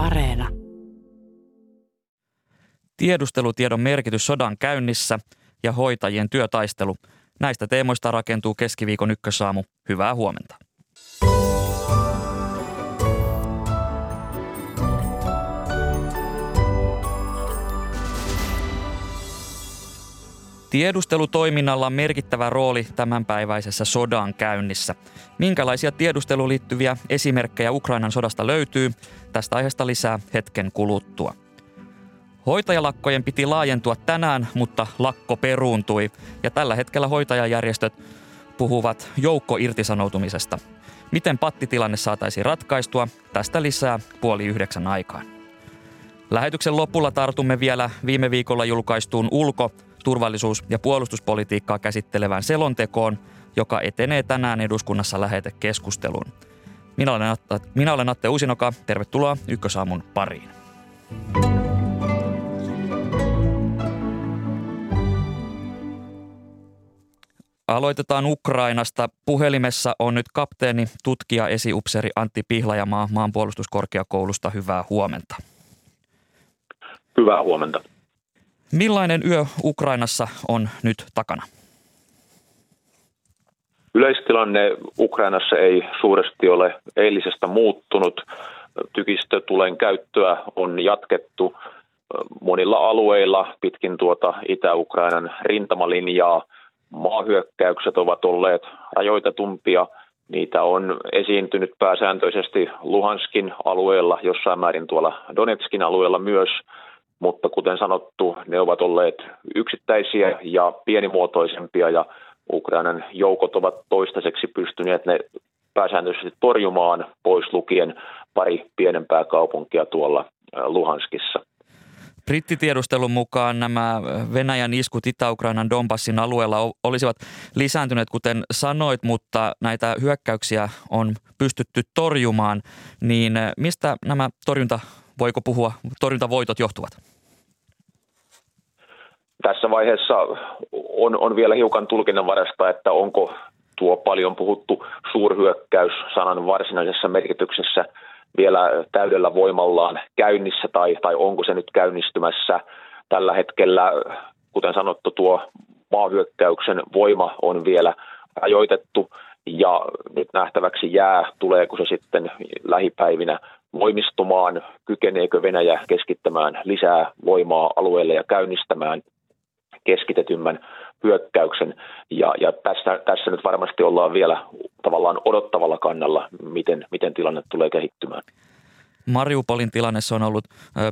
Areena. 0.00 0.48
Tiedustelutiedon 2.96 3.80
merkitys 3.80 4.26
sodan 4.26 4.56
käynnissä 4.58 5.18
ja 5.62 5.72
hoitajien 5.72 6.30
työtaistelu. 6.30 6.96
Näistä 7.40 7.66
teemoista 7.66 8.10
rakentuu 8.10 8.54
keskiviikon 8.54 9.10
ykkösaamu. 9.10 9.62
Hyvää 9.88 10.14
huomenta. 10.14 10.56
Tiedustelutoiminnalla 20.70 21.86
on 21.86 21.92
merkittävä 21.92 22.50
rooli 22.50 22.86
tämänpäiväisessä 22.96 23.84
sodan 23.84 24.34
käynnissä. 24.34 24.94
Minkälaisia 25.38 25.92
tiedusteluun 25.92 26.48
liittyviä 26.48 26.96
esimerkkejä 27.08 27.72
Ukrainan 27.72 28.12
sodasta 28.12 28.46
löytyy? 28.46 28.90
Tästä 29.32 29.56
aiheesta 29.56 29.86
lisää 29.86 30.18
hetken 30.34 30.72
kuluttua. 30.72 31.34
Hoitajalakkojen 32.46 33.24
piti 33.24 33.46
laajentua 33.46 33.96
tänään, 33.96 34.48
mutta 34.54 34.86
lakko 34.98 35.36
peruuntui 35.36 36.10
ja 36.42 36.50
tällä 36.50 36.74
hetkellä 36.74 37.08
hoitajajärjestöt 37.08 37.92
puhuvat 38.58 39.10
joukko 39.16 39.56
irtisanoutumisesta. 39.56 40.58
Miten 41.10 41.38
pattitilanne 41.38 41.96
saataisiin 41.96 42.46
ratkaistua? 42.46 43.08
Tästä 43.32 43.62
lisää 43.62 43.98
puoli 44.20 44.46
yhdeksän 44.46 44.86
aikaan. 44.86 45.26
Lähetyksen 46.30 46.76
lopulla 46.76 47.10
tartumme 47.10 47.60
vielä 47.60 47.90
viime 48.06 48.30
viikolla 48.30 48.64
julkaistuun 48.64 49.28
ulko- 49.30 49.72
turvallisuus- 50.04 50.64
ja 50.68 50.78
puolustuspolitiikkaa 50.78 51.78
käsittelevään 51.78 52.42
selontekoon, 52.42 53.18
joka 53.56 53.80
etenee 53.80 54.22
tänään 54.22 54.60
eduskunnassa 54.60 55.20
lähetekeskusteluun. 55.20 56.32
Minä 56.96 57.12
olen, 57.12 57.28
Atte, 57.28 57.60
minä 57.74 57.92
olen 57.92 58.08
Atte 58.08 58.28
Uusinoka. 58.28 58.72
Tervetuloa 58.86 59.36
Ykkösaamun 59.48 60.02
pariin. 60.14 60.50
Aloitetaan 67.68 68.26
Ukrainasta. 68.26 69.08
Puhelimessa 69.26 69.92
on 69.98 70.14
nyt 70.14 70.26
kapteeni, 70.32 70.86
tutkija, 71.04 71.48
esiupseri 71.48 72.10
Antti 72.16 72.42
Pihlajamaa 72.48 73.08
maanpuolustuskorkeakoulusta. 73.12 74.50
Hyvää 74.50 74.84
huomenta. 74.90 75.36
Hyvää 77.16 77.42
huomenta. 77.42 77.80
Millainen 78.72 79.20
yö 79.30 79.44
Ukrainassa 79.64 80.28
on 80.48 80.68
nyt 80.82 80.96
takana? 81.14 81.42
Yleistilanne 83.94 84.76
Ukrainassa 84.98 85.56
ei 85.56 85.82
suuresti 86.00 86.48
ole 86.48 86.74
eilisestä 86.96 87.46
muuttunut. 87.46 88.20
Tykistötulen 88.92 89.76
käyttöä 89.76 90.36
on 90.56 90.80
jatkettu 90.80 91.54
monilla 92.40 92.76
alueilla 92.76 93.54
pitkin 93.60 93.96
tuota 93.96 94.34
Itä-Ukrainan 94.48 95.30
rintamalinjaa. 95.42 96.42
Maahyökkäykset 96.90 97.98
ovat 97.98 98.24
olleet 98.24 98.62
rajoitetumpia. 98.96 99.86
Niitä 100.28 100.62
on 100.62 101.00
esiintynyt 101.12 101.70
pääsääntöisesti 101.78 102.68
Luhanskin 102.82 103.52
alueella, 103.64 104.18
jossain 104.22 104.58
määrin 104.58 104.86
tuolla 104.86 105.22
Donetskin 105.36 105.82
alueella 105.82 106.18
myös– 106.18 106.48
mutta 107.20 107.48
kuten 107.48 107.78
sanottu, 107.78 108.36
ne 108.46 108.60
ovat 108.60 108.80
olleet 108.80 109.14
yksittäisiä 109.54 110.38
ja 110.42 110.72
pienimuotoisempia 110.84 111.90
ja 111.90 112.06
Ukrainan 112.52 113.04
joukot 113.12 113.56
ovat 113.56 113.74
toistaiseksi 113.88 114.46
pystyneet 114.46 115.06
ne 115.06 115.18
pääsääntöisesti 115.74 116.32
torjumaan 116.40 117.06
pois 117.22 117.52
lukien 117.52 117.94
pari 118.34 118.70
pienempää 118.76 119.24
kaupunkia 119.24 119.86
tuolla 119.86 120.24
Luhanskissa. 120.66 121.40
Brittitiedustelun 122.26 123.10
mukaan 123.10 123.60
nämä 123.60 124.00
Venäjän 124.34 124.74
iskut 124.74 125.06
Itä-Ukrainan 125.06 125.70
Donbassin 125.70 126.18
alueella 126.18 126.72
olisivat 126.84 127.16
lisääntyneet, 127.56 128.10
kuten 128.10 128.42
sanoit, 128.52 129.02
mutta 129.02 129.52
näitä 129.60 129.96
hyökkäyksiä 130.00 130.68
on 130.90 131.14
pystytty 131.38 131.82
torjumaan. 131.94 132.62
Niin 133.00 133.32
mistä 133.56 133.96
nämä 134.06 134.28
torjunta, 134.46 134.80
voiko 135.18 135.40
puhua, 135.40 135.72
torjuntavoitot 136.00 136.58
johtuvat? 136.58 136.90
Tässä 139.42 139.70
vaiheessa 139.70 140.14
on, 140.88 141.20
on 141.20 141.36
vielä 141.36 141.54
hiukan 141.54 141.86
tulkinnanvarasta, 141.86 142.68
että 142.68 142.92
onko 142.92 143.34
tuo 143.78 143.96
paljon 143.96 144.36
puhuttu 144.36 144.86
suurhyökkäys 145.12 145.92
sanan 146.14 146.46
varsinaisessa 146.46 147.08
merkityksessä 147.08 147.84
vielä 148.36 148.84
täydellä 148.92 149.34
voimallaan 149.34 150.00
käynnissä 150.16 150.68
tai, 150.72 150.96
tai 151.02 151.14
onko 151.14 151.44
se 151.44 151.54
nyt 151.54 151.70
käynnistymässä. 151.72 152.60
Tällä 153.08 153.34
hetkellä, 153.34 153.92
kuten 154.52 154.74
sanottu, 154.74 155.10
tuo 155.10 155.42
maahyökkäyksen 155.92 156.82
voima 156.92 157.34
on 157.42 157.64
vielä 157.64 157.94
rajoitettu 158.36 159.10
ja 159.46 159.80
nyt 160.16 160.28
nähtäväksi 160.32 160.92
jää, 160.92 161.32
tuleeko 161.38 161.76
se 161.76 161.84
sitten 161.88 162.30
lähipäivinä 162.64 163.38
voimistumaan, 163.74 164.62
kykeneekö 164.84 165.42
Venäjä 165.42 165.80
keskittämään 165.88 166.60
lisää 166.64 167.12
voimaa 167.24 167.70
alueelle 167.76 168.14
ja 168.14 168.24
käynnistämään 168.28 169.02
keskitetymmän 169.84 170.66
hyökkäyksen. 171.04 171.74
Ja, 172.10 172.34
ja 172.40 172.52
tässä, 172.52 173.00
tässä 173.06 173.30
nyt 173.30 173.44
varmasti 173.44 173.82
ollaan 173.82 174.12
vielä 174.12 174.44
tavallaan 174.82 175.20
odottavalla 175.24 175.78
kannalla, 175.78 176.28
miten, 176.42 176.86
miten 176.90 177.14
tilanne 177.14 177.42
tulee 177.50 177.70
kehittymään. 177.70 178.22
Mariupolin 179.06 179.70
tilanne 179.70 180.00
on 180.14 180.22
ollut 180.22 180.44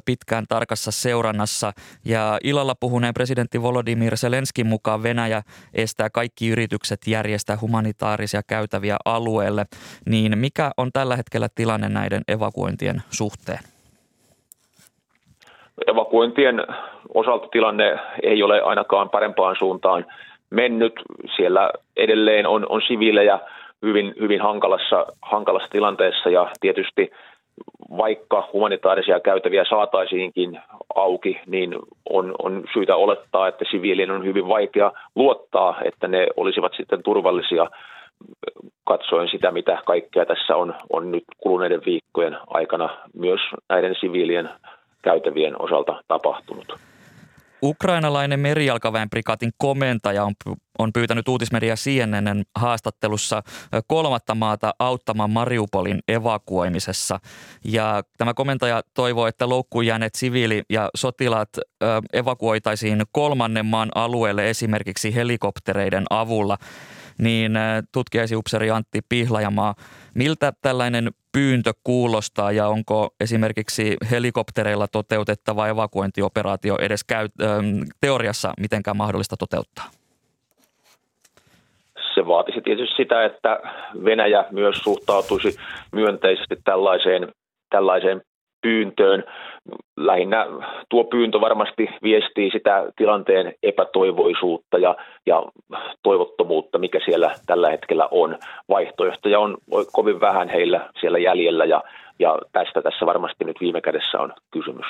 pitkään 0.05 0.45
tarkassa 0.49 0.91
seurannassa 0.91 1.73
ja 2.05 2.39
illalla 2.45 2.75
puhuneen 2.81 3.15
presidentti 3.15 3.63
Volodymyr 3.63 4.17
Zelenskin 4.17 4.67
mukaan 4.67 5.03
Venäjä 5.03 5.43
estää 5.75 6.11
kaikki 6.11 6.49
yritykset 6.49 7.01
järjestää 7.07 7.59
humanitaarisia 7.61 8.43
käytäviä 8.43 8.97
alueelle. 9.05 9.67
Niin 10.07 10.39
mikä 10.39 10.71
on 10.77 10.91
tällä 10.93 11.17
hetkellä 11.17 11.49
tilanne 11.55 11.89
näiden 11.89 12.23
evakuointien 12.29 13.03
suhteen? 13.11 13.78
Evakuointien 15.87 16.67
osalta 17.15 17.49
tilanne 17.49 17.99
ei 18.23 18.43
ole 18.43 18.63
ainakaan 18.63 19.11
parempaan 19.11 19.57
suuntaan 19.59 20.07
mennyt. 20.51 20.93
Siellä 21.37 21.71
edelleen 21.97 22.47
on, 22.47 22.67
on 22.69 22.83
siviilejä 22.89 23.39
hyvin, 23.83 24.15
hyvin 24.21 24.41
hankalassa, 24.41 25.07
hankalassa 25.23 25.69
tilanteessa 25.71 26.31
ja 26.31 26.51
tietysti 26.61 27.11
vaikka 27.97 28.49
humanitaarisia 28.53 29.21
käytäviä 29.21 29.65
saataisiinkin 29.65 30.61
auki, 30.95 31.41
niin 31.47 31.75
on, 32.11 32.35
on 32.39 32.65
syytä 32.73 32.97
olettaa, 32.97 33.49
että 33.49 33.65
siviilien 33.71 34.11
on 34.11 34.25
hyvin 34.25 34.49
vaikea 34.49 34.93
luottaa, 35.15 35.81
että 35.85 36.09
ne 36.09 36.27
olisivat 36.37 36.73
sitten 36.77 37.03
turvallisia 37.03 37.67
katsoen 38.85 39.29
sitä, 39.29 39.51
mitä 39.51 39.79
kaikkea 39.87 40.27
tässä 40.27 40.57
on, 40.57 40.75
on 40.91 41.13
nyt 41.13 41.25
kuluneiden 41.39 41.83
viikkojen 41.87 42.37
aikana 42.47 42.89
myös 43.15 43.41
näiden 43.69 43.95
siviilien 44.01 44.51
käytävien 45.03 45.63
osalta 45.63 46.03
tapahtunut. 46.09 46.79
Ukrainalainen 47.63 48.41
merijalkaväen 48.41 49.11
prikaatin 49.11 49.51
komentaja 49.59 50.25
on, 50.25 50.35
on 50.79 50.93
pyytänyt 50.93 51.29
uutismedia 51.29 51.75
CNNn 51.75 52.43
haastattelussa 52.55 53.43
kolmatta 53.87 54.35
maata 54.35 54.75
auttamaan 54.79 55.31
Mariupolin 55.31 55.99
evakuoimisessa. 56.09 57.21
Ja 57.65 58.03
tämä 58.19 58.35
komentaja 58.35 58.83
toivoo, 58.95 59.27
että 59.27 59.49
loukkuun 59.49 59.87
jääneet 59.87 60.15
siviili- 60.15 60.63
ja 60.71 60.91
sotilaat 60.95 61.49
evakuoitaisiin 62.13 63.03
kolmannen 63.13 63.67
maan 63.67 63.89
alueelle 63.95 64.51
esimerkiksi 64.51 65.15
helikoptereiden 65.15 66.05
avulla 66.11 66.59
niin 67.19 67.53
tutkijaisiupseri 67.93 68.71
Antti 68.71 69.01
Pihlajamaa, 69.09 69.75
miltä 70.15 70.53
tällainen 70.63 71.11
pyyntö 71.39 71.73
kuulostaa 71.85 72.53
ja 72.53 72.69
onko 72.69 73.15
esimerkiksi 73.21 73.97
helikoptereilla 74.11 74.89
toteutettava 74.89 75.69
evakuointioperaatio 75.69 76.77
edes 76.81 77.05
käy, 77.05 77.29
teoriassa 78.01 78.53
mitenkään 78.61 78.97
mahdollista 78.97 79.37
toteuttaa? 79.37 79.85
Se 82.15 82.27
vaatisi 82.27 82.61
tietysti 82.61 82.97
sitä, 82.97 83.25
että 83.25 83.61
Venäjä 84.05 84.45
myös 84.51 84.77
suhtautuisi 84.77 85.57
myönteisesti 85.93 86.57
tällaiseen, 86.65 87.33
tällaiseen 87.71 88.23
pyyntöön. 88.63 89.25
Lähinnä 89.97 90.47
tuo 90.89 91.05
pyyntö 91.05 91.41
varmasti 91.41 91.89
viestii 92.03 92.51
sitä 92.51 92.93
tilanteen 92.97 93.55
epätoivoisuutta 93.63 94.79
ja, 94.79 94.97
ja 95.27 95.43
toivottomuutta, 96.03 96.79
mikä 96.79 97.01
siellä 97.05 97.35
tällä 97.47 97.71
hetkellä 97.71 98.09
on. 98.11 98.39
Vaihtoehtoja 98.69 99.39
on 99.39 99.57
kovin 99.93 100.21
vähän 100.21 100.49
heillä 100.49 100.91
siellä 101.01 101.19
jäljellä 101.19 101.65
ja, 101.65 101.85
ja 102.19 102.39
tästä 102.53 102.83
tässä 102.83 103.07
varmasti 103.07 103.45
nyt 103.45 103.61
viime 103.61 103.81
kädessä 103.81 104.19
on 104.21 104.33
kysymys. 104.51 104.87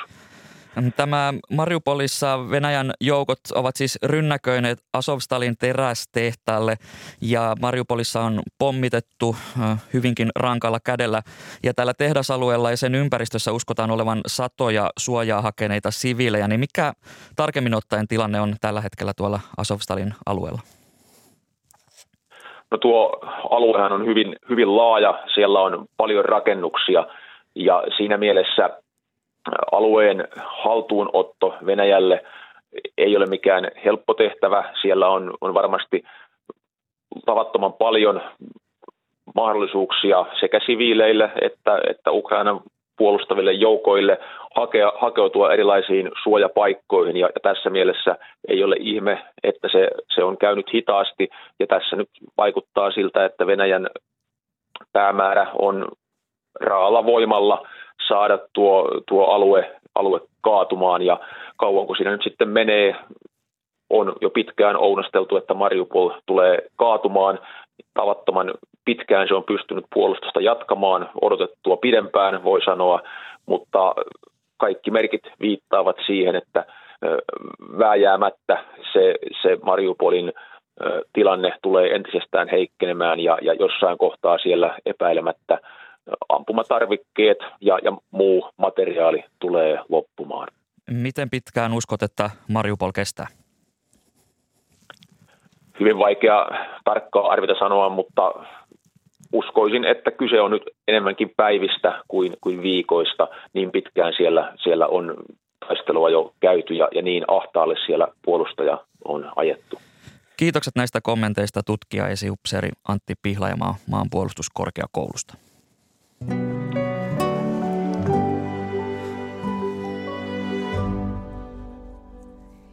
Tämä 0.95 1.33
Mariupolissa 1.51 2.49
Venäjän 2.51 2.91
joukot 3.01 3.39
ovat 3.55 3.75
siis 3.75 3.99
rynnäköineet 4.03 4.79
Asovstalin 4.93 5.57
terästehtaalle 5.57 6.75
ja 7.21 7.55
Mariupolissa 7.61 8.21
on 8.21 8.39
pommitettu 8.59 9.35
hyvinkin 9.93 10.29
rankalla 10.35 10.79
kädellä. 10.85 11.21
Ja 11.63 11.73
tällä 11.73 11.93
tehdasalueella 11.93 12.71
ja 12.71 12.77
sen 12.77 12.95
ympäristössä 12.95 13.51
uskotaan 13.51 13.91
olevan 13.91 14.21
satoja 14.27 14.89
suojaa 14.99 15.41
hakeneita 15.41 15.91
siviilejä. 15.91 16.47
Niin 16.47 16.59
mikä 16.59 16.93
tarkemmin 17.35 17.75
ottaen 17.75 18.07
tilanne 18.07 18.41
on 18.41 18.55
tällä 18.61 18.81
hetkellä 18.81 19.11
tuolla 19.17 19.39
Asovstalin 19.57 20.13
alueella? 20.25 20.61
No 22.71 22.77
tuo 22.77 23.19
aluehan 23.49 23.91
on 23.91 24.05
hyvin, 24.05 24.35
hyvin 24.49 24.77
laaja, 24.77 25.23
siellä 25.33 25.59
on 25.59 25.85
paljon 25.97 26.25
rakennuksia 26.25 27.05
ja 27.55 27.83
siinä 27.97 28.17
mielessä 28.17 28.69
alueen 29.71 30.27
haltuunotto 30.45 31.55
Venäjälle 31.65 32.25
ei 32.97 33.17
ole 33.17 33.25
mikään 33.25 33.71
helppo 33.85 34.13
tehtävä. 34.13 34.73
Siellä 34.81 35.09
on, 35.09 35.33
on 35.41 35.53
varmasti 35.53 36.03
tavattoman 37.25 37.73
paljon 37.73 38.21
mahdollisuuksia 39.35 40.25
sekä 40.39 40.59
siviileille 40.65 41.31
että, 41.41 41.79
että 41.89 42.11
Ukrainan 42.11 42.61
puolustaville 42.97 43.53
joukoille 43.53 44.19
hakea, 44.55 44.91
hakeutua 44.95 45.53
erilaisiin 45.53 46.11
suojapaikkoihin. 46.23 47.17
Ja, 47.17 47.27
ja 47.27 47.39
tässä 47.43 47.69
mielessä 47.69 48.15
ei 48.47 48.63
ole 48.63 48.75
ihme, 48.79 49.25
että 49.43 49.67
se, 49.71 49.89
se 50.15 50.23
on 50.23 50.37
käynyt 50.37 50.73
hitaasti. 50.73 51.29
Ja 51.59 51.67
tässä 51.67 51.95
nyt 51.95 52.09
vaikuttaa 52.37 52.91
siltä, 52.91 53.25
että 53.25 53.47
Venäjän 53.47 53.87
päämäärä 54.93 55.47
on 55.59 55.87
raalla 56.61 57.05
voimalla 57.05 57.67
saada 58.07 58.39
tuo, 58.53 59.01
tuo 59.07 59.25
alue, 59.25 59.75
alue 59.95 60.21
kaatumaan 60.41 61.01
ja 61.01 61.19
kauan 61.57 61.87
kun 61.87 61.95
siinä 61.95 62.11
nyt 62.11 62.23
sitten 62.23 62.49
menee, 62.49 62.95
on 63.89 64.15
jo 64.21 64.29
pitkään 64.29 64.77
ounasteltu, 64.77 65.37
että 65.37 65.53
Mariupol 65.53 66.09
tulee 66.25 66.59
kaatumaan. 66.75 67.39
Tavattoman 67.93 68.53
pitkään 68.85 69.27
se 69.27 69.33
on 69.33 69.43
pystynyt 69.43 69.85
puolustusta 69.93 70.41
jatkamaan, 70.41 71.09
odotettua 71.21 71.77
pidempään 71.77 72.43
voi 72.43 72.61
sanoa, 72.61 73.01
mutta 73.45 73.95
kaikki 74.57 74.91
merkit 74.91 75.21
viittaavat 75.41 75.95
siihen, 76.05 76.35
että 76.35 76.65
vääjäämättä 77.79 78.63
se, 78.93 79.15
se 79.41 79.57
Mariupolin 79.63 80.33
tilanne 81.13 81.53
tulee 81.61 81.95
entisestään 81.95 82.49
heikkenemään 82.49 83.19
ja, 83.19 83.37
ja 83.41 83.53
jossain 83.53 83.97
kohtaa 83.97 84.37
siellä 84.37 84.77
epäilemättä 84.85 85.59
ampumatarvikkeet 86.29 87.37
ja, 87.61 87.79
ja 87.83 87.91
muu 88.11 88.49
materiaali 88.57 89.23
tulee 89.39 89.79
loppumaan. 89.89 90.47
Miten 90.91 91.29
pitkään 91.29 91.73
uskot, 91.73 92.03
että 92.03 92.29
Mariupol 92.47 92.91
kestää? 92.91 93.27
Hyvin 95.79 95.97
vaikea 95.97 96.47
tarkkaa 96.83 97.31
arvita 97.31 97.53
sanoa, 97.59 97.89
mutta 97.89 98.33
uskoisin, 99.33 99.85
että 99.85 100.11
kyse 100.11 100.41
on 100.41 100.51
nyt 100.51 100.63
enemmänkin 100.87 101.31
päivistä 101.37 102.03
kuin, 102.07 102.33
kuin 102.41 102.61
viikoista. 102.61 103.27
Niin 103.53 103.71
pitkään 103.71 104.13
siellä, 104.17 104.53
siellä 104.63 104.87
on 104.87 105.15
taistelua 105.67 106.09
jo 106.09 106.33
käyty 106.39 106.73
ja, 106.73 106.87
ja 106.95 107.01
niin 107.01 107.23
ahtaalle 107.27 107.75
siellä 107.85 108.07
puolustaja 108.25 108.85
on 109.05 109.31
ajettu. 109.35 109.79
Kiitokset 110.37 110.75
näistä 110.75 110.99
kommenteista 111.03 111.63
tutkija 111.63 112.07
esiupseeri 112.07 112.69
Antti 112.87 113.13
Pihlajamaa 113.23 113.75
maanpuolustuskorkeakoulusta. 113.87 115.33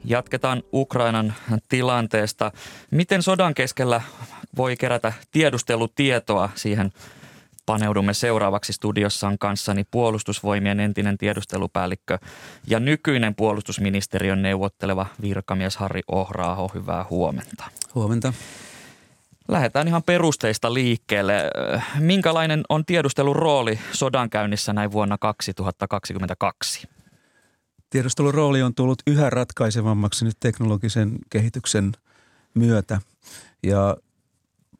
Jatketaan 0.05 0.63
Ukrainan 0.73 1.35
tilanteesta. 1.69 2.53
Miten 2.91 3.23
sodan 3.23 3.55
keskellä 3.55 4.03
voi 4.57 4.77
kerätä 4.77 5.13
tiedustelutietoa 5.31 6.51
siihen 6.55 6.93
paneudumme 7.67 8.15
seuraavaksi 8.15 8.73
studiossaan 8.73 9.39
kanssani 9.39 9.85
puolustusvoimien 9.91 10.81
entinen 10.81 11.19
tiedustelupäällikkö 11.19 12.19
ja 12.67 12.81
nykyinen 12.81 13.35
puolustusministeriön 13.35 14.43
neuvotteleva 14.43 15.07
virkamies 15.23 15.77
Harri 15.77 16.03
Ohraaho. 16.09 16.71
Hyvää 16.75 17.05
huomenta. 17.11 17.65
Huomenta. 17.95 18.33
Lähdetään 19.49 19.89
ihan 19.89 20.03
perusteista 20.03 20.75
liikkeelle. 20.75 21.51
Minkälainen 21.99 22.63
on 22.69 22.85
tiedustelun 22.85 23.37
rooli 23.37 23.79
sodankäynnissä 23.93 24.73
näin 24.73 24.93
vuonna 24.93 25.19
2022? 25.19 26.89
Tiedustelun 27.91 28.35
rooli 28.35 28.63
on 28.63 28.75
tullut 28.75 29.03
yhä 29.07 29.31
ratkaisevammaksi 29.31 30.25
nyt 30.25 30.37
teknologisen 30.41 31.19
kehityksen 31.31 31.93
myötä 32.55 33.01
ja 33.63 33.97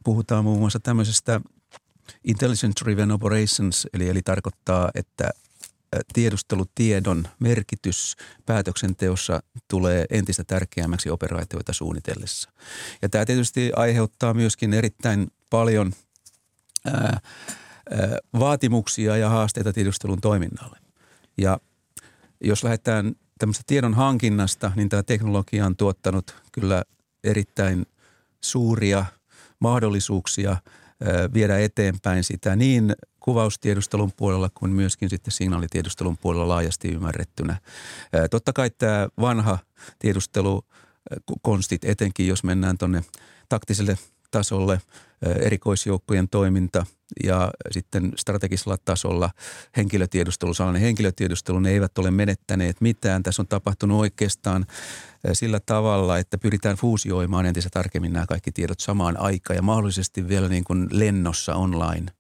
puhutaan 0.05 0.45
muun 0.45 0.59
muassa 0.59 0.81
tämmöisestä 0.81 1.41
intelligent 2.25 2.81
driven 2.85 3.13
operations, 3.13 3.87
eli, 3.95 4.09
eli 4.09 4.23
tarkoittaa, 4.23 4.91
että 4.95 5.31
tiedustelutiedon 6.13 7.29
merkitys 7.39 8.17
päätöksenteossa 8.47 9.41
tulee 9.69 10.05
entistä 10.11 10.45
tärkeämmäksi 10.45 11.11
operaatioita 11.11 11.73
suunnitellessa. 11.73 12.51
Ja 13.03 13.09
tämä 13.09 13.25
tietysti 13.25 13.73
aiheuttaa 13.77 14.35
myöskin 14.35 14.75
erittäin 14.75 15.29
paljon 15.51 15.93
ää, 16.87 16.93
ää, 16.93 17.21
vaatimuksia 18.39 19.17
ja 19.17 19.29
haasteita 19.29 19.73
tiedustelun 19.73 20.21
toiminnalle. 20.21 20.79
Ja 21.39 21.59
jos 22.41 22.65
lähdetään 22.65 23.15
tämmöistä 23.39 23.65
tiedon 23.67 23.95
hankinnasta, 23.95 24.73
niin 24.77 24.89
tämä 24.89 25.03
teknologia 25.03 25.67
on 25.67 25.77
tuottanut 25.77 26.35
kyllä 26.53 26.85
erittäin 27.25 27.87
suuria 28.41 29.05
mahdollisuuksia 29.59 30.57
viedä 31.35 31.59
eteenpäin 31.59 32.25
sitä 32.25 32.57
niin 32.57 32.95
kuvaustiedustelun 33.27 34.13
puolella 34.17 34.51
kuin 34.55 34.73
myöskin 34.73 35.11
sitten 35.11 35.33
signaalitiedustelun 35.33 36.17
puolella 36.19 36.49
laajasti 36.49 36.89
ymmärrettynä. 36.89 37.57
Totta 38.31 38.53
kai 38.53 38.71
tämä 38.71 39.09
vanha 39.21 39.59
tiedustelukonstit, 39.99 41.85
etenkin 41.85 42.27
jos 42.27 42.45
mennään 42.45 42.79
tuonne 42.79 43.03
taktiselle 43.49 43.99
tasolle, 44.31 44.81
erikoisjoukkojen 45.23 46.29
toiminta 46.29 46.87
ja 47.25 47.51
sitten 47.71 48.13
strategisella 48.17 48.77
tasolla 48.85 49.31
henkilötiedustelu, 49.77 50.55
sellainen 50.55 50.83
henkilötiedustelu, 50.83 51.61
ne 51.61 51.71
eivät 51.71 51.99
ole 51.99 52.11
menettäneet 52.11 52.81
mitään. 52.81 53.23
Tässä 53.23 53.43
on 53.43 53.49
tapahtunut 53.49 54.01
oikeastaan 54.01 54.67
sillä 55.33 55.61
tavalla, 55.67 56.19
että 56.19 56.39
pyritään 56.39 56.77
fuusioimaan 56.77 57.47
entistä 57.47 57.71
tarkemmin 57.73 58.13
nämä 58.13 58.27
kaikki 58.27 58.53
tiedot 58.53 58.81
samaan 58.81 59.21
aikaan 59.21 59.57
ja 59.57 59.63
mahdollisesti 59.63 60.29
vielä 60.29 60.49
niin 60.49 60.65
kuin 60.65 60.89
lennossa 60.91 61.55
online– 61.55 62.13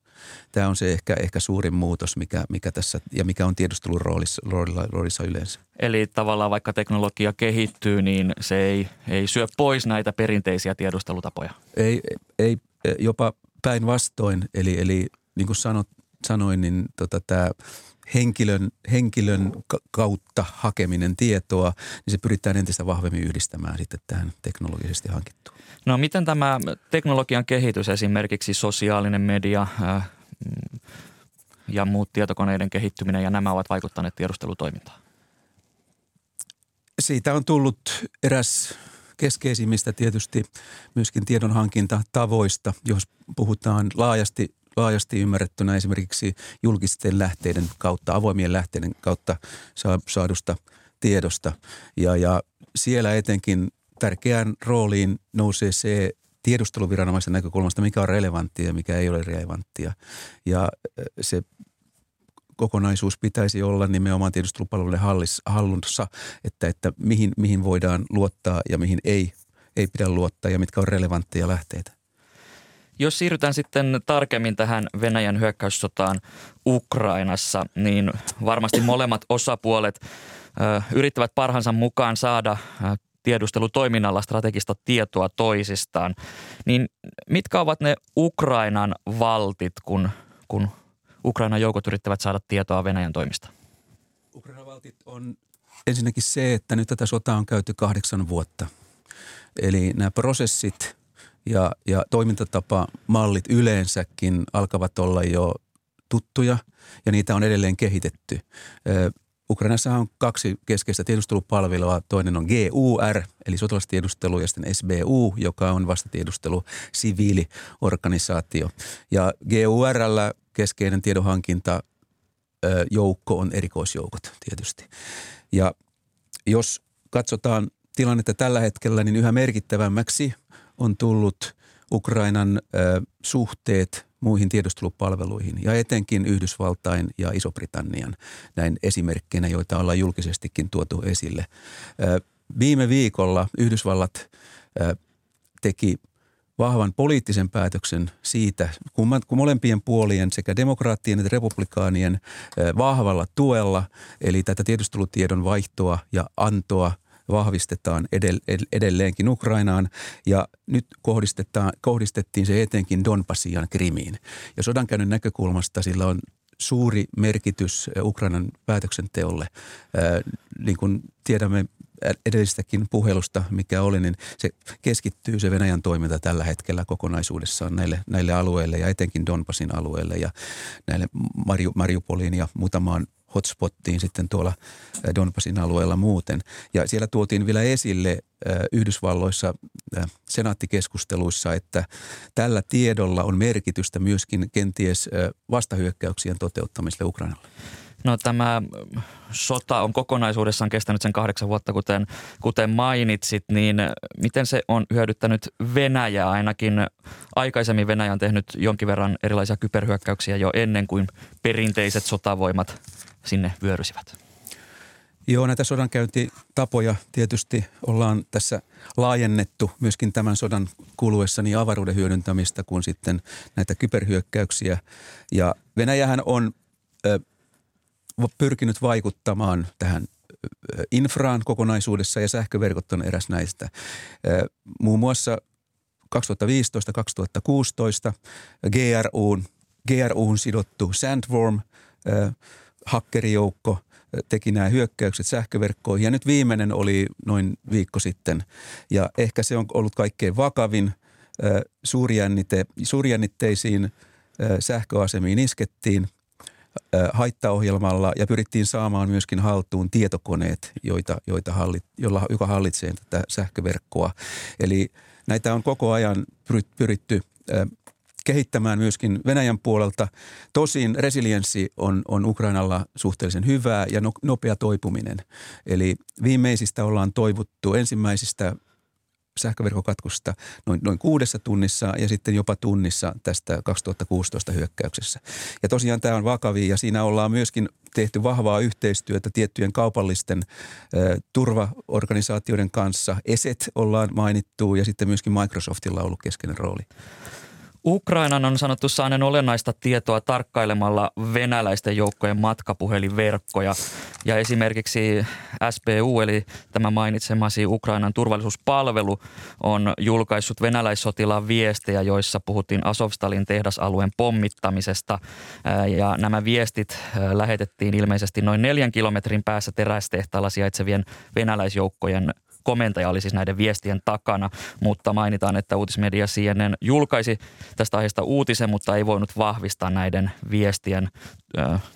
Tämä 0.52 0.68
on 0.68 0.76
se 0.76 0.92
ehkä, 0.92 1.14
ehkä 1.14 1.40
suurin 1.40 1.74
muutos, 1.74 2.16
mikä, 2.16 2.44
mikä 2.48 2.72
tässä 2.72 3.00
ja 3.12 3.24
mikä 3.24 3.46
on 3.46 3.54
tiedustelun 3.54 4.00
roolissa, 4.00 4.42
roolissa, 4.50 4.86
roolissa 4.90 5.24
yleensä. 5.24 5.60
Eli 5.78 6.06
tavallaan 6.06 6.50
vaikka 6.50 6.72
teknologia 6.72 7.32
kehittyy, 7.32 8.02
niin 8.02 8.32
se 8.40 8.56
ei, 8.56 8.88
ei 9.08 9.26
syö 9.26 9.46
pois 9.56 9.86
näitä 9.86 10.12
perinteisiä 10.12 10.74
tiedustelutapoja? 10.74 11.50
Ei, 11.76 12.00
ei 12.38 12.56
jopa 12.98 13.32
päinvastoin. 13.62 14.44
Eli, 14.54 14.80
eli 14.80 15.06
niin 15.34 15.46
kuin 15.46 15.56
sanot, 15.56 15.88
sanoin, 16.26 16.60
niin 16.60 16.84
tota, 16.96 17.20
tämä 17.26 17.50
henkilön, 18.14 18.68
henkilön 18.92 19.52
kautta 19.90 20.44
hakeminen 20.52 21.16
tietoa, 21.16 21.72
niin 22.06 22.12
se 22.12 22.18
pyritään 22.18 22.56
entistä 22.56 22.86
vahvemmin 22.86 23.22
yhdistämään 23.22 23.78
sitten 23.78 24.00
tähän 24.06 24.32
teknologisesti 24.42 25.08
hankittuun. 25.08 25.58
No 25.86 25.98
miten 25.98 26.24
tämä 26.24 26.60
teknologian 26.90 27.46
kehitys, 27.46 27.88
esimerkiksi 27.88 28.54
sosiaalinen 28.54 29.20
media 29.20 29.66
äh, 29.82 30.10
ja 31.68 31.84
muut 31.84 32.12
tietokoneiden 32.12 32.70
kehittyminen 32.70 33.22
ja 33.22 33.30
nämä 33.30 33.52
ovat 33.52 33.70
vaikuttaneet 33.70 34.14
tiedustelutoimintaan? 34.14 35.00
Siitä 36.98 37.34
on 37.34 37.44
tullut 37.44 37.80
eräs 38.22 38.74
keskeisimmistä 39.16 39.92
tietysti 39.92 40.44
myöskin 40.94 41.24
tiedonhankintatavoista, 41.24 42.72
jos 42.84 43.02
puhutaan 43.36 43.86
laajasti 43.94 44.54
laajasti 44.76 45.20
ymmärrettynä 45.20 45.76
esimerkiksi 45.76 46.34
julkisten 46.62 47.18
lähteiden 47.18 47.64
kautta, 47.78 48.14
avoimien 48.14 48.52
lähteiden 48.52 48.92
kautta 49.00 49.36
saadusta 50.08 50.56
tiedosta. 51.00 51.52
Ja, 51.96 52.16
ja 52.16 52.42
siellä 52.76 53.14
etenkin 53.14 53.68
tärkeään 53.98 54.54
rooliin 54.66 55.18
nousee 55.32 55.72
se 55.72 56.10
tiedusteluviranomaisen 56.46 57.32
näkökulmasta, 57.32 57.82
mikä 57.82 58.00
on 58.00 58.08
relevanttia 58.08 58.66
ja 58.66 58.72
mikä 58.72 58.96
ei 58.96 59.08
ole 59.08 59.22
relevanttia. 59.22 59.92
Ja 60.46 60.68
se 61.20 61.42
kokonaisuus 62.56 63.18
pitäisi 63.18 63.62
olla 63.62 63.86
nimenomaan 63.86 64.32
tiedustelupalveluiden 64.32 65.00
hallussa, 65.46 66.06
että, 66.44 66.68
että 66.68 66.92
mihin, 66.98 67.32
mihin 67.36 67.64
voidaan 67.64 68.04
luottaa 68.10 68.60
ja 68.68 68.78
mihin 68.78 68.98
ei, 69.04 69.32
ei 69.76 69.86
pidä 69.86 70.08
luottaa 70.08 70.50
ja 70.50 70.58
mitkä 70.58 70.80
on 70.80 70.88
relevantteja 70.88 71.48
lähteitä. 71.48 71.92
Jos 72.98 73.18
siirrytään 73.18 73.54
sitten 73.54 74.00
tarkemmin 74.06 74.56
tähän 74.56 74.86
Venäjän 75.00 75.40
hyökkäyssotaan 75.40 76.20
Ukrainassa, 76.66 77.66
niin 77.74 78.10
varmasti 78.44 78.80
molemmat 78.80 79.24
osapuolet 79.28 80.00
yrittävät 80.92 81.32
parhaansa 81.34 81.72
mukaan 81.72 82.16
saada 82.16 82.56
tiedustelutoiminnalla 83.26 84.22
strategista 84.22 84.74
tietoa 84.84 85.28
toisistaan. 85.28 86.14
Niin 86.66 86.86
mitkä 87.30 87.60
ovat 87.60 87.80
ne 87.80 87.94
Ukrainan 88.16 88.94
valtit, 89.18 89.72
kun, 89.84 90.10
kun 90.48 90.68
Ukrainan 91.24 91.60
joukot 91.60 91.86
yrittävät 91.86 92.20
saada 92.20 92.40
tietoa 92.48 92.84
Venäjän 92.84 93.12
toimista? 93.12 93.48
Ukrainan 94.34 94.66
valtit 94.66 94.94
on 95.06 95.36
ensinnäkin 95.86 96.22
se, 96.22 96.54
että 96.54 96.76
nyt 96.76 96.88
tätä 96.88 97.06
sotaa 97.06 97.36
on 97.36 97.46
käyty 97.46 97.74
kahdeksan 97.76 98.28
vuotta. 98.28 98.66
Eli 99.62 99.92
nämä 99.96 100.10
prosessit 100.10 100.96
ja, 101.46 101.72
ja 101.88 102.04
toimintatapamallit 102.10 103.44
yleensäkin 103.50 104.44
alkavat 104.52 104.98
olla 104.98 105.22
jo 105.22 105.54
tuttuja 106.08 106.58
ja 107.06 107.12
niitä 107.12 107.34
on 107.34 107.42
edelleen 107.42 107.76
kehitetty. 107.76 108.40
Ukrainassa 109.50 109.94
on 109.94 110.06
kaksi 110.18 110.60
keskeistä 110.66 111.04
tiedustelupalvelua. 111.04 112.02
Toinen 112.08 112.36
on 112.36 112.46
GUR, 112.46 113.22
eli 113.46 113.58
sotilastiedustelu, 113.58 114.40
ja 114.40 114.48
sitten 114.48 114.74
SBU, 114.74 115.34
joka 115.36 115.72
on 115.72 115.86
vastatiedustelu 115.86 116.62
siviiliorganisaatio. 116.92 118.70
Ja 119.10 119.32
GURllä 119.50 120.32
keskeinen 120.52 121.02
tiedonhankinta 121.02 121.82
joukko 122.90 123.38
on 123.38 123.52
erikoisjoukot 123.52 124.32
tietysti. 124.44 124.88
Ja 125.52 125.72
jos 126.46 126.82
katsotaan 127.10 127.70
tilannetta 127.96 128.34
tällä 128.34 128.60
hetkellä, 128.60 129.04
niin 129.04 129.16
yhä 129.16 129.32
merkittävämmäksi 129.32 130.34
on 130.78 130.96
tullut 130.96 131.56
Ukrainan 131.92 132.60
suhteet 133.22 134.05
muihin 134.20 134.48
tiedustelupalveluihin 134.48 135.62
ja 135.62 135.74
etenkin 135.74 136.26
Yhdysvaltain 136.26 137.10
ja 137.18 137.30
Iso-Britannian 137.34 138.16
näin 138.56 138.76
esimerkkeinä, 138.82 139.48
joita 139.48 139.78
ollaan 139.78 139.98
julkisestikin 139.98 140.70
tuotu 140.70 141.02
esille. 141.02 141.46
Viime 142.58 142.88
viikolla 142.88 143.48
Yhdysvallat 143.58 144.30
teki 145.62 145.96
vahvan 146.58 146.92
poliittisen 146.94 147.50
päätöksen 147.50 148.10
siitä, 148.22 148.68
kun, 148.92 149.08
molempien 149.36 149.82
puolien 149.82 150.32
sekä 150.32 150.56
demokraattien 150.56 151.18
että 151.18 151.28
republikaanien 151.32 152.20
vahvalla 152.76 153.26
tuella, 153.34 153.82
eli 154.20 154.42
tätä 154.42 154.64
tiedustelutiedon 154.64 155.44
vaihtoa 155.44 155.98
ja 156.12 156.30
antoa– 156.36 156.92
vahvistetaan 157.28 158.08
edelleenkin 158.72 159.28
Ukrainaan 159.28 159.88
ja 160.26 160.48
nyt 160.66 160.86
kohdistetaan, 161.02 161.72
kohdistettiin 161.80 162.46
se 162.46 162.62
etenkin 162.62 163.04
Donbassiin 163.04 163.52
ja 163.52 163.66
Krimiin. 163.66 164.16
Ja 164.56 164.62
sodankäynnin 164.62 165.08
näkökulmasta 165.08 165.82
sillä 165.82 166.06
on 166.06 166.18
suuri 166.58 167.04
merkitys 167.16 167.90
Ukrainan 168.02 168.48
päätöksenteolle. 168.66 169.46
Niin 170.58 170.76
kuin 170.76 171.00
tiedämme 171.24 171.64
edellistäkin 172.26 172.86
puhelusta, 172.90 173.44
mikä 173.50 173.82
oli, 173.82 174.00
niin 174.00 174.14
se 174.38 174.48
keskittyy 174.82 175.40
se 175.40 175.50
Venäjän 175.50 175.82
toiminta 175.82 176.18
tällä 176.18 176.44
hetkellä 176.44 176.84
kokonaisuudessaan 176.84 177.76
näille, 177.76 178.00
näille 178.06 178.32
alueille 178.32 178.78
ja 178.78 178.88
etenkin 178.88 179.26
Donbasin 179.26 179.74
alueelle 179.74 180.16
ja 180.16 180.30
näille 180.86 181.06
Mariupoliin 181.74 182.34
ja 182.34 182.48
muutamaan 182.54 183.06
hotspottiin 183.36 184.00
sitten 184.00 184.28
tuolla 184.28 184.52
Donbasin 185.14 185.58
alueella 185.58 185.96
muuten. 185.96 186.40
Ja 186.74 186.88
siellä 186.88 187.06
tuotiin 187.06 187.46
vielä 187.46 187.62
esille 187.62 188.18
Yhdysvalloissa 188.72 189.54
senaattikeskusteluissa, 190.28 191.54
että 191.54 191.84
tällä 192.34 192.62
tiedolla 192.68 193.22
on 193.22 193.38
merkitystä 193.38 193.98
myöskin 193.98 194.50
kenties 194.52 195.10
vastahyökkäyksien 195.50 196.38
toteuttamiselle 196.38 197.08
Ukrainalle. 197.08 197.48
No 198.04 198.16
tämä 198.16 198.62
sota 199.30 199.80
on 199.80 199.92
kokonaisuudessaan 199.92 200.68
kestänyt 200.68 201.02
sen 201.02 201.12
kahdeksan 201.12 201.48
vuotta, 201.48 201.72
kuten, 201.72 202.06
kuten 202.40 202.70
mainitsit, 202.70 203.44
niin 203.52 203.76
miten 204.22 204.46
se 204.46 204.62
on 204.68 204.86
hyödyttänyt 204.94 205.48
Venäjää? 205.74 206.30
Ainakin 206.30 206.86
aikaisemmin 207.36 207.86
Venäjä 207.86 208.12
on 208.12 208.18
tehnyt 208.18 208.44
jonkin 208.56 208.88
verran 208.88 209.16
erilaisia 209.22 209.56
kyberhyökkäyksiä 209.56 210.36
jo 210.36 210.50
ennen 210.54 210.86
kuin 210.86 211.06
perinteiset 211.42 212.04
sotavoimat 212.04 212.80
sinne 213.26 213.52
vyörysivät? 213.62 214.26
Joo, 215.28 215.46
näitä 215.46 215.64
sodankäyntitapoja 215.64 216.94
tietysti 217.12 217.64
ollaan 217.86 218.24
tässä 218.30 218.62
laajennettu 218.96 219.70
myöskin 219.80 220.12
tämän 220.12 220.36
sodan 220.36 220.68
kuluessa 220.96 221.42
niin 221.42 221.58
avaruuden 221.58 221.94
hyödyntämistä 221.94 222.62
kuin 222.62 222.82
sitten 222.82 223.22
näitä 223.56 223.74
kyberhyökkäyksiä. 223.74 224.78
Ja 225.32 225.54
Venäjähän 225.76 226.22
on 226.26 226.52
ö, 227.06 227.20
pyrkinyt 228.38 228.82
vaikuttamaan 228.82 229.66
tähän 229.78 230.06
infraan 230.90 231.40
kokonaisuudessa 231.44 232.20
ja 232.20 232.28
sähköverkot 232.28 232.92
on 232.92 233.02
eräs 233.02 233.28
näistä. 233.28 233.68
Muun 234.80 235.00
muassa 235.00 235.38
2015-2016 236.16 236.18
GRUun, 238.70 239.44
GRUun 239.88 240.38
sidottu 240.38 240.92
Sandworm– 240.92 241.60
hakkerijoukko 242.86 243.78
teki 244.28 244.52
nämä 244.52 244.68
hyökkäykset 244.68 245.26
sähköverkkoihin. 245.26 246.04
Ja 246.04 246.10
nyt 246.10 246.26
viimeinen 246.26 246.72
oli 246.72 247.06
noin 247.26 247.54
viikko 247.70 247.98
sitten. 247.98 248.42
Ja 248.90 249.10
ehkä 249.18 249.42
se 249.42 249.56
on 249.56 249.66
ollut 249.74 249.94
kaikkein 249.94 250.36
vakavin. 250.36 250.92
Suurjännite, 251.84 252.64
suurjännitteisiin 252.82 253.92
sähköasemiin 254.60 255.38
iskettiin 255.38 256.08
haittaohjelmalla 257.12 258.12
ja 258.16 258.26
pyrittiin 258.26 258.66
saamaan 258.66 259.08
myöskin 259.08 259.38
haltuun 259.38 259.90
tietokoneet, 259.90 260.72
joita, 260.82 261.18
joita 261.26 261.52
hallit, 261.52 261.84
jolla, 261.98 262.26
joka 262.30 262.46
hallitsee 262.46 262.92
tätä 263.10 263.24
sähköverkkoa. 263.28 264.10
Eli 264.60 264.92
näitä 265.28 265.54
on 265.54 265.62
koko 265.62 265.92
ajan 265.92 266.24
pyritty 266.78 267.20
kehittämään 268.26 268.78
myöskin 268.78 269.20
Venäjän 269.26 269.58
puolelta. 269.58 270.08
Tosin 270.52 270.94
resilienssi 270.94 271.70
on, 271.76 272.02
on 272.08 272.24
Ukrainalla 272.24 272.86
suhteellisen 272.96 273.46
hyvää 273.46 273.86
ja 273.90 274.00
no, 274.00 274.12
nopea 274.22 274.56
toipuminen. 274.56 275.16
Eli 275.66 275.96
viimeisistä 276.22 276.84
ollaan 276.84 277.12
toivuttu 277.12 277.74
ensimmäisistä 277.74 278.56
sähköverkokatkosta 279.40 280.34
noin, 280.66 280.80
noin 280.84 280.98
kuudessa 280.98 281.38
tunnissa 281.38 281.92
ja 281.98 282.08
sitten 282.08 282.34
jopa 282.34 282.56
tunnissa 282.56 283.14
tästä 283.22 283.60
2016 283.64 284.52
hyökkäyksessä. 284.52 285.20
Ja 285.62 285.68
tosiaan 285.68 286.00
tämä 286.00 286.16
on 286.16 286.24
vakavi 286.24 286.68
ja 286.68 286.76
siinä 286.76 287.04
ollaan 287.04 287.30
myöskin 287.30 287.68
tehty 287.94 288.22
vahvaa 288.22 288.60
yhteistyötä 288.60 289.30
tiettyjen 289.32 289.72
kaupallisten 289.72 290.42
ö, 290.94 291.18
turvaorganisaatioiden 291.32 292.70
kanssa. 292.70 293.16
ESET 293.24 293.68
ollaan 293.74 294.08
mainittu 294.14 294.74
ja 294.74 294.84
sitten 294.84 295.08
myöskin 295.08 295.32
Microsoftilla 295.32 296.00
on 296.00 296.06
ollut 296.06 296.22
keskeinen 296.22 296.58
rooli. 296.58 296.82
Ukrainan 297.86 298.44
on 298.44 298.58
sanottu 298.58 298.88
saaneen 298.88 299.22
olennaista 299.22 299.72
tietoa 299.80 300.20
tarkkailemalla 300.20 301.10
venäläisten 301.34 301.96
joukkojen 301.96 302.40
matkapuhelinverkkoja. 302.40 303.74
Ja 304.24 304.36
esimerkiksi 304.36 305.26
SPU, 305.70 306.20
eli 306.20 306.44
tämä 306.72 306.90
mainitsemasi 306.90 307.66
Ukrainan 307.66 308.12
turvallisuuspalvelu, 308.12 309.18
on 309.62 309.94
julkaissut 309.98 310.62
venäläissotilaan 310.62 311.48
viestejä, 311.48 312.02
joissa 312.02 312.40
puhuttiin 312.40 312.86
Asovstalin 312.86 313.44
tehdasalueen 313.44 314.10
pommittamisesta. 314.16 315.18
Ja 315.96 316.16
nämä 316.18 316.44
viestit 316.44 316.98
lähetettiin 317.32 317.94
ilmeisesti 317.94 318.42
noin 318.42 318.62
neljän 318.62 318.92
kilometrin 318.92 319.44
päässä 319.44 319.72
terästehtaalla 319.72 320.50
sijaitsevien 320.50 321.04
venäläisjoukkojen 321.36 322.34
komentaja 322.66 323.08
oli 323.08 323.20
siis 323.20 323.34
näiden 323.34 323.56
viestien 323.56 324.00
takana, 324.04 324.50
mutta 324.80 325.12
mainitaan, 325.12 325.56
että 325.56 325.76
uutismedia 325.76 326.26
CNN 326.26 326.74
julkaisi 326.80 327.38
tästä 327.76 327.96
aiheesta 327.96 328.22
uutisen, 328.22 328.70
mutta 328.70 328.96
ei 328.96 329.06
voinut 329.06 329.38
vahvistaa 329.38 329.90
näiden 329.90 330.30
viestien 330.50 331.08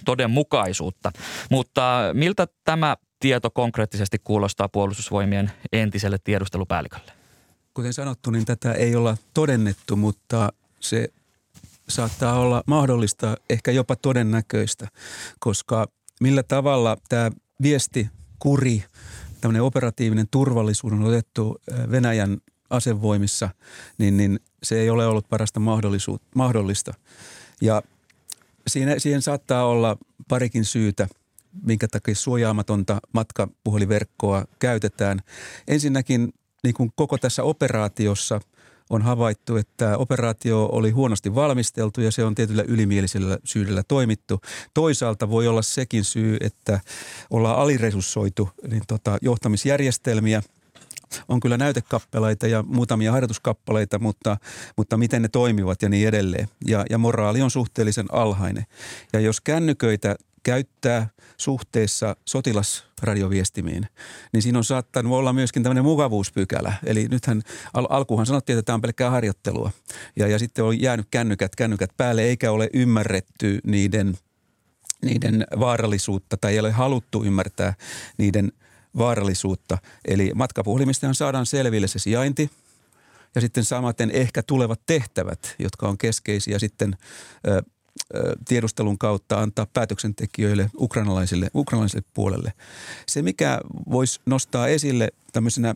todenmukaisuutta. 0.04 1.12
Mutta 1.50 2.00
miltä 2.12 2.46
tämä 2.64 2.96
tieto 3.20 3.50
konkreettisesti 3.50 4.18
kuulostaa 4.24 4.68
puolustusvoimien 4.68 5.52
entiselle 5.72 6.18
tiedustelupäällikölle? 6.24 7.12
Kuten 7.74 7.92
sanottu, 7.92 8.30
niin 8.30 8.44
tätä 8.44 8.72
ei 8.72 8.96
olla 8.96 9.16
todennettu, 9.34 9.96
mutta 9.96 10.52
se 10.80 11.08
saattaa 11.88 12.38
olla 12.38 12.62
mahdollista, 12.66 13.36
ehkä 13.50 13.70
jopa 13.70 13.96
todennäköistä, 13.96 14.88
koska 15.38 15.86
millä 16.20 16.42
tavalla 16.42 16.96
tämä 17.08 17.30
viesti 17.62 18.08
kuri 18.38 18.84
tämmöinen 19.40 19.62
operatiivinen 19.62 20.28
turvallisuus 20.30 20.92
on 20.92 21.02
otettu 21.02 21.60
Venäjän 21.90 22.38
asevoimissa, 22.70 23.48
niin, 23.98 24.16
niin 24.16 24.40
se 24.62 24.80
ei 24.80 24.90
ole 24.90 25.06
ollut 25.06 25.28
parasta 25.28 25.60
mahdollista. 26.34 26.94
Ja 27.60 27.82
siinä, 28.66 28.98
siihen 28.98 29.22
saattaa 29.22 29.64
olla 29.64 29.96
parikin 30.28 30.64
syytä, 30.64 31.08
minkä 31.62 31.88
takia 31.88 32.14
suojaamatonta 32.14 33.00
matkapuheliverkkoa 33.12 34.44
käytetään. 34.58 35.18
Ensinnäkin 35.68 36.34
niin 36.64 36.74
kuin 36.74 36.92
koko 36.94 37.18
tässä 37.18 37.42
operaatiossa 37.42 38.40
on 38.90 39.02
havaittu, 39.02 39.56
että 39.56 39.96
operaatio 39.96 40.68
oli 40.72 40.90
huonosti 40.90 41.34
valmisteltu 41.34 42.00
ja 42.00 42.10
se 42.10 42.24
on 42.24 42.34
tietyllä 42.34 42.64
ylimielisellä 42.68 43.38
syydellä 43.44 43.82
toimittu. 43.88 44.40
Toisaalta 44.74 45.30
voi 45.30 45.48
olla 45.48 45.62
sekin 45.62 46.04
syy, 46.04 46.36
että 46.40 46.80
ollaan 47.30 47.58
aliresurssoitu 47.58 48.48
niin 48.70 48.82
tota, 48.88 49.18
johtamisjärjestelmiä– 49.22 50.42
on 51.28 51.40
kyllä 51.40 51.56
näytekappaleita 51.56 52.46
ja 52.46 52.62
muutamia 52.62 53.12
harjoituskappaleita, 53.12 53.98
mutta, 53.98 54.36
mutta 54.76 54.96
miten 54.96 55.22
ne 55.22 55.28
toimivat 55.28 55.82
ja 55.82 55.88
niin 55.88 56.08
edelleen. 56.08 56.48
Ja, 56.66 56.84
ja 56.90 56.98
moraali 56.98 57.42
on 57.42 57.50
suhteellisen 57.50 58.06
alhainen. 58.12 58.66
Ja 59.12 59.20
jos 59.20 59.40
kännyköitä 59.40 60.16
käyttää 60.42 61.08
suhteessa 61.36 62.16
sotilasradioviestimiin, 62.24 63.86
niin 64.32 64.42
siinä 64.42 64.58
on 64.58 64.64
saattanut 64.64 65.12
olla 65.12 65.32
myöskin 65.32 65.62
tämmöinen 65.62 65.84
mukavuuspykälä. 65.84 66.72
Eli 66.86 67.08
nythän 67.08 67.42
al- 67.74 67.86
alkuhan 67.90 68.26
sanottiin, 68.26 68.58
että 68.58 68.66
tämä 68.66 68.74
on 68.74 68.80
pelkkää 68.80 69.10
harjoittelua. 69.10 69.70
Ja, 70.16 70.28
ja 70.28 70.38
sitten 70.38 70.64
on 70.64 70.80
jäänyt 70.80 71.06
kännykät, 71.10 71.56
kännykät 71.56 71.90
päälle, 71.96 72.22
eikä 72.22 72.52
ole 72.52 72.70
ymmärretty 72.74 73.60
niiden, 73.66 74.18
niiden 75.02 75.46
vaarallisuutta 75.60 76.36
tai 76.36 76.52
ei 76.52 76.60
ole 76.60 76.70
haluttu 76.70 77.24
ymmärtää 77.24 77.74
niiden 78.18 78.52
vaarallisuutta. 78.98 79.78
Eli 80.04 80.32
matkapuhelimistahan 80.34 81.14
saadaan 81.14 81.46
selville 81.46 81.88
se 81.88 81.98
sijainti, 81.98 82.50
ja 83.34 83.40
sitten 83.40 83.64
samaten 83.64 84.10
ehkä 84.10 84.42
tulevat 84.42 84.80
tehtävät, 84.86 85.54
jotka 85.58 85.88
on 85.88 85.98
keskeisiä 85.98 86.58
sitten 86.58 86.96
tiedustelun 88.48 88.98
kautta 88.98 89.40
antaa 89.40 89.66
päätöksentekijöille, 89.66 90.70
ukrainalaisille, 90.78 91.50
ukrainalaisille 91.54 92.04
puolelle. 92.14 92.52
Se, 93.06 93.22
mikä 93.22 93.60
voisi 93.90 94.20
nostaa 94.26 94.68
esille 94.68 95.08
tämmöisenä 95.32 95.74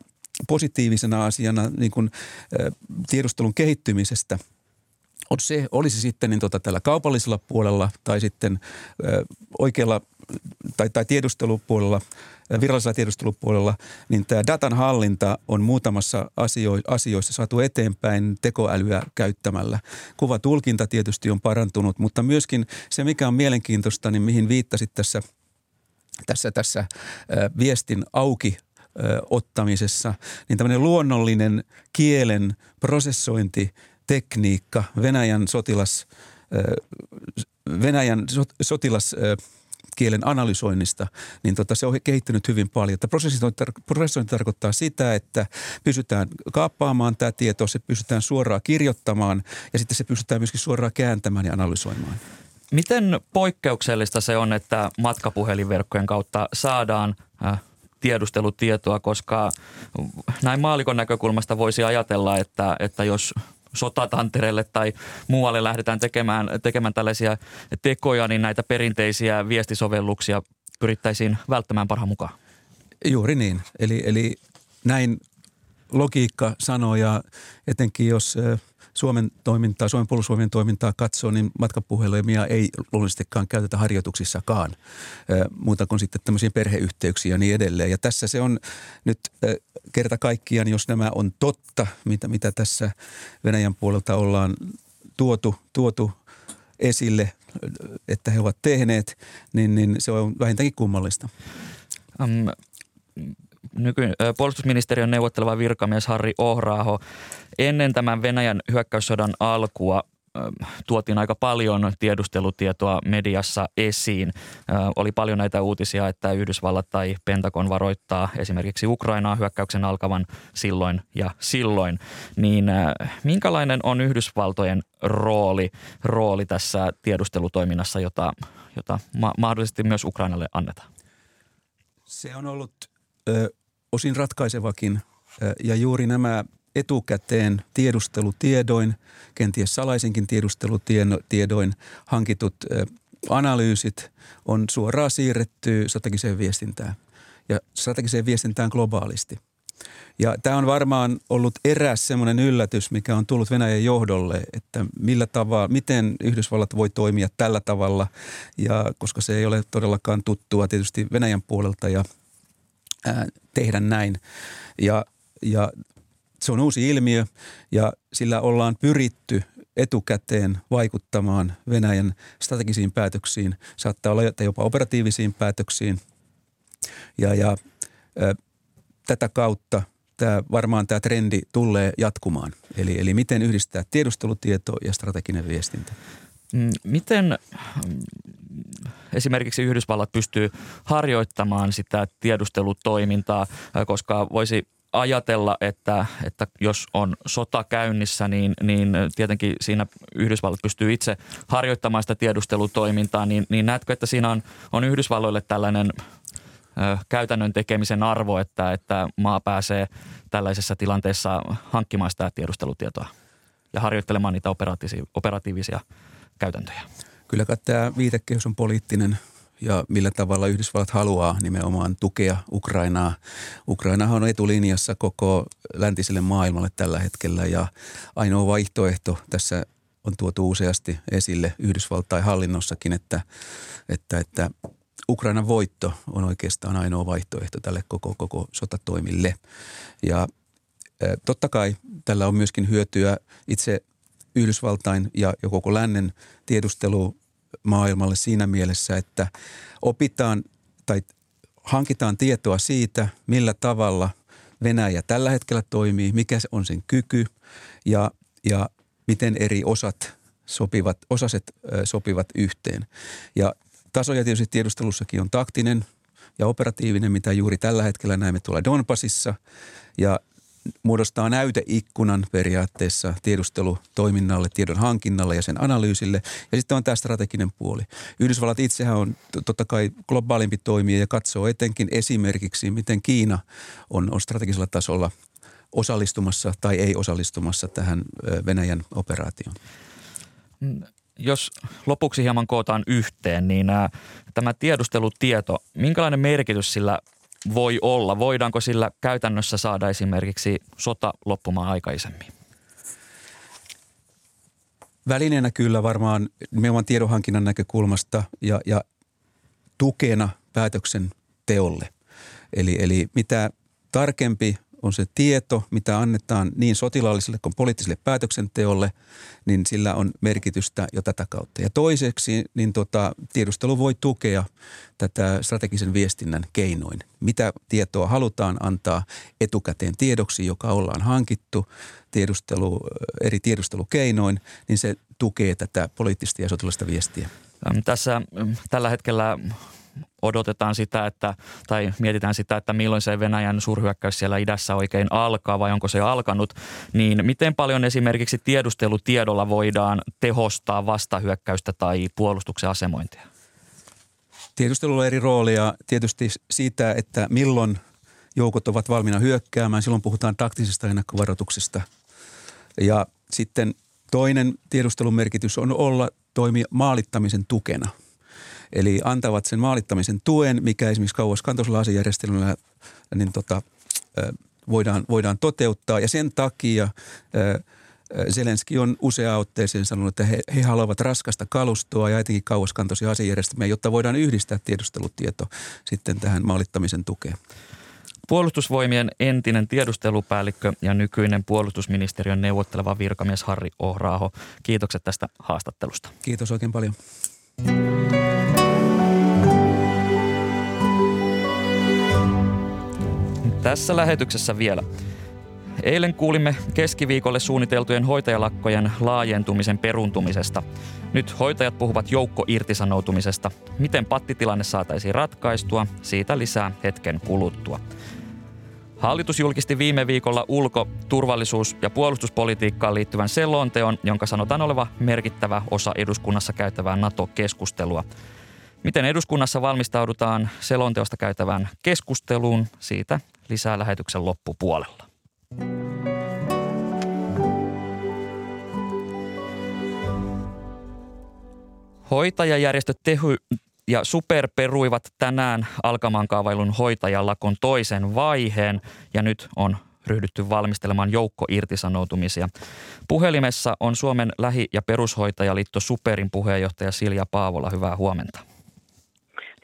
positiivisena 0.48 1.26
asiana 1.26 1.70
niin 1.76 1.90
kuin, 1.90 2.10
tiedustelun 3.10 3.54
kehittymisestä– 3.54 4.38
on 5.30 5.40
se, 5.40 5.66
olisi 5.72 6.00
sitten 6.00 6.30
niin 6.30 6.40
tota, 6.40 6.60
tällä 6.60 6.80
kaupallisella 6.80 7.38
puolella 7.38 7.90
tai 8.04 8.20
sitten 8.20 8.60
oikealla 9.58 10.00
tai, 10.76 10.90
tai 10.90 11.04
tiedustelupuolella, 11.04 12.00
virallisella 12.60 12.94
tiedustelupuolella, 12.94 13.76
niin 14.08 14.26
tämä 14.26 14.42
datan 14.46 14.72
hallinta 14.72 15.38
on 15.48 15.62
muutamassa 15.62 16.30
asio, 16.36 16.72
asioissa 16.88 17.32
saatu 17.32 17.60
eteenpäin 17.60 18.36
tekoälyä 18.42 19.02
käyttämällä. 19.14 19.78
Kuvatulkinta 20.16 20.86
tietysti 20.86 21.30
on 21.30 21.40
parantunut, 21.40 21.98
mutta 21.98 22.22
myöskin 22.22 22.66
se, 22.90 23.04
mikä 23.04 23.28
on 23.28 23.34
mielenkiintoista, 23.34 24.10
niin 24.10 24.22
mihin 24.22 24.48
viittasit 24.48 24.94
tässä, 24.94 25.22
tässä, 26.26 26.50
tässä 26.50 26.84
viestin 27.58 28.04
auki 28.12 28.56
ottamisessa, 29.30 30.14
niin 30.48 30.56
tämmöinen 30.56 30.82
luonnollinen 30.82 31.64
kielen 31.92 32.56
prosessointi, 32.80 33.74
tekniikka, 34.06 34.84
Venäjän 35.02 35.48
sotilas, 35.48 36.06
Venäjän 37.82 38.26
sotilas 38.62 39.16
kielen 39.96 40.28
analysoinnista, 40.28 41.06
niin 41.42 41.54
tota, 41.54 41.74
se 41.74 41.86
on 41.86 41.98
kehittynyt 42.04 42.48
hyvin 42.48 42.70
paljon. 42.70 42.98
Prosessointi 43.86 44.30
tarkoittaa 44.30 44.72
sitä, 44.72 45.14
että 45.14 45.46
pystytään 45.84 46.28
kaappaamaan 46.52 47.16
tämä 47.16 47.32
tieto, 47.32 47.66
se 47.66 47.78
pystytään 47.78 48.22
suoraan 48.22 48.60
kirjoittamaan 48.64 49.42
ja 49.72 49.78
sitten 49.78 49.96
se 49.96 50.04
pystytään 50.04 50.40
myöskin 50.40 50.60
suoraan 50.60 50.92
kääntämään 50.92 51.46
ja 51.46 51.52
analysoimaan. 51.52 52.14
Miten 52.72 53.20
poikkeuksellista 53.32 54.20
se 54.20 54.36
on, 54.36 54.52
että 54.52 54.90
matkapuhelinverkkojen 54.98 56.06
kautta 56.06 56.48
saadaan 56.52 57.14
äh, 57.44 57.60
tiedustelutietoa, 58.00 59.00
koska 59.00 59.50
näin 60.42 60.60
maalikon 60.60 60.96
näkökulmasta 60.96 61.58
voisi 61.58 61.84
ajatella, 61.84 62.38
että, 62.38 62.76
että 62.78 63.04
jos 63.04 63.34
sotatantereelle 63.76 64.64
tai 64.64 64.92
muualle 65.28 65.64
lähdetään 65.64 66.00
tekemään, 66.00 66.50
tekemään 66.62 66.94
tällaisia 66.94 67.36
tekoja, 67.82 68.28
niin 68.28 68.42
näitä 68.42 68.62
perinteisiä 68.62 69.48
viestisovelluksia 69.48 70.42
pyrittäisiin 70.80 71.38
välttämään 71.50 71.88
parhaan 71.88 72.08
mukaan. 72.08 72.32
Juuri 73.04 73.34
niin. 73.34 73.62
Eli, 73.78 74.02
eli 74.06 74.34
näin 74.84 75.20
logiikka 75.92 76.56
sanoo 76.60 76.96
ja 76.96 77.22
etenkin 77.66 78.08
jos 78.08 78.38
Suomen 78.94 79.30
toimintaa, 79.44 79.88
Suomen 79.88 80.06
puolustusvoimien 80.06 80.50
toimintaa 80.50 80.92
katsoo, 80.96 81.30
niin 81.30 81.50
matkapuhelimia 81.58 82.46
ei 82.46 82.68
luonnollisestikaan 82.92 83.48
käytetä 83.48 83.76
harjoituksissakaan, 83.76 84.76
muuta 85.56 85.86
kuin 85.86 85.98
sitten 85.98 86.20
tämmöisiä 86.24 86.50
perheyhteyksiä 86.54 87.34
ja 87.34 87.38
niin 87.38 87.54
edelleen. 87.54 87.90
Ja 87.90 87.98
tässä 87.98 88.26
se 88.28 88.40
on 88.40 88.58
nyt 89.04 89.18
kerta 89.92 90.18
kaikkiaan, 90.18 90.68
jos 90.68 90.88
nämä 90.88 91.10
on 91.14 91.32
totta, 91.38 91.86
mitä, 92.04 92.28
mitä 92.28 92.52
tässä 92.52 92.90
Venäjän 93.44 93.74
puolelta 93.74 94.16
ollaan 94.16 94.56
tuotu, 95.16 95.54
tuotu 95.72 96.10
esille, 96.78 97.32
että 98.08 98.30
he 98.30 98.40
ovat 98.40 98.56
tehneet, 98.62 99.18
niin, 99.52 99.74
niin 99.74 99.96
se 99.98 100.12
on 100.12 100.34
vähintäänkin 100.38 100.74
kummallista. 100.76 101.28
Um, 102.22 102.46
nyky, 103.74 104.02
puolustusministeriön 104.36 105.10
neuvotteleva 105.10 105.58
virkamies 105.58 106.06
Harri 106.06 106.32
Ohraaho 106.38 106.98
ennen 107.58 107.92
tämän 107.92 108.22
Venäjän 108.22 108.60
hyökkäyssodan 108.72 109.34
alkua 109.40 110.02
tuotiin 110.86 111.18
aika 111.18 111.34
paljon 111.34 111.92
tiedustelutietoa 111.98 112.98
mediassa 113.04 113.68
esiin. 113.76 114.32
Oli 114.96 115.12
paljon 115.12 115.38
näitä 115.38 115.62
uutisia, 115.62 116.08
että 116.08 116.32
Yhdysvallat 116.32 116.90
tai 116.90 117.14
Pentagon 117.24 117.68
varoittaa 117.68 118.28
esimerkiksi 118.36 118.86
Ukrainaa 118.86 119.34
hyökkäyksen 119.34 119.84
alkavan 119.84 120.26
silloin 120.54 121.00
ja 121.14 121.30
silloin. 121.38 121.98
Niin 122.36 122.66
minkälainen 123.24 123.80
on 123.82 124.00
Yhdysvaltojen 124.00 124.82
rooli, 125.02 125.70
rooli 126.04 126.46
tässä 126.46 126.92
tiedustelutoiminnassa, 127.02 128.00
jota, 128.00 128.32
jota 128.76 128.98
ma- 129.16 129.34
mahdollisesti 129.38 129.82
myös 129.82 130.04
Ukrainalle 130.04 130.48
annetaan? 130.54 130.88
Se 132.04 132.36
on 132.36 132.46
ollut 132.46 132.72
ö, 133.28 133.50
osin 133.92 134.16
ratkaisevakin 134.16 135.00
ja 135.64 135.74
juuri 135.74 136.06
nämä 136.06 136.44
etukäteen 136.74 137.62
tiedustelutiedoin, 137.74 138.94
kenties 139.34 139.74
salaisenkin 139.74 140.26
tiedustelutiedoin 140.26 141.72
hankitut 142.06 142.54
analyysit 143.28 144.10
on 144.44 144.64
suoraan 144.70 145.10
siirretty 145.10 145.84
strategiseen 145.88 146.38
viestintään 146.38 146.94
ja 147.48 147.60
strategiseen 147.74 148.26
viestintään 148.26 148.70
globaalisti. 148.72 149.38
Ja 150.18 150.34
tämä 150.42 150.56
on 150.56 150.66
varmaan 150.66 151.18
ollut 151.30 151.54
eräs 151.64 152.06
semmoinen 152.06 152.38
yllätys, 152.38 152.90
mikä 152.90 153.16
on 153.16 153.26
tullut 153.26 153.50
Venäjän 153.50 153.84
johdolle, 153.84 154.42
että 154.52 154.86
millä 155.00 155.26
tavalla, 155.26 155.68
miten 155.68 156.16
Yhdysvallat 156.22 156.76
voi 156.76 156.90
toimia 156.90 157.28
tällä 157.36 157.60
tavalla, 157.60 158.06
ja 158.58 158.92
koska 158.98 159.20
se 159.20 159.38
ei 159.38 159.46
ole 159.46 159.62
todellakaan 159.70 160.22
tuttua 160.24 160.68
tietysti 160.68 161.06
Venäjän 161.12 161.42
puolelta 161.42 161.88
ja– 161.88 162.04
ää, 163.04 163.26
tehdä 163.54 163.80
näin. 163.80 164.20
Ja, 164.82 165.04
ja 165.42 165.72
se 166.44 166.52
on 166.52 166.60
uusi 166.60 166.88
ilmiö 166.88 167.26
ja 167.72 167.92
sillä 168.12 168.40
ollaan 168.40 168.76
pyritty 168.80 169.42
etukäteen 169.76 170.58
vaikuttamaan 170.70 171.52
Venäjän 171.70 172.14
strategisiin 172.42 172.92
päätöksiin. 172.92 173.54
Saattaa 173.76 174.12
olla 174.12 174.22
jopa 174.40 174.64
operatiivisiin 174.64 175.34
päätöksiin. 175.34 176.00
Ja, 177.18 177.34
ja 177.34 177.56
ää, 178.18 178.34
tätä 179.06 179.28
kautta 179.28 179.82
tämä, 180.16 180.42
varmaan 180.50 180.86
tämä 180.86 181.00
trendi 181.00 181.40
tulee 181.52 181.92
jatkumaan. 181.98 182.52
Eli, 182.76 183.00
eli 183.00 183.14
miten 183.14 183.42
yhdistää 183.42 183.82
tiedustelutieto 183.90 184.72
ja 184.84 184.92
strateginen 184.92 185.48
viestintä. 185.48 185.92
Mm, 186.52 186.70
miten 186.84 187.38
esimerkiksi 189.12 189.62
Yhdysvallat 189.62 190.12
pystyy 190.12 190.50
harjoittamaan 190.84 191.72
sitä 191.72 192.06
tiedustelutoimintaa, 192.20 193.46
koska 193.86 194.26
voisi 194.32 194.66
ajatella, 194.94 195.56
että, 195.60 196.06
että 196.24 196.46
jos 196.60 196.86
on 196.94 197.16
sota 197.26 197.64
käynnissä, 197.64 198.28
niin, 198.28 198.54
niin 198.62 198.96
tietenkin 199.16 199.56
siinä 199.60 199.86
Yhdysvallat 200.14 200.62
pystyy 200.62 200.92
itse 200.92 201.16
harjoittamaan 201.48 202.02
sitä 202.02 202.14
tiedustelutoimintaa, 202.14 203.26
niin, 203.26 203.46
niin 203.48 203.66
näetkö, 203.66 203.92
että 203.92 204.06
siinä 204.06 204.30
on, 204.30 204.42
on 204.72 204.84
Yhdysvalloille 204.84 205.40
tällainen 205.40 205.90
ö, 205.96 206.98
käytännön 207.08 207.52
tekemisen 207.52 208.02
arvo, 208.02 208.38
että, 208.38 208.72
että 208.72 209.08
maa 209.16 209.40
pääsee 209.40 209.86
tällaisessa 210.30 210.76
tilanteessa 210.76 211.42
hankkimaan 211.64 212.10
sitä 212.10 212.30
tiedustelutietoa 212.34 213.08
ja 213.72 213.80
harjoittelemaan 213.80 214.34
niitä 214.34 214.50
operatiivisia, 215.14 215.80
käytäntöjä? 216.38 216.80
Kyllä 217.28 217.44
tämä 217.64 217.92
viitekehys 217.96 218.46
on 218.46 218.56
poliittinen 218.56 219.18
ja 219.60 219.84
millä 219.88 220.10
tavalla 220.10 220.46
Yhdysvallat 220.46 220.90
haluaa 220.90 221.36
nimenomaan 221.42 221.96
tukea 222.00 222.36
Ukrainaa. 222.52 223.14
Ukrainahan 223.68 224.22
on 224.22 224.28
etulinjassa 224.28 224.94
koko 224.94 225.46
läntiselle 225.74 226.20
maailmalle 226.20 226.68
tällä 226.76 226.98
hetkellä 226.98 227.44
ja 227.46 227.66
ainoa 228.16 228.46
vaihtoehto 228.46 229.18
tässä 229.30 229.66
on 230.04 230.12
tuotu 230.18 230.50
useasti 230.50 230.98
esille 231.10 231.54
Yhdysvaltain 231.58 232.24
hallinnossakin, 232.24 232.92
että, 232.92 233.20
että, 233.88 234.18
että 234.18 234.50
Ukrainan 235.08 235.48
voitto 235.48 235.92
on 236.12 236.24
oikeastaan 236.24 236.76
ainoa 236.76 237.06
vaihtoehto 237.06 237.60
tälle 237.60 237.84
koko, 237.88 238.14
koko 238.18 238.48
sotatoimille. 238.52 239.34
Ja 240.02 240.28
Totta 241.24 241.48
kai 241.48 241.76
tällä 242.04 242.28
on 242.28 242.34
myöskin 242.34 242.68
hyötyä 242.68 243.16
itse 243.48 243.80
Yhdysvaltain 244.34 245.10
ja 245.14 245.34
koko 245.50 245.74
lännen 245.74 246.12
tiedustelumaailmalle 247.54 248.16
siinä 248.16 248.46
mielessä, 248.46 248.96
että 248.96 249.26
opitaan 249.82 250.44
tai 250.86 251.02
hankitaan 251.64 252.16
tietoa 252.16 252.58
siitä, 252.58 253.08
millä 253.26 253.54
tavalla 253.54 254.10
Venäjä 254.62 255.02
tällä 255.02 255.30
hetkellä 255.30 255.62
toimii, 255.70 256.12
mikä 256.12 256.38
on 256.52 256.64
sen 256.64 256.82
kyky 256.86 257.24
ja, 257.86 258.10
ja 258.44 258.70
miten 259.06 259.36
eri 259.40 259.62
osat 259.64 260.14
sopivat, 260.46 260.98
osaset 261.10 261.54
sopivat 261.84 262.26
yhteen. 262.34 262.86
Ja 263.36 263.54
tasoja 263.92 264.24
tietysti 264.24 264.46
tiedustelussakin 264.50 265.20
on 265.20 265.30
taktinen 265.30 265.84
ja 266.38 266.46
operatiivinen, 266.46 267.12
mitä 267.12 267.32
juuri 267.32 267.58
tällä 267.58 267.82
hetkellä 267.82 268.16
näemme 268.16 268.40
tuolla 268.40 268.64
Donbasissa. 268.64 269.34
Ja 269.98 270.20
muodostaa 270.82 271.30
näyteikkunan 271.30 272.26
periaatteessa 272.32 273.14
tiedustelutoiminnalle, 273.22 274.48
tiedon 274.54 274.76
hankinnalle 274.76 275.36
ja 275.36 275.42
sen 275.42 275.62
analyysille. 275.64 276.22
Ja 276.52 276.58
sitten 276.58 276.76
on 276.76 276.84
tämä 276.84 276.96
strateginen 276.96 277.52
puoli. 277.58 277.82
Yhdysvallat 278.20 278.60
itsehän 278.60 278.96
on 278.96 279.16
totta 279.44 279.64
kai 279.64 279.90
globaalimpi 280.08 280.58
toimija 280.58 280.98
ja 280.98 281.06
katsoo 281.06 281.46
etenkin 281.46 281.88
esimerkiksi, 281.90 282.70
miten 282.70 283.02
Kiina 283.02 283.38
on, 283.90 284.14
on 284.14 284.20
strategisella 284.20 284.66
tasolla 284.66 285.10
osallistumassa 285.72 286.52
tai 286.60 286.76
ei 286.76 286.96
osallistumassa 286.96 287.68
tähän 287.68 288.02
Venäjän 288.46 288.82
operaatioon. 288.94 289.54
Jos 291.18 291.50
lopuksi 291.86 292.22
hieman 292.22 292.46
kootaan 292.46 292.82
yhteen, 292.86 293.48
niin 293.48 293.66
tämä 294.34 294.54
tiedustelutieto, 294.54 295.58
minkälainen 295.74 296.20
merkitys 296.20 296.72
sillä 296.72 296.98
voi 297.54 297.78
olla? 297.82 298.18
Voidaanko 298.18 298.60
sillä 298.60 298.90
käytännössä 299.00 299.56
saada 299.56 299.88
esimerkiksi 299.88 300.58
sota 300.76 301.12
loppumaan 301.26 301.68
aikaisemmin? 301.68 302.28
Välineenä 305.08 305.50
kyllä 305.50 305.82
varmaan 305.82 306.28
nimenomaan 306.50 306.84
tiedonhankinnan 306.84 307.44
näkökulmasta 307.44 308.22
ja, 308.40 308.60
ja 308.66 308.84
tukena 309.78 310.28
päätöksenteolle. 310.52 311.88
Eli, 312.52 312.76
eli 312.80 313.06
mitä 313.14 313.50
tarkempi 313.92 314.58
on 314.84 314.92
se 314.92 315.04
tieto, 315.14 315.64
mitä 315.70 315.98
annetaan 315.98 316.52
niin 316.56 316.76
sotilaalliselle 316.76 317.38
kuin 317.42 317.52
poliittiselle 317.56 317.98
päätöksenteolle, 318.04 318.92
niin 319.44 319.66
sillä 319.66 319.94
on 319.94 320.10
merkitystä 320.20 320.86
jo 320.92 321.02
tätä 321.02 321.26
kautta. 321.30 321.62
Ja 321.62 321.70
toiseksi, 321.70 322.44
niin 322.54 322.72
tota, 322.72 323.12
tiedustelu 323.32 323.78
voi 323.78 323.94
tukea 324.00 324.44
tätä 324.98 325.38
strategisen 325.42 325.92
viestinnän 325.92 326.44
keinoin. 326.52 326.98
Mitä 327.20 327.52
tietoa 327.68 328.06
halutaan 328.06 328.56
antaa 328.60 329.04
etukäteen 329.40 329.96
tiedoksi, 329.96 330.46
joka 330.46 330.72
ollaan 330.72 331.02
hankittu 331.02 331.66
tiedustelu, 332.10 332.80
eri 333.20 333.40
tiedustelukeinoin, 333.40 334.40
niin 334.68 334.78
se 334.78 334.94
tukee 335.18 335.54
tätä 335.54 335.88
poliittista 335.94 336.42
ja 336.42 336.48
sotilaista 336.48 336.86
viestiä. 336.86 337.28
Tässä 337.84 338.22
tällä 338.70 338.88
hetkellä 338.88 339.38
odotetaan 340.24 340.74
sitä, 340.74 341.06
että, 341.06 341.34
tai 341.66 341.92
mietitään 341.98 342.34
sitä, 342.34 342.56
että 342.56 342.72
milloin 342.72 343.02
se 343.02 343.20
Venäjän 343.20 343.60
suurhyökkäys 343.60 344.18
siellä 344.18 344.38
idässä 344.38 344.74
oikein 344.74 345.06
alkaa 345.10 345.58
vai 345.58 345.72
onko 345.72 345.88
se 345.88 345.98
jo 345.98 346.06
alkanut, 346.06 346.54
niin 346.92 347.26
miten 347.26 347.54
paljon 347.54 347.84
esimerkiksi 347.84 348.38
tiedustelutiedolla 348.38 349.48
voidaan 349.48 350.00
tehostaa 350.20 350.86
vastahyökkäystä 350.86 351.72
tai 351.72 352.08
puolustuksen 352.16 352.70
asemointia? 352.70 353.22
Tiedustelulla 354.56 355.00
on 355.00 355.06
eri 355.06 355.20
roolia 355.20 355.74
tietysti 355.86 356.30
siitä, 356.50 356.92
että 356.92 357.26
milloin 357.30 357.78
joukot 358.36 358.68
ovat 358.68 358.88
valmiina 358.88 359.18
hyökkäämään. 359.18 359.82
Silloin 359.82 360.02
puhutaan 360.02 360.36
taktisista 360.36 360.88
ennakkovaroituksista. 360.88 361.80
Ja 362.80 363.06
sitten 363.30 363.74
toinen 364.10 364.54
tiedustelun 364.70 365.14
merkitys 365.14 365.58
on 365.58 365.72
olla 365.72 366.08
toimi 366.34 366.64
maalittamisen 366.70 367.46
tukena– 367.46 367.88
Eli 368.74 369.00
antavat 369.04 369.46
sen 369.46 369.58
maalittamisen 369.58 370.20
tuen, 370.24 370.58
mikä 370.62 370.90
esimerkiksi 370.90 371.14
kauaskantoisella 371.14 371.80
asejärjestelmällä 371.80 372.54
niin 373.14 373.32
tota, 373.32 373.62
voidaan, 374.68 375.04
voidaan 375.08 375.38
toteuttaa. 375.38 376.00
Ja 376.00 376.08
sen 376.08 376.32
takia 376.32 376.88
Zelenski 378.30 378.78
on 378.78 378.96
usea 379.02 379.36
otteeseen 379.36 379.84
sanonut, 379.84 380.08
että 380.08 380.24
he, 380.24 380.40
he 380.54 380.62
haluavat 380.62 381.00
raskasta 381.00 381.46
kalustoa 381.50 382.10
ja 382.10 382.18
etenkin 382.18 382.44
kauaskantoisia 382.44 383.10
asejärjestelmiä, 383.10 383.66
jotta 383.66 383.92
voidaan 383.92 384.16
yhdistää 384.16 384.58
tiedustelutieto 384.64 385.46
sitten 385.84 386.20
tähän 386.20 386.46
maalittamisen 386.46 387.04
tukeen. 387.04 387.34
Puolustusvoimien 388.28 389.10
entinen 389.20 389.68
tiedustelupäällikkö 389.68 390.72
ja 390.82 390.94
nykyinen 390.94 391.44
puolustusministeriön 391.44 392.40
neuvotteleva 392.40 392.98
virkamies 392.98 393.42
Harri 393.42 393.70
Ohraaho. 393.78 394.30
Kiitokset 394.62 395.04
tästä 395.04 395.28
haastattelusta. 395.38 396.08
Kiitos 396.22 396.52
oikein 396.52 396.72
paljon. 396.72 396.94
Tässä 403.74 403.96
lähetyksessä 403.96 404.58
vielä. 404.58 404.82
Eilen 405.82 406.14
kuulimme 406.14 406.56
keskiviikolle 406.74 407.40
suunniteltujen 407.40 408.04
hoitajalakkojen 408.04 408.92
laajentumisen 409.00 409.78
peruntumisesta. 409.78 410.62
Nyt 411.12 411.38
hoitajat 411.38 411.78
puhuvat 411.78 412.10
joukkoirtisanoutumisesta. 412.10 413.50
Miten 413.78 414.06
pattitilanne 414.06 414.64
saataisiin 414.64 415.14
ratkaistua, 415.14 415.86
siitä 416.02 416.38
lisää 416.38 416.72
hetken 416.84 417.20
kuluttua. 417.26 417.80
Hallitus 418.98 419.40
julkisti 419.40 419.78
viime 419.78 420.06
viikolla 420.06 420.44
ulko-, 420.48 420.88
turvallisuus- 421.08 421.76
ja 421.82 421.90
puolustuspolitiikkaan 421.90 422.94
liittyvän 422.94 423.28
selonteon, 423.28 423.98
jonka 424.02 424.26
sanotaan 424.26 424.62
oleva 424.62 424.86
merkittävä 425.00 425.62
osa 425.70 425.92
eduskunnassa 425.96 426.52
käytävää 426.52 426.96
NATO-keskustelua. 426.96 428.04
Miten 428.82 429.04
eduskunnassa 429.04 429.62
valmistaudutaan 429.62 430.50
selonteosta 430.60 431.16
käytävään 431.16 431.68
keskusteluun, 431.82 432.66
siitä 432.78 433.20
lisää 433.48 433.78
lähetyksen 433.78 434.24
loppupuolella. 434.24 435.04
Hoitajajärjestö 442.10 442.92
Tehy 443.02 443.36
ja 443.88 444.04
Super 444.04 444.48
peruivat 444.56 445.02
tänään 445.18 445.66
alkamaan 445.82 446.28
kaavailun 446.28 446.70
hoitajalakon 446.70 447.56
toisen 447.60 448.14
vaiheen 448.14 448.80
ja 449.14 449.22
nyt 449.22 449.48
on 449.56 449.76
ryhdytty 450.06 450.50
valmistelemaan 450.50 451.12
joukkoirtisanoutumisia. 451.12 452.48
Puhelimessa 453.08 453.76
on 453.80 453.96
Suomen 453.96 454.32
lähi- 454.38 454.68
ja 454.72 454.82
perushoitajaliitto 454.82 455.80
Superin 455.80 456.30
puheenjohtaja 456.30 456.92
Silja 456.92 457.24
Paavola. 457.30 457.70
Hyvää 457.70 457.96
huomenta. 457.96 458.53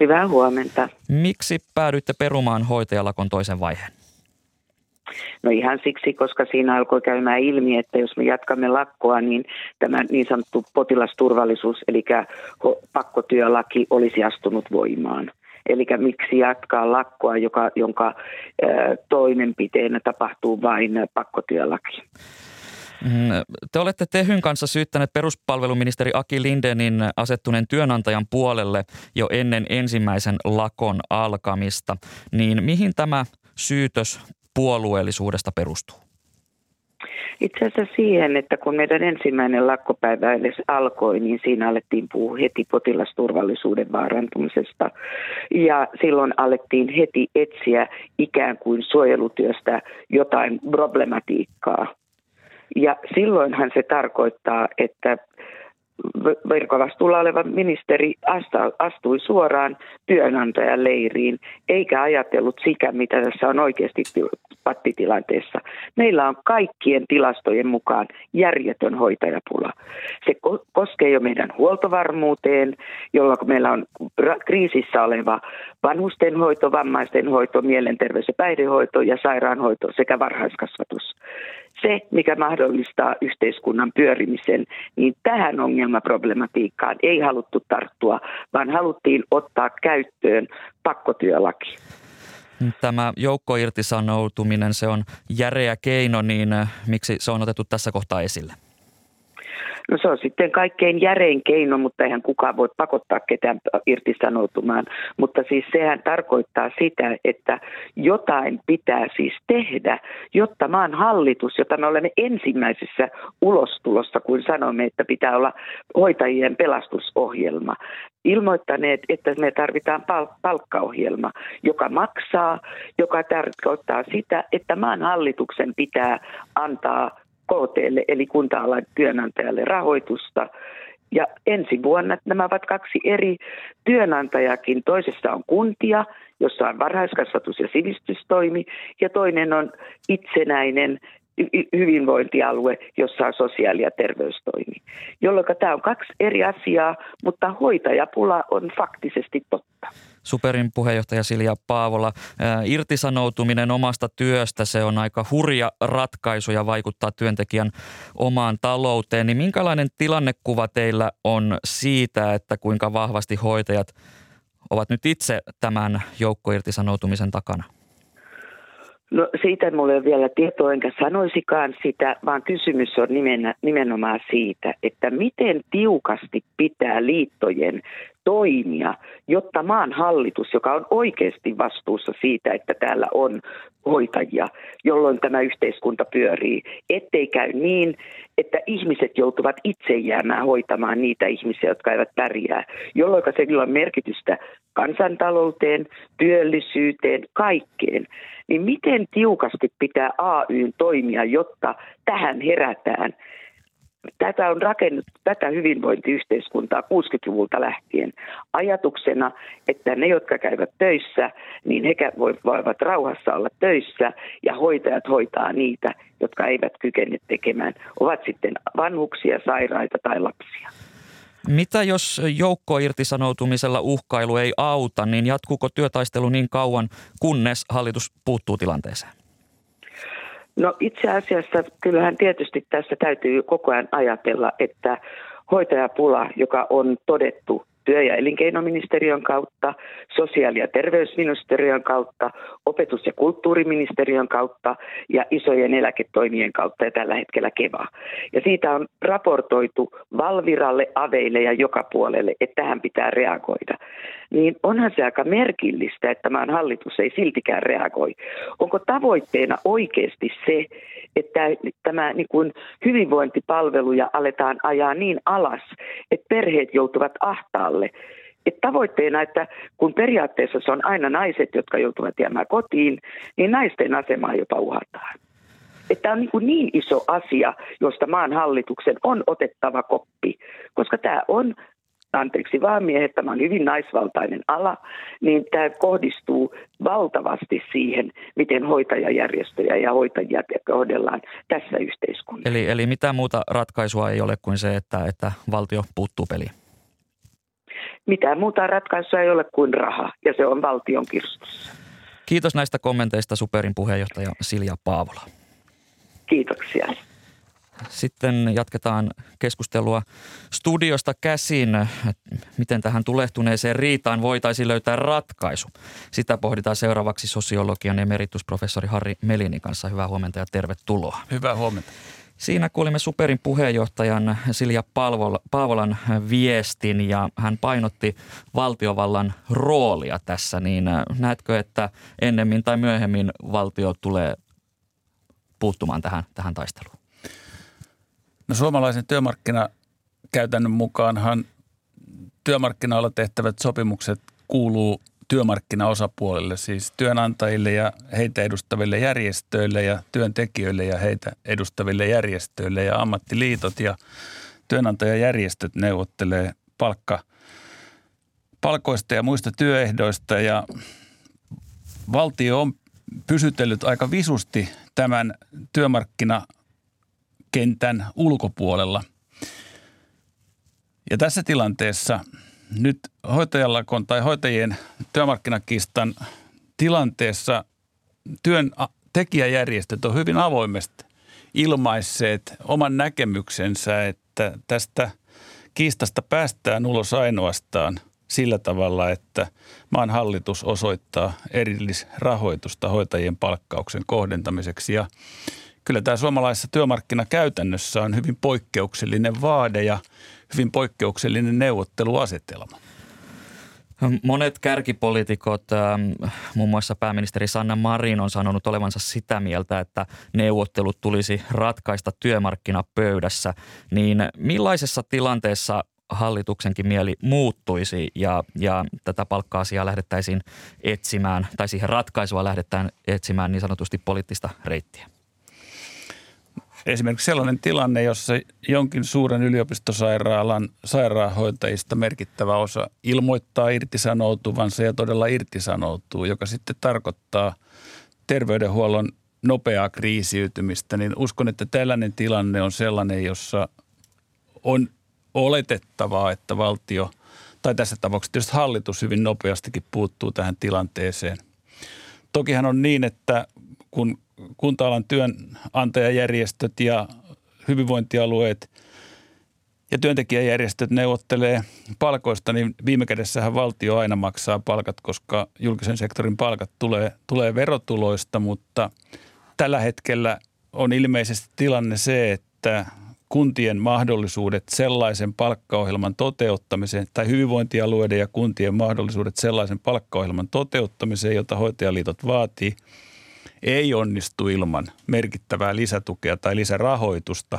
Hyvää 0.00 0.28
huomenta. 0.28 0.88
Miksi 1.08 1.58
päädyitte 1.74 2.12
perumaan 2.18 2.62
hoitajalakon 2.62 3.28
toisen 3.28 3.60
vaiheen? 3.60 3.92
No 5.42 5.50
ihan 5.50 5.80
siksi, 5.84 6.12
koska 6.12 6.44
siinä 6.50 6.76
alkoi 6.76 7.00
käymään 7.00 7.40
ilmi, 7.40 7.78
että 7.78 7.98
jos 7.98 8.16
me 8.16 8.24
jatkamme 8.24 8.68
lakkoa, 8.68 9.20
niin 9.20 9.44
tämä 9.78 9.98
niin 10.10 10.26
sanottu 10.28 10.64
potilasturvallisuus, 10.74 11.76
eli 11.88 12.04
pakkotyölaki 12.92 13.86
olisi 13.90 14.24
astunut 14.24 14.64
voimaan. 14.72 15.30
Eli 15.68 15.86
miksi 15.96 16.38
jatkaa 16.38 16.92
lakkoa, 16.92 17.36
joka, 17.36 17.70
jonka 17.76 18.14
toimenpiteenä 19.08 20.00
tapahtuu 20.04 20.62
vain 20.62 20.92
pakkotyölaki. 21.14 22.02
Mm, 23.04 23.10
te 23.72 23.78
olette 23.78 24.04
Tehyn 24.10 24.40
kanssa 24.40 24.66
syyttäneet 24.66 25.12
peruspalveluministeri 25.12 26.10
Aki 26.14 26.42
Lindenin 26.42 27.00
asettuneen 27.16 27.66
työnantajan 27.68 28.26
puolelle 28.30 28.84
jo 29.14 29.26
ennen 29.30 29.66
ensimmäisen 29.68 30.36
lakon 30.44 31.00
alkamista. 31.10 31.96
Niin 32.32 32.64
mihin 32.64 32.92
tämä 32.96 33.24
syytös 33.56 34.20
puolueellisuudesta 34.54 35.50
perustuu? 35.54 35.96
Itse 37.40 37.64
asiassa 37.64 37.94
siihen, 37.96 38.36
että 38.36 38.56
kun 38.56 38.76
meidän 38.76 39.02
ensimmäinen 39.02 39.66
lakkopäivä 39.66 40.34
edes 40.34 40.54
alkoi, 40.68 41.20
niin 41.20 41.40
siinä 41.44 41.68
alettiin 41.68 42.06
puhua 42.12 42.38
heti 42.38 42.66
potilasturvallisuuden 42.70 43.92
vaarantumisesta. 43.92 44.90
Ja 45.54 45.88
silloin 46.00 46.34
alettiin 46.36 46.88
heti 46.88 47.26
etsiä 47.34 47.86
ikään 48.18 48.58
kuin 48.58 48.82
suojelutyöstä 48.82 49.82
jotain 50.08 50.60
problematiikkaa. 50.70 51.94
Ja 52.76 52.96
silloinhan 53.14 53.70
se 53.74 53.82
tarkoittaa, 53.82 54.68
että 54.78 55.16
virkavastuulla 56.48 57.18
oleva 57.20 57.42
ministeri 57.42 58.14
astui 58.78 59.20
suoraan 59.20 59.76
työnantajan 60.06 60.84
leiriin, 60.84 61.38
eikä 61.68 62.02
ajatellut 62.02 62.60
sitä, 62.64 62.92
mitä 62.92 63.22
tässä 63.22 63.48
on 63.48 63.58
oikeasti 63.58 64.02
pattitilanteessa. 64.64 65.58
Meillä 65.96 66.28
on 66.28 66.36
kaikkien 66.44 67.04
tilastojen 67.08 67.66
mukaan 67.66 68.06
järjetön 68.32 68.94
hoitajapula. 68.94 69.72
Se 70.26 70.34
koskee 70.72 71.10
jo 71.10 71.20
meidän 71.20 71.52
huoltovarmuuteen, 71.58 72.74
jolloin 73.12 73.38
meillä 73.44 73.72
on 73.72 73.84
kriisissä 74.46 75.02
oleva 75.02 75.40
vanhustenhoito, 75.82 76.72
vammaistenhoito, 76.72 77.62
mielenterveys- 77.62 78.28
ja 78.28 78.34
päihdehoito 78.36 79.02
ja 79.02 79.16
sairaanhoito 79.22 79.88
sekä 79.96 80.18
varhaiskasvatus 80.18 81.16
se, 81.82 82.00
mikä 82.10 82.36
mahdollistaa 82.36 83.14
yhteiskunnan 83.20 83.92
pyörimisen, 83.94 84.64
niin 84.96 85.14
tähän 85.22 85.60
ongelmaproblematiikkaan 85.60 86.96
ei 87.02 87.18
haluttu 87.20 87.60
tarttua, 87.68 88.20
vaan 88.52 88.70
haluttiin 88.70 89.24
ottaa 89.30 89.70
käyttöön 89.82 90.46
pakkotyölaki. 90.82 91.76
Tämä 92.80 93.12
joukkoirtisanoutuminen, 93.16 94.74
se 94.74 94.88
on 94.88 95.04
järeä 95.38 95.76
keino, 95.76 96.22
niin 96.22 96.52
äh, 96.52 96.72
miksi 96.86 97.16
se 97.20 97.30
on 97.30 97.42
otettu 97.42 97.64
tässä 97.64 97.92
kohtaa 97.92 98.22
esille? 98.22 98.52
No 99.90 99.98
se 100.02 100.08
on 100.08 100.18
sitten 100.18 100.50
kaikkein 100.50 101.00
järein 101.00 101.42
keino, 101.46 101.78
mutta 101.78 102.04
eihän 102.04 102.22
kukaan 102.22 102.56
voi 102.56 102.68
pakottaa 102.76 103.20
ketään 103.20 103.60
irtisanoutumaan. 103.86 104.86
Mutta 105.16 105.42
siis 105.48 105.64
sehän 105.72 106.02
tarkoittaa 106.02 106.70
sitä, 106.78 107.16
että 107.24 107.60
jotain 107.96 108.60
pitää 108.66 109.06
siis 109.16 109.32
tehdä, 109.46 109.98
jotta 110.34 110.68
maan 110.68 110.94
hallitus, 110.94 111.58
jota 111.58 111.76
me 111.76 111.86
olemme 111.86 112.10
ensimmäisessä 112.16 113.08
ulostulossa, 113.42 114.20
kun 114.20 114.42
sanomme, 114.42 114.84
että 114.84 115.04
pitää 115.04 115.36
olla 115.36 115.52
hoitajien 115.96 116.56
pelastusohjelma, 116.56 117.74
ilmoittaneet, 118.24 119.00
että 119.08 119.34
me 119.40 119.50
tarvitaan 119.50 120.02
pal- 120.02 120.26
palkkaohjelma, 120.42 121.30
joka 121.62 121.88
maksaa, 121.88 122.58
joka 122.98 123.22
tarkoittaa 123.22 124.02
sitä, 124.12 124.44
että 124.52 124.76
maan 124.76 125.02
hallituksen 125.02 125.74
pitää 125.76 126.18
antaa 126.54 127.19
KTlle 127.50 128.04
eli 128.08 128.26
kunta-alan 128.26 128.82
työnantajalle 128.94 129.64
rahoitusta. 129.64 130.48
Ja 131.12 131.26
ensi 131.46 131.82
vuonna 131.82 132.18
nämä 132.24 132.44
ovat 132.44 132.66
kaksi 132.66 132.98
eri 133.04 133.36
työnantajakin. 133.84 134.82
Toisessa 134.84 135.32
on 135.32 135.42
kuntia, 135.46 136.04
jossa 136.40 136.68
on 136.68 136.78
varhaiskasvatus- 136.78 137.60
ja 137.60 137.68
sivistystoimi, 137.72 138.64
ja 139.00 139.08
toinen 139.08 139.52
on 139.52 139.72
itsenäinen 140.08 140.98
hyvinvointialue, 141.76 142.78
jossa 142.96 143.26
on 143.26 143.32
sosiaali- 143.36 143.82
ja 143.82 143.90
terveystoimi. 143.90 144.76
Jolloin 145.20 145.46
tämä 145.60 145.74
on 145.74 145.82
kaksi 145.82 146.12
eri 146.20 146.44
asiaa, 146.44 146.96
mutta 147.24 147.54
hoitajapula 147.60 148.44
on 148.50 148.70
faktisesti 148.76 149.42
totta. 149.50 149.86
Superin 150.22 150.70
puheenjohtaja 150.74 151.22
Silja 151.22 151.54
Paavola, 151.66 152.12
irtisanoutuminen 152.64 153.70
omasta 153.70 154.08
työstä, 154.16 154.64
se 154.64 154.84
on 154.84 154.98
aika 154.98 155.24
hurja 155.30 155.72
ratkaisu 155.80 156.52
ja 156.52 156.66
vaikuttaa 156.66 157.12
työntekijän 157.12 157.70
omaan 158.14 158.56
talouteen. 158.60 159.26
Niin 159.26 159.36
minkälainen 159.36 159.88
tilannekuva 159.98 160.68
teillä 160.68 161.10
on 161.24 161.58
siitä, 161.64 162.34
että 162.34 162.56
kuinka 162.56 162.92
vahvasti 162.92 163.36
hoitajat 163.36 163.88
ovat 164.70 164.90
nyt 164.90 165.06
itse 165.06 165.40
tämän 165.60 166.02
joukkoirtisanoutumisen 166.18 167.30
takana? 167.30 167.64
No 169.10 169.28
siitä 169.42 169.70
mulla 169.70 169.92
ei 169.92 169.98
ole 169.98 170.04
vielä 170.04 170.28
tietoa, 170.28 170.72
enkä 170.72 170.92
sanoisikaan 171.00 171.74
sitä, 171.82 172.16
vaan 172.24 172.42
kysymys 172.42 172.98
on 172.98 173.06
nimen, 173.10 173.54
nimenomaan 173.62 174.20
siitä, 174.30 174.74
että 174.82 175.10
miten 175.10 175.60
tiukasti 175.70 176.44
pitää 176.56 177.06
liittojen 177.06 177.82
toimia, 178.24 178.94
jotta 179.28 179.62
maan 179.62 179.92
hallitus, 179.92 180.54
joka 180.54 180.74
on 180.74 180.86
oikeasti 180.90 181.58
vastuussa 181.58 182.12
siitä, 182.20 182.52
että 182.52 182.74
täällä 182.74 183.06
on 183.14 183.40
hoitajia, 183.86 184.46
jolloin 184.84 185.20
tämä 185.20 185.40
yhteiskunta 185.40 186.04
pyörii, 186.04 186.62
ettei 186.90 187.26
käy 187.26 187.52
niin, 187.52 187.96
että 188.38 188.58
ihmiset 188.66 189.18
joutuvat 189.18 189.56
itse 189.64 189.96
jäämään 189.96 190.46
hoitamaan 190.46 191.00
niitä 191.00 191.26
ihmisiä, 191.26 191.70
jotka 191.70 191.92
eivät 191.92 192.14
pärjää, 192.14 192.64
jolloin 192.94 193.22
se 193.36 193.58
on 193.62 193.70
merkitystä 193.70 194.38
kansantalouteen, 194.72 195.86
työllisyyteen, 196.18 197.24
kaikkeen. 197.32 198.06
Niin 198.48 198.62
miten 198.62 199.06
tiukasti 199.14 199.72
pitää 199.78 200.10
AYn 200.18 200.72
toimia, 200.78 201.24
jotta 201.24 201.74
tähän 202.04 202.40
herätään– 202.40 203.14
Tätä 204.18 204.50
on 204.50 204.62
rakennettu, 204.62 205.12
tätä 205.24 205.48
hyvinvointiyhteiskuntaa 205.48 206.80
60-luvulta 206.80 207.60
lähtien 207.60 208.12
ajatuksena, 208.52 209.30
että 209.68 209.94
ne, 209.94 210.06
jotka 210.06 210.38
käyvät 210.38 210.70
töissä, 210.78 211.30
niin 211.64 211.84
he 211.84 211.94
voivat 212.44 212.82
rauhassa 212.82 213.34
olla 213.34 213.48
töissä 213.60 214.12
ja 214.42 214.54
hoitajat 214.54 215.08
hoitaa 215.08 215.52
niitä, 215.52 215.94
jotka 216.20 216.46
eivät 216.46 216.72
kykene 216.80 217.18
tekemään, 217.28 217.74
ovat 218.00 218.20
sitten 218.26 218.54
vanhuksia, 218.76 219.40
sairaita 219.44 219.98
tai 220.02 220.20
lapsia. 220.20 220.68
Mitä 221.48 221.82
jos 221.82 222.20
joukkoirtisanoutumisella 222.36 223.80
uhkailu 223.80 224.36
ei 224.36 224.52
auta, 224.56 225.06
niin 225.06 225.26
jatkuuko 225.26 225.68
työtaistelu 225.74 226.28
niin 226.28 226.48
kauan, 226.50 226.88
kunnes 227.20 227.64
hallitus 227.68 228.12
puuttuu 228.24 228.56
tilanteeseen? 228.56 229.19
No 230.60 230.74
itse 230.80 231.10
asiassa 231.10 231.64
kyllähän 231.82 232.16
tietysti 232.16 232.66
tässä 232.70 232.96
täytyy 232.98 233.42
koko 233.42 233.72
ajan 233.72 233.88
ajatella, 233.92 234.52
että 234.58 234.98
hoitajapula, 235.50 236.30
joka 236.36 236.66
on 236.70 236.96
todettu 237.06 237.66
työ- 237.90 238.02
ja 238.02 238.16
elinkeinoministeriön 238.16 239.22
kautta, 239.22 239.74
sosiaali- 240.16 240.58
ja 240.58 240.68
terveysministeriön 240.68 241.82
kautta, 241.82 242.30
opetus- 242.66 243.06
ja 243.06 243.12
kulttuuriministeriön 243.12 244.28
kautta 244.28 244.76
ja 245.08 245.24
isojen 245.30 245.74
eläketoimien 245.74 246.52
kautta 246.52 246.84
ja 246.84 246.90
tällä 246.90 247.14
hetkellä 247.14 247.50
KEVA. 247.50 247.86
Ja 248.32 248.40
siitä 248.44 248.70
on 248.74 248.86
raportoitu 249.02 249.88
Valviralle, 250.16 250.86
Aveille 250.94 251.42
ja 251.42 251.52
joka 251.52 251.84
puolelle, 251.92 252.34
että 252.40 252.62
tähän 252.62 252.80
pitää 252.80 253.10
reagoida. 253.10 253.74
Niin 254.30 254.56
onhan 254.62 254.92
se 254.96 255.02
aika 255.02 255.24
merkillistä, 255.24 256.10
että 256.10 256.30
maan 256.30 256.50
hallitus 256.50 257.00
ei 257.00 257.10
siltikään 257.16 257.62
reagoi. 257.62 258.14
Onko 258.58 258.78
tavoitteena 258.78 259.56
oikeasti 259.64 260.28
se, 260.46 260.66
että 261.16 261.40
tämä 261.82 262.12
niin 262.12 262.26
kuin 262.30 262.52
hyvinvointipalveluja 262.84 264.10
aletaan 264.12 264.56
ajaa 264.62 264.94
niin 264.94 265.20
alas, 265.26 265.62
että 266.10 266.26
perheet 266.28 266.74
joutuvat 266.74 267.12
ahtaalle. 267.20 267.79
Et 268.46 268.60
tavoitteena, 268.60 269.22
että 269.22 269.46
kun 269.76 269.94
periaatteessa 269.94 270.60
se 270.64 270.72
on 270.72 270.84
aina 270.84 271.10
naiset, 271.10 271.48
jotka 271.54 271.78
joutuvat 271.78 272.14
jäämään 272.20 272.46
kotiin, 272.48 272.98
niin 273.36 273.50
naisten 273.50 273.94
asemaa 273.94 274.34
jopa 274.34 274.60
uhataan. 274.60 275.18
Että 275.90 276.12
on 276.12 276.20
niin, 276.20 276.30
kuin 276.30 276.46
niin 276.46 276.70
iso 276.72 277.04
asia, 277.08 277.54
josta 277.80 278.06
maan 278.06 278.32
hallituksen 278.32 278.96
on 279.02 279.24
otettava 279.26 279.82
koppi, 279.82 280.38
koska 280.74 280.98
tämä 280.98 281.22
on 281.28 281.54
anteeksi 282.12 282.60
vaan 282.60 282.84
miehet, 282.84 283.14
tämä 283.14 283.30
on 283.30 283.40
hyvin 283.40 283.64
naisvaltainen 283.64 284.40
ala, 284.48 284.76
niin 285.20 285.44
tämä 285.50 285.70
kohdistuu 285.70 286.54
valtavasti 286.84 287.62
siihen, 287.72 288.10
miten 288.36 288.66
hoitajajärjestöjä 288.66 289.76
ja 289.76 289.92
hoitajia 289.92 290.42
kohdellaan 290.66 291.20
tässä 291.48 291.76
yhteiskunnassa. 291.76 292.48
Eli, 292.50 292.70
eli 292.70 292.86
mitä 292.86 293.12
muuta 293.12 293.42
ratkaisua 293.50 294.10
ei 294.10 294.20
ole 294.20 294.34
kuin 294.42 294.58
se, 294.58 294.76
että, 294.76 295.04
että 295.08 295.32
valtio 295.50 295.82
puuttuu 295.94 296.26
peliin? 296.26 296.59
Mitään 298.10 298.38
muuta 298.38 298.66
ratkaisua 298.66 299.20
ei 299.20 299.30
ole 299.30 299.44
kuin 299.54 299.74
raha, 299.74 300.12
ja 300.24 300.34
se 300.36 300.46
on 300.46 300.62
valtion 300.62 301.06
kirstussa. 301.10 301.72
Kiitos 302.26 302.54
näistä 302.54 302.78
kommenteista 302.78 303.36
Superin 303.36 303.74
puheenjohtaja 303.74 304.30
Silja 304.40 304.74
Paavola. 304.84 305.20
Kiitoksia. 306.26 306.86
Sitten 307.88 308.52
jatketaan 308.54 309.10
keskustelua 309.38 310.02
studiosta 310.52 311.12
käsin, 311.20 311.68
miten 312.58 312.80
tähän 312.80 313.04
tulehtuneeseen 313.04 313.76
riitaan 313.76 314.22
voitaisiin 314.22 314.68
löytää 314.68 314.96
ratkaisu. 314.96 315.68
Sitä 316.10 316.38
pohditaan 316.38 316.76
seuraavaksi 316.76 317.26
sosiologian 317.26 317.98
emeritusprofessori 317.98 318.88
Harri 318.88 319.14
Melinin 319.22 319.60
kanssa. 319.60 319.88
Hyvää 319.88 320.08
huomenta 320.08 320.38
ja 320.38 320.46
tervetuloa. 320.52 321.18
Hyvää 321.30 321.56
huomenta. 321.56 321.90
Siinä 322.40 322.68
kuulimme 322.68 322.98
Superin 322.98 323.38
puheenjohtajan 323.42 324.38
Silja 324.50 324.84
Paavolan 325.50 325.96
viestin 326.30 327.08
ja 327.08 327.28
hän 327.36 327.58
painotti 327.58 328.16
valtiovallan 328.54 329.34
roolia 329.50 330.18
tässä. 330.24 330.60
Niin 330.60 330.88
äh, 330.88 331.02
näetkö, 331.18 331.58
että 331.58 331.90
ennemmin 332.22 332.64
tai 332.64 332.76
myöhemmin 332.76 333.30
valtio 333.52 333.94
tulee 334.00 334.34
puuttumaan 335.58 336.02
tähän, 336.02 336.24
tähän 336.34 336.54
taisteluun? 336.54 336.98
No 338.48 338.54
suomalaisen 338.54 339.06
työmarkkinakäytännön 339.06 340.72
mukaanhan 340.72 341.44
työmarkkinoilla 342.44 343.10
tehtävät 343.10 343.58
sopimukset 343.58 344.20
kuuluu 344.48 345.00
työmarkkinaosapuolille, 345.30 346.56
siis 346.56 346.92
työnantajille 346.96 347.72
ja 347.72 347.92
heitä 348.16 348.42
edustaville 348.42 348.98
järjestöille 348.98 349.82
ja 349.82 350.02
työntekijöille 350.12 350.84
ja 350.84 350.98
heitä 350.98 351.32
edustaville 351.44 352.06
järjestöille 352.06 352.84
ja 352.84 353.00
ammattiliitot 353.00 353.80
ja 353.80 353.96
työnantajajärjestöt 354.68 355.74
neuvottelee 355.74 356.52
palkka, 356.78 357.22
palkoista 358.60 359.14
ja 359.14 359.22
muista 359.22 359.52
työehdoista 359.52 360.40
ja 360.40 360.66
valtio 362.12 362.60
on 362.60 362.72
pysytellyt 363.26 363.84
aika 363.84 364.10
visusti 364.10 364.68
tämän 364.94 365.34
työmarkkinakentän 365.72 368.06
ulkopuolella. 368.14 369.02
Ja 371.10 371.18
tässä 371.18 371.42
tilanteessa 371.42 372.20
nyt 372.78 372.98
hoitajallakon 373.34 374.06
tai 374.06 374.20
hoitajien 374.20 374.76
työmarkkinakistan 375.12 376.14
tilanteessa 376.76 377.64
työn 378.42 378.70
tekijäjärjestöt 379.12 380.04
on 380.04 380.14
hyvin 380.14 380.36
avoimesti 380.36 381.04
ilmaisseet 381.54 382.56
oman 382.64 382.96
näkemyksensä, 382.96 384.06
että 384.06 384.58
tästä 384.66 385.10
kiistasta 385.74 386.22
päästään 386.22 386.86
ulos 386.86 387.14
ainoastaan 387.14 388.00
sillä 388.28 388.58
tavalla, 388.58 389.10
että 389.10 389.46
maan 389.90 390.10
hallitus 390.10 390.64
osoittaa 390.64 391.32
erillisrahoitusta 391.50 392.88
hoitajien 392.88 393.36
palkkauksen 393.36 394.02
kohdentamiseksi. 394.06 394.92
Ja 394.92 395.06
kyllä 395.84 396.02
tämä 396.02 396.16
suomalaisessa 396.16 396.68
työmarkkinakäytännössä 396.72 398.02
on 398.02 398.16
hyvin 398.16 398.36
poikkeuksellinen 398.40 399.40
vaade 399.40 399.82
ja 399.82 399.98
hyvin 400.52 400.72
poikkeuksellinen 400.72 401.58
neuvotteluasetelma. 401.58 402.78
Monet 404.22 404.58
kärkipolitiikot, 404.58 405.72
ähm, 405.72 406.00
muun 406.54 406.68
muassa 406.70 406.94
pääministeri 406.94 407.46
Sanna 407.46 407.76
Marin 407.76 408.20
on 408.20 408.30
sanonut 408.30 408.66
olevansa 408.66 408.98
sitä 408.98 409.40
mieltä, 409.40 409.80
että 409.80 410.06
neuvottelut 410.34 411.00
tulisi 411.00 411.42
ratkaista 411.50 412.10
työmarkkinapöydässä. 412.20 413.54
Niin 413.90 414.18
millaisessa 414.36 415.02
tilanteessa 415.02 415.84
hallituksenkin 416.08 416.86
mieli 416.86 417.14
muuttuisi 417.22 418.08
ja, 418.14 418.44
ja 418.58 418.84
tätä 419.04 419.26
palkka-asiaa 419.26 419.86
lähdettäisiin 419.86 420.40
etsimään 420.82 421.48
tai 421.56 421.68
siihen 421.68 421.88
ratkaisua 421.88 422.44
lähdetään 422.44 422.90
etsimään 423.06 423.52
niin 423.52 423.60
sanotusti 423.60 423.98
poliittista 423.98 424.48
reittiä? 424.64 425.06
Esimerkiksi 426.86 427.24
sellainen 427.24 427.58
tilanne, 427.58 428.02
jossa 428.02 428.32
jonkin 428.68 429.04
suuren 429.04 429.42
yliopistosairaalan 429.42 430.68
sairaanhoitajista 430.84 431.94
merkittävä 431.96 432.56
osa 432.56 432.90
ilmoittaa 433.02 433.70
irtisanoutuvansa 433.70 434.82
ja 434.82 434.94
todella 434.94 435.26
irtisanoutuu, 435.26 436.24
joka 436.24 436.46
sitten 436.46 436.76
tarkoittaa 436.80 437.54
terveydenhuollon 438.26 439.08
nopeaa 439.42 439.88
kriisiytymistä, 439.88 440.96
niin 440.96 441.12
uskon, 441.16 441.48
että 441.48 441.66
tällainen 441.66 442.12
tilanne 442.12 442.62
on 442.62 442.72
sellainen, 442.72 443.24
jossa 443.24 443.68
on 444.62 444.88
oletettavaa, 445.34 446.32
että 446.32 446.56
valtio, 446.56 447.10
tai 447.62 447.74
tässä 447.74 447.96
tapauksessa 448.00 448.32
tietysti 448.32 448.52
hallitus 448.52 449.02
hyvin 449.02 449.22
nopeastikin 449.22 449.84
puuttuu 449.90 450.32
tähän 450.32 450.56
tilanteeseen. 450.60 451.36
Tokihan 452.32 452.66
on 452.66 452.82
niin, 452.82 453.04
että 453.04 453.46
kun 453.90 454.18
kunta-alan 454.56 455.04
työnantajajärjestöt 455.04 456.80
ja 456.80 457.08
hyvinvointialueet 457.68 458.70
ja 459.90 459.98
työntekijäjärjestöt 459.98 460.90
neuvottelee 460.90 461.62
palkoista, 461.98 462.52
niin 462.52 462.74
viime 462.86 463.06
kädessähän 463.06 463.54
valtio 463.54 463.96
aina 463.96 464.16
maksaa 464.16 464.58
palkat, 464.58 465.00
koska 465.00 465.48
julkisen 465.58 465.96
sektorin 465.96 466.36
palkat 466.36 466.70
tulee, 466.78 467.12
tulee 467.26 467.54
verotuloista, 467.54 468.40
mutta 468.40 468.90
tällä 469.56 469.80
hetkellä 469.80 470.38
on 470.72 470.92
ilmeisesti 470.92 471.48
tilanne 471.56 471.96
se, 471.96 472.32
että 472.32 472.86
kuntien 473.28 473.80
mahdollisuudet 473.80 474.64
sellaisen 474.68 475.34
palkkaohjelman 475.34 476.14
toteuttamiseen 476.14 477.06
tai 477.14 477.26
hyvinvointialueiden 477.26 478.18
ja 478.18 478.28
kuntien 478.28 478.74
mahdollisuudet 478.74 479.36
sellaisen 479.36 479.78
palkkaohjelman 479.78 480.48
toteuttamiseen, 480.48 481.34
jota 481.34 481.56
hoitajaliitot 481.56 482.26
vaatii– 482.26 482.76
ei 483.62 483.94
onnistu 483.94 484.48
ilman 484.48 484.86
merkittävää 485.06 485.76
lisätukea 485.76 486.36
tai 486.36 486.56
lisärahoitusta 486.56 487.58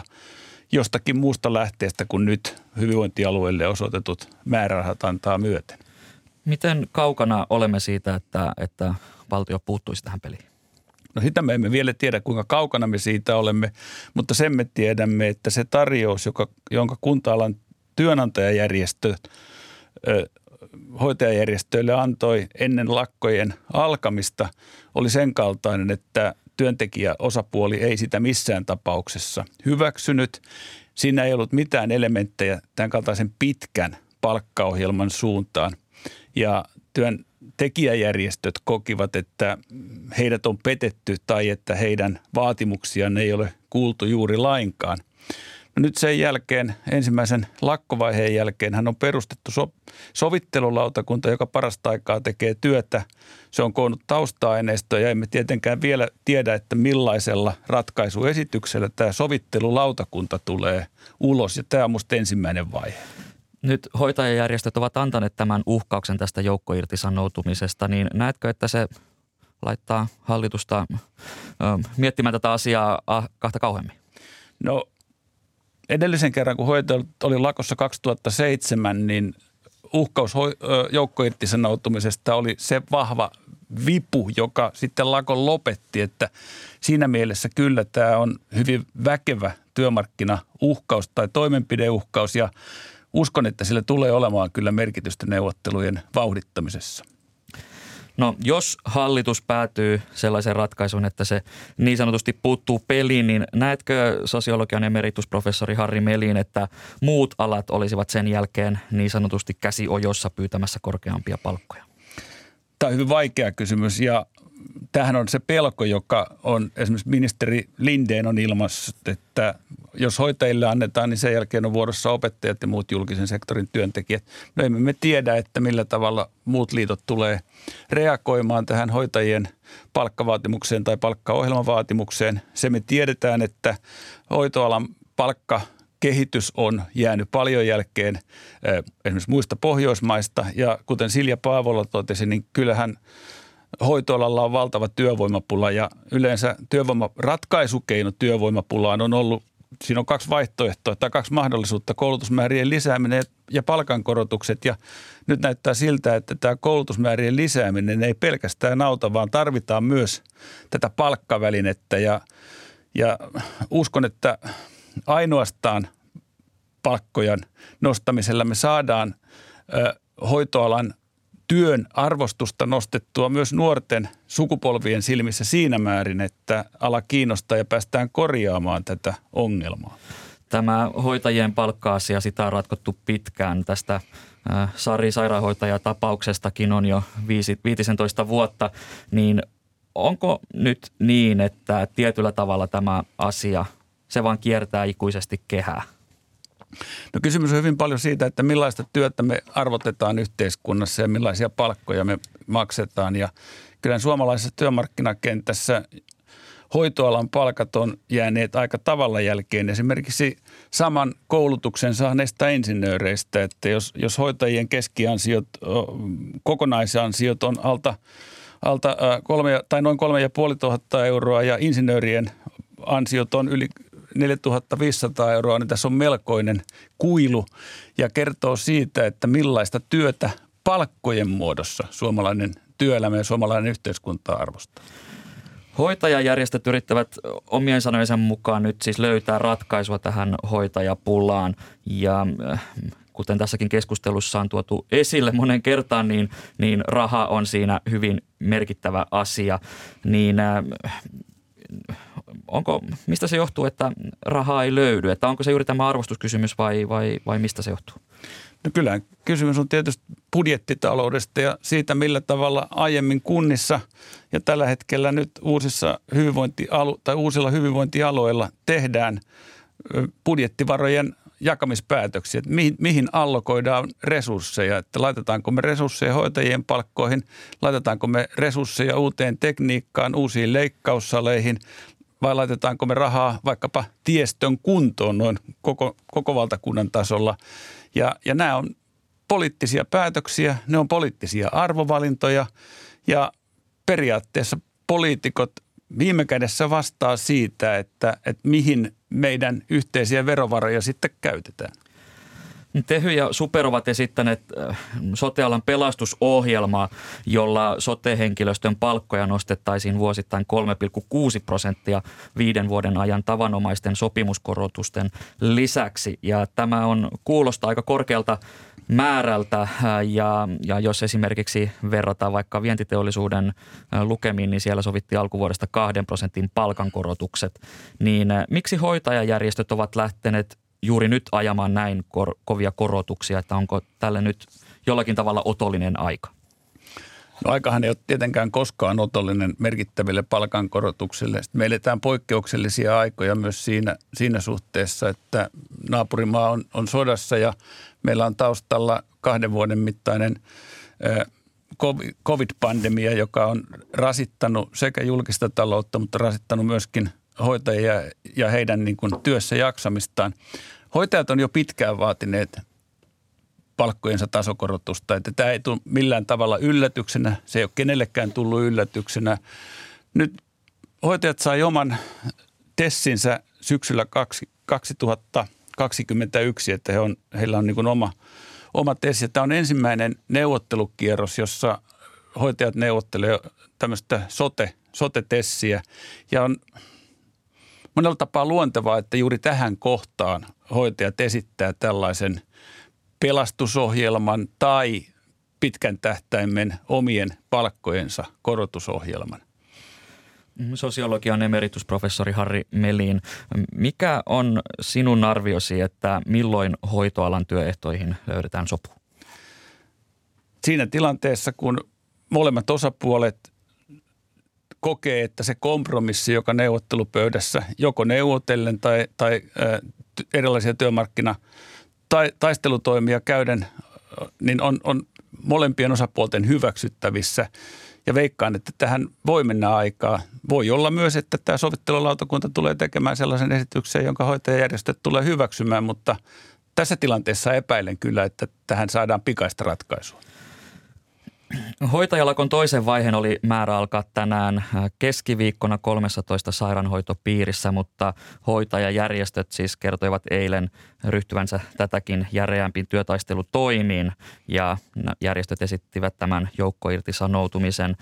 jostakin 0.72 1.18
muusta 1.18 1.54
lähteestä 1.54 2.06
kuin 2.10 2.26
nyt 2.26 2.64
hyvinvointialueille 2.80 3.68
osoitetut 3.68 4.30
määrärahat 4.46 5.04
antaa 5.04 5.38
myöten. 5.38 5.80
Miten 6.46 6.88
kaukana 6.92 7.48
olemme 7.50 7.80
siitä, 7.80 8.16
että, 8.16 8.54
että 8.58 8.94
valtio 9.32 9.60
puuttuisi 9.60 10.04
tähän 10.04 10.22
peliin? 10.22 10.46
No 11.16 11.22
sitä 11.22 11.42
me 11.42 11.54
emme 11.54 11.72
vielä 11.72 11.94
tiedä, 11.94 12.22
kuinka 12.22 12.44
kaukana 12.44 12.88
me 12.88 12.98
siitä 12.98 13.36
olemme, 13.36 13.72
mutta 14.14 14.34
sen 14.34 14.56
me 14.56 14.66
tiedämme, 14.74 15.28
että 15.28 15.50
se 15.50 15.64
tarjous, 15.64 16.26
joka, 16.26 16.48
jonka 16.72 16.98
kunta-alan 17.02 17.56
työnantajajärjestö 17.96 19.16
hoitajajärjestöille 21.02 21.94
antoi 21.94 22.48
ennen 22.60 22.96
lakkojen 22.96 23.54
alkamista, 23.74 24.50
oli 24.96 25.10
sen 25.10 25.34
kaltainen, 25.34 25.92
että 25.92 26.36
työntekijäosapuoli 26.58 27.78
ei 27.78 27.98
sitä 27.98 28.20
missään 28.20 28.66
tapauksessa 28.66 29.46
hyväksynyt. 29.66 30.42
Siinä 30.96 31.24
ei 31.24 31.34
ollut 31.34 31.54
mitään 31.54 31.92
elementtejä 31.92 32.62
tämän 32.76 32.90
kaltaisen 32.90 33.34
pitkän 33.40 33.98
palkkaohjelman 34.22 35.10
suuntaan. 35.10 35.72
Ja 36.36 36.66
työntekijäjärjestöt 36.94 38.56
kokivat, 38.64 39.16
että 39.16 39.58
heidät 40.18 40.46
on 40.46 40.58
petetty 40.58 41.16
tai 41.28 41.50
että 41.50 41.76
heidän 41.76 42.20
vaatimuksiaan 42.36 43.18
ei 43.18 43.34
ole 43.34 43.54
kuultu 43.70 44.06
juuri 44.06 44.38
lainkaan– 44.38 44.98
No 45.76 45.82
nyt 45.82 45.98
sen 45.98 46.20
jälkeen, 46.20 46.76
ensimmäisen 46.92 47.48
lakkovaiheen 47.62 48.36
jälkeen, 48.36 48.74
hän 48.74 48.88
on 48.88 48.96
perustettu 48.96 49.52
so, 49.52 49.74
sovittelulautakunta, 50.14 51.30
joka 51.30 51.46
parasta 51.46 51.90
aikaa 51.90 52.22
tekee 52.22 52.56
työtä. 52.62 53.02
Se 53.52 53.64
on 53.64 53.74
koonnut 53.74 54.02
tausta-aineistoa 54.08 55.00
ja 55.00 55.10
emme 55.10 55.28
tietenkään 55.28 55.82
vielä 55.82 56.08
tiedä, 56.26 56.54
että 56.54 56.76
millaisella 56.76 57.54
ratkaisuesityksellä 57.68 58.90
tämä 58.96 59.12
sovittelulautakunta 59.12 60.40
tulee 60.40 60.88
ulos. 61.20 61.58
Ja 61.58 61.64
tämä 61.70 61.84
on 61.84 61.92
minusta 61.92 62.16
ensimmäinen 62.16 62.72
vaihe. 62.72 62.98
Nyt 63.62 63.90
hoitajajärjestöt 64.00 64.78
ovat 64.78 64.98
antaneet 64.98 65.36
tämän 65.36 65.64
uhkauksen 65.66 66.18
tästä 66.18 66.42
joukkoirtisanoutumisesta, 66.42 67.88
niin 67.88 68.08
näetkö, 68.14 68.50
että 68.50 68.68
se 68.68 68.88
laittaa 69.62 70.08
hallitusta 70.22 70.86
ö, 70.92 70.98
miettimään 71.98 72.34
tätä 72.34 72.52
asiaa 72.52 73.02
kahta 73.40 73.60
kauemmin? 73.60 73.98
No 74.64 74.84
edellisen 75.92 76.32
kerran, 76.32 76.58
kun 76.58 76.66
hoitajat 76.66 77.08
oli 77.24 77.38
lakossa 77.38 77.76
2007, 77.76 79.08
niin 79.08 79.34
uhkaus 79.94 80.34
joukkoirtisanoutumisesta 80.92 82.36
oli 82.36 82.56
se 82.58 82.82
vahva 82.92 83.32
vipu, 83.86 84.30
joka 84.38 84.72
sitten 84.74 85.12
lakon 85.12 85.46
lopetti, 85.46 86.02
että 86.02 86.30
siinä 86.82 87.08
mielessä 87.08 87.50
kyllä 87.56 87.86
tämä 87.86 88.18
on 88.18 88.36
hyvin 88.56 88.88
väkevä 89.06 89.52
työmarkkinauhkaus 89.74 91.10
tai 91.16 91.28
toimenpideuhkaus 91.34 92.36
ja 92.36 92.50
uskon, 93.14 93.46
että 93.46 93.64
sillä 93.64 93.82
tulee 93.82 94.12
olemaan 94.12 94.52
kyllä 94.52 94.72
merkitystä 94.72 95.26
neuvottelujen 95.26 96.02
vauhdittamisessa. 96.16 97.06
No 98.22 98.36
jos 98.44 98.78
hallitus 98.86 99.42
päätyy 99.42 100.02
sellaiseen 100.14 100.56
ratkaisuun, 100.56 101.06
että 101.06 101.24
se 101.26 101.42
niin 101.78 101.98
sanotusti 101.98 102.34
puuttuu 102.34 102.82
peliin, 102.88 103.28
niin 103.28 103.44
näetkö 103.56 104.22
sosiologian 104.26 104.84
emeritusprofessori 104.84 105.74
Harri 105.74 106.02
Melin, 106.02 106.38
että 106.38 106.68
muut 107.02 107.36
alat 107.38 107.70
olisivat 107.70 108.10
sen 108.10 108.28
jälkeen 108.28 108.80
niin 108.92 109.10
sanotusti 109.10 109.54
käsiojossa 109.54 110.30
pyytämässä 110.30 110.80
korkeampia 110.82 111.38
palkkoja? 111.44 111.84
Tämä 112.80 112.88
on 112.88 112.94
hyvin 112.94 113.10
vaikea 113.10 113.52
kysymys 113.52 114.00
ja 114.00 114.26
tämähän 114.92 115.16
on 115.16 115.28
se 115.28 115.40
pelko, 115.40 115.86
joka 115.86 116.38
on 116.44 116.72
esimerkiksi 116.76 117.10
ministeri 117.10 117.70
Lindeen 117.78 118.28
on 118.28 118.38
ilmaissut, 118.38 119.08
että 119.08 119.56
jos 119.94 120.20
hoitajille 120.20 120.66
annetaan, 120.66 121.10
niin 121.10 121.18
sen 121.18 121.34
jälkeen 121.34 121.66
on 121.66 121.74
vuorossa 121.74 122.12
opettajat 122.12 122.58
ja 122.62 122.68
muut 122.68 122.92
julkisen 122.92 123.28
sektorin 123.28 123.70
työntekijät. 123.72 124.24
No 124.56 124.64
emme 124.64 124.80
me 124.80 124.94
tiedä, 125.00 125.36
että 125.36 125.60
millä 125.60 125.86
tavalla 125.86 126.30
muut 126.46 126.72
liitot 126.72 127.00
tulee 127.06 127.40
reagoimaan 127.90 128.66
tähän 128.66 128.90
hoitajien 128.90 129.48
palkkavaatimukseen 129.94 130.84
tai 130.84 130.98
palkkaohjelmavaatimukseen. 130.98 132.42
Se 132.54 132.70
me 132.70 132.80
tiedetään, 132.80 133.42
että 133.42 133.76
hoitoalan 134.30 134.88
palkka 135.16 135.62
kehitys 136.00 136.52
on 136.58 136.84
jäänyt 136.96 137.32
paljon 137.32 137.68
jälkeen 137.68 138.20
esimerkiksi 139.06 139.30
muista 139.30 139.56
Pohjoismaista. 139.56 140.46
Ja 140.56 140.80
kuten 140.86 141.10
Silja 141.10 141.38
Paavola 141.38 141.86
totesi, 141.86 142.26
niin 142.26 142.46
kyllähän– 142.54 142.98
hoitoalalla 143.80 144.42
on 144.42 144.52
valtava 144.52 144.90
työvoimapula 144.90 145.72
ja 145.72 145.90
yleensä 146.12 146.56
työvoimaratkaisu,keino 146.70 148.12
työvoimapulaan 148.12 149.02
on 149.02 149.14
ollut 149.14 149.44
siinä 149.84 150.00
on 150.00 150.06
kaksi 150.06 150.30
vaihtoehtoa 150.30 150.96
tai 150.96 151.10
kaksi 151.10 151.34
mahdollisuutta, 151.34 151.94
koulutusmäärien 151.94 152.70
lisääminen 152.70 153.24
ja 153.52 153.64
palkankorotukset. 153.64 154.66
Ja 154.66 154.76
nyt 155.28 155.42
näyttää 155.42 155.74
siltä, 155.74 156.16
että 156.16 156.36
tämä 156.36 156.56
koulutusmäärien 156.56 157.36
lisääminen 157.36 158.04
ei 158.04 158.14
pelkästään 158.14 158.82
auta, 158.82 159.14
vaan 159.14 159.32
tarvitaan 159.32 159.84
myös 159.84 160.24
tätä 160.70 160.90
palkkavälinettä. 160.96 161.98
Ja, 161.98 162.22
ja 162.96 163.18
uskon, 163.70 164.06
että 164.06 164.38
ainoastaan 165.08 165.88
palkkojen 166.84 167.40
nostamisella 167.82 168.44
me 168.44 168.56
saadaan 168.56 169.16
hoitoalan 170.30 170.94
työn 171.52 171.88
arvostusta 171.94 172.66
nostettua 172.66 173.30
myös 173.30 173.54
nuorten 173.54 174.10
sukupolvien 174.28 175.02
silmissä 175.02 175.44
siinä 175.44 175.78
määrin, 175.78 176.22
että 176.22 176.66
ala 176.80 177.02
kiinnostaa 177.02 177.58
ja 177.58 177.66
päästään 177.66 178.10
korjaamaan 178.12 178.84
tätä 178.84 179.14
ongelmaa. 179.34 179.98
Tämä 180.50 180.92
hoitajien 181.04 181.54
palkka-asia, 181.54 182.22
sitä 182.22 182.46
on 182.46 182.54
ratkottu 182.54 182.98
pitkään. 183.06 183.66
Tästä 183.66 184.02
Sari 184.76 185.12
sairaanhoitajatapauksestakin 185.12 186.72
on 186.72 186.86
jo 186.86 187.04
15 187.28 188.28
vuotta, 188.28 188.70
niin 189.12 189.42
onko 189.96 190.40
nyt 190.54 190.92
niin, 191.00 191.42
että 191.42 191.88
tietyllä 191.96 192.32
tavalla 192.32 192.68
tämä 192.68 193.04
asia, 193.18 193.66
se 194.08 194.24
vaan 194.24 194.40
kiertää 194.40 194.84
ikuisesti 194.84 195.42
kehää? 195.48 195.82
No 197.14 197.20
kysymys 197.24 197.52
on 197.52 197.58
hyvin 197.58 197.78
paljon 197.78 198.00
siitä, 198.00 198.26
että 198.26 198.44
millaista 198.44 198.84
työtä 198.94 199.24
me 199.24 199.42
arvotetaan 199.56 200.20
yhteiskunnassa 200.20 201.02
ja 201.02 201.08
millaisia 201.08 201.50
palkkoja 201.50 202.04
me 202.04 202.20
maksetaan. 202.48 203.16
Ja 203.16 203.30
kyllä 203.82 204.00
suomalaisessa 204.00 204.56
työmarkkinakentässä 204.56 205.84
hoitoalan 206.74 207.30
palkat 207.30 207.76
on 207.76 207.98
jääneet 208.10 208.56
aika 208.56 208.78
tavalla 208.78 209.22
jälkeen 209.22 209.70
esimerkiksi 209.70 210.36
saman 210.72 211.14
koulutuksen 211.28 211.96
saaneista 211.96 212.50
insinööreistä, 212.50 213.44
että 213.44 213.70
jos, 213.70 213.94
jos 213.96 214.18
hoitajien 214.18 214.70
keskiansiot, 214.70 215.48
kokonaisansiot 216.44 217.44
on 217.44 217.56
alta, 217.64 217.96
alta 218.62 218.98
kolme, 219.24 219.60
tai 219.70 219.82
noin 219.82 219.98
kolme 219.98 220.22
ja 220.22 220.30
puoli 220.30 220.56
tuhatta 220.56 221.06
euroa 221.06 221.44
ja 221.44 221.58
insinöörien 221.60 222.32
ansiot 222.86 223.34
on 223.34 223.48
yli 223.48 223.68
4500 224.16 225.34
euroa, 225.34 225.60
niin 225.60 225.68
tässä 225.68 225.88
on 225.88 225.94
melkoinen 225.94 226.62
kuilu 226.98 227.46
ja 227.98 228.10
kertoo 228.10 228.56
siitä, 228.56 229.06
että 229.06 229.28
millaista 229.28 229.80
työtä 229.80 230.30
palkkojen 230.64 231.30
muodossa 231.30 231.88
suomalainen 231.90 232.54
työelämä 232.78 233.18
ja 233.18 233.24
suomalainen 233.24 233.72
yhteiskunta 233.72 234.34
arvostaa. 234.34 234.84
Hoitajajärjestöt 235.78 236.68
yrittävät 236.68 237.16
omien 237.48 237.82
sanojensa 237.82 238.18
mukaan 238.18 238.64
nyt 238.64 238.82
siis 238.82 239.00
löytää 239.00 239.40
ratkaisua 239.40 240.00
tähän 240.00 240.36
hoitajapulaan 240.52 241.56
ja 241.86 242.28
äh, 242.52 242.64
kuten 243.14 243.38
tässäkin 243.38 243.70
keskustelussa 243.70 244.40
on 244.40 244.50
tuotu 244.50 244.86
esille 244.92 245.32
monen 245.32 245.62
kertaan, 245.62 246.08
niin, 246.08 246.30
niin 246.58 246.84
raha 246.88 247.28
on 247.28 247.46
siinä 247.46 247.82
hyvin 247.92 248.22
merkittävä 248.40 249.06
asia. 249.12 249.60
Niin 250.06 250.40
äh, 250.40 250.64
onko, 252.48 252.82
mistä 253.08 253.28
se 253.28 253.38
johtuu, 253.38 253.66
että 253.66 253.92
rahaa 254.26 254.64
ei 254.64 254.76
löydy? 254.76 255.12
Että 255.12 255.28
onko 255.28 255.44
se 255.44 255.52
juuri 255.52 255.66
tämä 255.66 255.88
arvostuskysymys 255.88 256.58
vai, 256.58 256.90
vai, 256.90 257.20
vai 257.26 257.40
mistä 257.40 257.62
se 257.62 257.72
johtuu? 257.72 257.96
No 258.64 258.72
kyllä 258.74 259.00
kysymys 259.26 259.58
on 259.58 259.70
tietysti 259.70 260.04
budjettitaloudesta 260.34 261.42
ja 261.42 261.58
siitä, 261.62 261.96
millä 261.96 262.22
tavalla 262.22 262.68
aiemmin 262.72 263.22
kunnissa 263.22 263.80
ja 264.32 264.40
tällä 264.40 264.68
hetkellä 264.68 265.12
nyt 265.12 265.32
uusissa 265.42 266.00
hyvinvointialu- 266.16 267.02
tai 267.04 267.16
uusilla 267.16 267.52
hyvinvointialueilla 267.52 268.50
tehdään 268.66 269.20
budjettivarojen 270.26 271.16
jakamispäätöksiä, 271.40 272.40
että 272.40 272.50
mihin, 272.50 272.76
mihin 272.80 273.08
allokoidaan 273.12 273.90
resursseja, 274.04 274.78
että 274.78 275.02
laitetaanko 275.02 275.52
me 275.52 275.62
resursseja 275.62 276.14
hoitajien 276.14 276.64
palkkoihin, 276.64 277.24
laitetaanko 277.62 278.08
me 278.08 278.28
resursseja 278.36 278.98
uuteen 278.98 279.38
tekniikkaan, 279.38 280.16
uusiin 280.16 280.54
leikkaussaleihin, 280.54 281.60
vai 282.22 282.36
laitetaanko 282.36 282.86
me 282.86 282.94
rahaa 282.94 283.40
vaikkapa 283.46 283.84
tiestön 284.04 284.58
kuntoon 284.60 285.18
noin 285.18 285.40
koko, 285.62 285.98
koko 286.12 286.36
valtakunnan 286.36 286.92
tasolla. 286.92 287.38
Ja, 287.96 288.16
ja 288.26 288.36
nämä 288.36 288.58
on 288.58 288.70
poliittisia 289.28 289.86
päätöksiä, 289.86 290.58
ne 290.68 290.78
on 290.78 290.88
poliittisia 290.88 291.50
arvovalintoja 291.52 292.46
ja 293.08 293.32
periaatteessa 293.86 294.58
poliitikot 294.88 295.52
viime 296.00 296.26
kädessä 296.26 296.70
vastaa 296.70 297.18
siitä, 297.18 297.78
että, 297.78 298.18
että 298.26 298.50
mihin 298.50 298.96
meidän 299.10 299.62
yhteisiä 299.70 300.26
verovaroja 300.26 300.82
sitten 300.82 301.12
käytetään. 301.22 301.74
Tehy 302.88 303.12
ja 303.12 303.28
Super 303.32 303.66
ovat 303.66 303.88
esittäneet 303.88 304.42
äh, 304.60 304.78
sotealan 305.14 305.62
pelastusohjelmaa, 305.62 306.90
jolla 307.26 307.76
sotehenkilöstön 307.80 308.76
palkkoja 308.76 309.28
nostettaisiin 309.28 310.00
vuosittain 310.00 310.46
3,6 310.54 311.42
prosenttia 311.46 312.02
viiden 312.38 312.70
vuoden 312.70 312.98
ajan 312.98 313.24
tavanomaisten 313.24 313.96
sopimuskorotusten 313.96 315.10
lisäksi. 315.42 316.20
Ja 316.22 316.48
tämä 316.56 316.86
on 316.86 317.10
kuulostaa 317.24 317.68
aika 317.68 317.82
korkealta 317.82 318.38
määrältä 318.88 319.62
äh, 319.62 319.70
ja, 320.08 320.48
ja 320.66 320.80
jos 320.80 321.04
esimerkiksi 321.04 321.72
verrataan 321.92 322.34
vaikka 322.34 322.62
vientiteollisuuden 322.62 323.54
äh, 323.94 324.04
lukemiin, 324.04 324.50
niin 324.50 324.62
siellä 324.62 324.82
sovittiin 324.82 325.20
alkuvuodesta 325.20 325.68
kahden 325.72 326.06
prosentin 326.06 326.52
palkankorotukset. 326.54 327.60
Niin 328.00 328.28
miksi 328.50 328.76
hoitajajärjestöt 328.76 329.72
ovat 329.72 329.96
lähteneet 329.96 330.61
juuri 330.82 331.08
nyt 331.08 331.24
ajamaan 331.32 331.74
näin 331.74 332.04
kor- 332.10 332.36
kovia 332.46 332.72
korotuksia, 332.72 333.40
että 333.40 333.56
onko 333.56 333.82
tälle 334.00 334.22
nyt 334.22 334.46
jollakin 334.88 335.16
tavalla 335.16 335.42
otollinen 335.46 336.00
aika? 336.00 336.30
No 337.46 337.52
aikahan 337.52 337.84
ei 337.84 337.90
ole 337.90 337.98
tietenkään 338.08 338.52
koskaan 338.52 339.00
otollinen 339.00 339.54
merkittäville 339.60 340.22
palkankorotuksille. 340.22 341.44
Sitten 341.44 341.60
me 341.60 341.66
eletään 341.66 342.02
poikkeuksellisia 342.02 343.00
aikoja 343.00 343.36
myös 343.36 343.66
siinä, 343.66 343.96
siinä 344.14 344.40
suhteessa, 344.40 345.10
että 345.10 345.50
naapurimaa 345.90 346.50
on, 346.50 346.64
on 346.74 346.88
sodassa 346.88 347.38
ja 347.38 347.54
meillä 348.04 348.26
on 348.26 348.36
taustalla 348.36 349.04
kahden 349.22 349.52
vuoden 349.52 349.80
mittainen 349.80 350.36
covid-pandemia, 352.26 353.14
joka 353.14 353.46
on 353.46 353.64
rasittanut 353.94 354.70
sekä 354.74 355.04
julkista 355.04 355.50
taloutta, 355.50 356.00
mutta 356.00 356.18
rasittanut 356.18 356.66
myöskin– 356.66 357.10
hoitajia 357.46 357.94
ja 358.38 358.50
heidän 358.50 358.86
niin 358.86 358.98
kuin 358.98 359.12
työssä 359.24 359.56
jaksamistaan. 359.56 360.34
Hoitajat 360.96 361.30
on 361.30 361.40
jo 361.40 361.50
pitkään 361.50 361.98
vaatineet 361.98 362.60
palkkojensa 363.78 364.28
tasokorotusta, 364.28 365.16
että 365.16 365.32
tämä 365.36 365.52
ei 365.52 365.60
tule 365.60 365.80
millään 365.86 366.26
tavalla 366.26 366.58
yllätyksenä. 366.58 367.36
Se 367.46 367.60
ei 367.60 367.64
ole 367.64 367.72
kenellekään 367.76 368.32
tullut 368.32 368.62
yllätyksenä. 368.62 369.38
Nyt 370.14 370.42
hoitajat 371.04 371.40
sai 371.40 371.64
oman 371.64 371.98
tessinsä 372.76 373.44
syksyllä 373.62 374.06
2021, 374.66 376.72
että 376.72 376.92
he 376.92 377.00
on, 377.00 377.16
heillä 377.34 377.58
on 377.58 377.66
niin 377.66 377.76
kuin 377.76 377.88
oma, 377.88 378.14
oma 378.74 378.96
tessi. 378.96 379.30
Tämä 379.30 379.44
on 379.44 379.52
ensimmäinen 379.52 380.16
neuvottelukierros, 380.28 381.38
jossa 381.38 381.82
hoitajat 382.40 382.76
neuvottelevat 382.76 383.42
tämmöistä 383.80 384.22
sote, 384.28 384.74
sote-tessiä. 384.94 385.82
Ja 386.32 386.44
on 386.44 386.56
monella 387.96 388.16
tapaa 388.16 388.46
luontevaa, 388.46 388.98
että 388.98 389.18
juuri 389.18 389.40
tähän 389.40 389.78
kohtaan 389.78 390.46
hoitajat 390.76 391.22
esittää 391.22 391.74
tällaisen 391.80 392.42
pelastusohjelman 393.20 394.48
tai 394.60 395.02
pitkän 395.60 395.98
tähtäimen 396.02 396.74
omien 396.90 397.30
palkkojensa 397.50 398.24
korotusohjelman. 398.42 399.42
Sosiologian 400.74 401.42
emeritusprofessori 401.42 402.32
Harri 402.32 402.62
Melin. 402.72 403.22
Mikä 403.76 404.24
on 404.26 404.62
sinun 404.82 405.24
arviosi, 405.24 405.82
että 405.82 406.22
milloin 406.28 406.78
hoitoalan 406.92 407.46
työehtoihin 407.46 408.16
löydetään 408.28 408.68
sopu? 408.68 408.90
Siinä 410.64 410.88
tilanteessa, 410.88 411.54
kun 411.58 411.78
molemmat 412.30 412.70
osapuolet 412.70 413.54
kokee, 414.82 415.24
että 415.24 415.44
se 415.44 415.56
kompromissi, 415.56 416.34
joka 416.34 416.54
neuvottelupöydässä 416.54 417.64
joko 417.78 418.04
neuvotellen 418.04 418.80
tai, 418.80 419.08
tai 419.18 419.42
erilaisia 420.34 420.74
työmarkkina 420.74 421.36
tai 422.10 422.32
taistelutoimia 422.40 423.22
käyden, 423.22 423.66
niin 424.42 424.62
on, 424.62 424.80
on 424.84 425.04
molempien 425.44 425.92
osapuolten 425.92 426.48
hyväksyttävissä. 426.48 427.48
Ja 428.06 428.14
veikkaan, 428.14 428.56
että 428.56 428.72
tähän 428.78 429.08
voi 429.26 429.44
mennä 429.44 429.76
aikaa. 429.76 430.22
Voi 430.50 430.70
olla 430.70 430.92
myös, 430.92 431.16
että 431.16 431.38
tämä 431.46 431.58
sovittelulautakunta 431.58 432.50
tulee 432.54 432.76
tekemään 432.76 433.18
sellaisen 433.18 433.52
esityksen, 433.52 434.06
jonka 434.06 434.24
hoitajajärjestöt 434.24 435.00
tulee 435.04 435.24
hyväksymään, 435.24 435.84
mutta 435.84 436.16
tässä 436.76 436.96
tilanteessa 436.96 437.54
epäilen 437.54 437.98
kyllä, 437.98 438.24
että 438.24 438.48
tähän 438.68 438.90
saadaan 438.90 439.22
pikaista 439.22 439.64
ratkaisua. 439.64 440.20
Hoitajalakon 441.92 442.50
toisen 442.50 442.86
vaiheen 442.86 443.16
oli 443.16 443.40
määrä 443.44 443.78
alkaa 443.78 444.04
tänään 444.14 444.58
äh, 444.58 444.92
keskiviikkona 445.00 445.78
13 445.78 446.52
sairaanhoitopiirissä, 446.52 447.72
mutta 447.72 448.14
hoitajajärjestöt 448.48 449.52
siis 449.52 449.78
kertoivat 449.78 450.24
eilen 450.32 450.72
ryhtyvänsä 451.04 451.60
tätäkin 451.78 452.28
järeämpiin 452.32 452.88
työtaistelutoimiin 452.88 454.12
ja 454.48 454.78
järjestöt 455.22 455.62
esittivät 455.62 456.16
tämän 456.18 456.50
joukkoirtisanoutumisen 456.58 457.98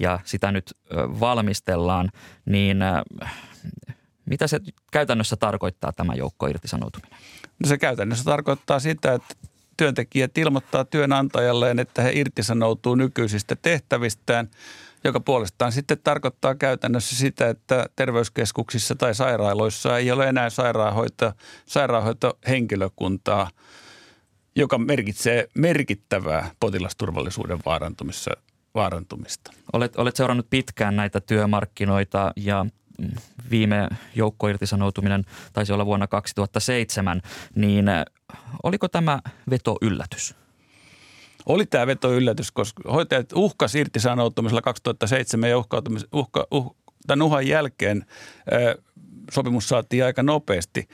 ja 0.00 0.18
sitä 0.24 0.52
nyt 0.52 0.76
valmistellaan, 1.20 2.10
niin 2.46 2.78
Mitä 4.26 4.46
se 4.46 4.60
käytännössä 4.92 5.36
tarkoittaa 5.36 5.92
tämä 5.92 6.14
joukko 6.14 6.46
irtisanoutuminen? 6.46 7.18
No 7.58 7.68
se 7.68 7.78
käytännössä 7.78 8.24
tarkoittaa 8.24 8.80
sitä, 8.80 9.12
että 9.12 9.34
työntekijät 9.76 10.38
ilmoittaa 10.38 10.84
työnantajalleen, 10.84 11.78
että 11.78 12.02
he 12.02 12.12
irtisanoutuu 12.14 12.94
nykyisistä 12.94 13.56
tehtävistään, 13.62 14.50
joka 15.04 15.20
puolestaan 15.20 15.72
sitten 15.72 15.98
tarkoittaa 16.04 16.54
käytännössä 16.54 17.16
sitä, 17.16 17.48
että 17.48 17.86
terveyskeskuksissa 17.96 18.94
tai 18.94 19.14
sairaaloissa 19.14 19.98
ei 19.98 20.10
ole 20.10 20.28
enää 20.28 20.50
sairaanhoito, 20.50 21.32
sairaanhoitohenkilökuntaa, 21.66 23.50
joka 24.56 24.78
merkitsee 24.78 25.48
merkittävää 25.54 26.50
potilasturvallisuuden 26.60 27.58
vaarantumista. 28.74 29.52
Olet, 29.72 29.96
olet 29.96 30.16
seurannut 30.16 30.46
pitkään 30.50 30.96
näitä 30.96 31.20
työmarkkinoita 31.20 32.32
ja 32.36 32.66
viime 33.50 33.88
joukkoirtisanoutuminen 34.14 35.24
taisi 35.52 35.72
olla 35.72 35.86
vuonna 35.86 36.06
2007, 36.06 37.22
niin 37.54 37.84
oliko 38.62 38.88
tämä 38.88 39.20
veto 39.50 39.76
yllätys? 39.82 40.34
Oli 41.46 41.66
tämä 41.66 41.86
veto 41.86 42.12
yllätys, 42.12 42.52
koska 42.52 42.92
hoitajat 42.92 43.32
uhkas 43.34 43.74
irtisanoutumisella 43.74 44.62
2007 44.62 45.50
ja 45.50 45.58
uhka, 46.12 46.46
uh, 46.50 46.76
tämän 47.06 47.22
uhan 47.22 47.46
jälkeen 47.46 48.06
ö, 48.52 48.82
sopimus 49.30 49.68
saatiin 49.68 50.04
aika 50.04 50.22
nopeasti. 50.22 50.88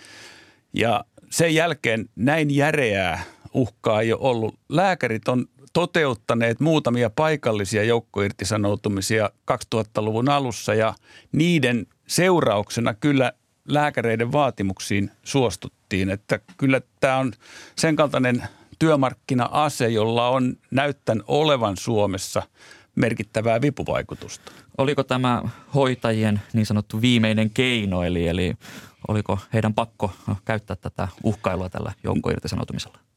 Ja 0.73 1.05
sen 1.31 1.55
jälkeen 1.55 2.09
näin 2.17 2.57
järeää 2.57 3.23
uhkaa 3.55 4.01
ei 4.01 4.13
ole 4.13 4.21
ollut. 4.23 4.55
Lääkärit 4.69 5.29
on 5.29 5.47
toteuttaneet 5.73 6.61
muutamia 6.61 7.11
paikallisia 7.11 7.85
joukkoirtisanoutumisia 7.85 9.31
2000-luvun 9.53 10.29
alussa 10.29 10.75
ja 10.75 10.95
niiden 11.33 11.87
seurauksena 12.07 12.95
kyllä 12.95 13.33
lääkäreiden 13.69 14.33
vaatimuksiin 14.33 15.11
suostuttiin. 15.91 16.11
Että 16.11 16.41
kyllä 16.57 16.81
tämä 17.01 17.17
on 17.17 17.33
sen 17.77 17.97
kaltainen 17.97 18.43
työmarkkina-ase, 18.79 19.89
jolla 19.89 20.29
on 20.29 20.57
näyttän 20.71 21.23
olevan 21.27 21.77
Suomessa 21.77 22.43
merkittävää 22.95 23.61
vipuvaikutusta. 23.61 24.53
Oliko 24.79 25.05
tämä 25.05 25.43
hoitajien 25.75 26.41
niin 26.53 26.67
sanottu 26.67 27.01
viimeinen 27.01 27.51
keino, 27.51 28.03
eli, 28.03 28.29
eli 28.29 28.55
oliko 29.09 29.39
heidän 29.53 29.75
pakko 29.75 30.13
käyttää 30.45 30.77
tätä 30.77 31.09
uhkailua 31.25 31.69
tällä 31.69 31.93
joukkoirtisanoutumisella? 32.05 33.10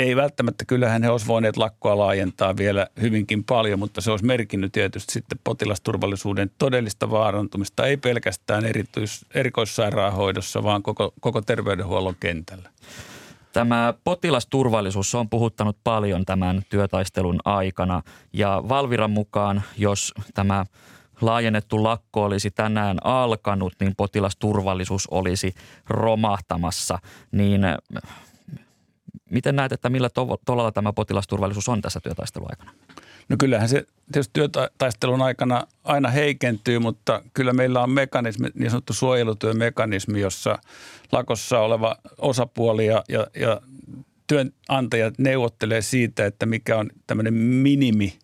Ei 0.00 0.16
välttämättä, 0.16 0.64
kyllähän 0.64 1.02
he 1.02 1.10
olisivat 1.10 1.28
voineet 1.28 1.56
lakkoa 1.56 1.98
laajentaa 1.98 2.56
vielä 2.56 2.86
hyvinkin 3.00 3.44
paljon, 3.44 3.78
mutta 3.78 4.00
se 4.00 4.10
olisi 4.10 4.24
merkinnyt 4.24 4.72
tietysti 4.72 5.12
sitten 5.12 5.38
potilasturvallisuuden 5.44 6.50
todellista 6.58 7.10
vaarantumista, 7.10 7.86
ei 7.86 7.96
pelkästään 7.96 8.64
erityis, 8.64 9.26
erikoissairaanhoidossa, 9.34 10.62
vaan 10.62 10.82
koko, 10.82 11.12
koko 11.20 11.40
terveydenhuollon 11.42 12.16
kentällä. 12.20 12.70
Tämä 13.52 13.94
potilasturvallisuus 14.04 15.14
on 15.14 15.28
puhuttanut 15.28 15.76
paljon 15.84 16.24
tämän 16.24 16.62
työtaistelun 16.68 17.40
aikana 17.44 18.02
ja 18.32 18.62
Valviran 18.68 19.10
mukaan, 19.10 19.62
jos 19.78 20.14
tämä 20.34 20.66
laajennettu 21.20 21.82
lakko 21.82 22.24
olisi 22.24 22.50
tänään 22.50 22.98
alkanut, 23.04 23.72
niin 23.80 23.96
potilasturvallisuus 23.96 25.06
olisi 25.06 25.54
romahtamassa. 25.88 26.98
Niin 27.32 27.60
Miten 29.30 29.56
näet, 29.56 29.72
että 29.72 29.90
millä 29.90 30.08
tolalla 30.44 30.72
tämä 30.72 30.92
potilasturvallisuus 30.92 31.68
on 31.68 31.82
tässä 31.82 32.00
työtaisteluaikana? 32.00 32.72
No 33.28 33.36
kyllähän 33.38 33.68
se 33.68 33.86
tietysti 34.12 34.32
työtaistelun 34.32 35.22
aikana 35.22 35.66
aina 35.84 36.08
heikentyy, 36.08 36.78
mutta 36.78 37.22
kyllä 37.34 37.52
meillä 37.52 37.82
on 37.82 37.90
mekanismi, 37.90 38.48
niin 38.54 38.70
sanottu 38.70 38.92
suojelutyömekanismi, 38.92 40.20
jossa 40.20 40.58
lakossa 41.12 41.60
oleva 41.60 41.96
osapuoli 42.18 42.86
ja, 42.86 43.04
ja, 43.08 43.26
ja 43.36 43.60
työnantajat 44.26 45.18
neuvottelee 45.18 45.82
siitä, 45.82 46.26
että 46.26 46.46
mikä 46.46 46.76
on 46.76 46.90
tämmöinen 47.06 47.34
minimi 47.34 48.18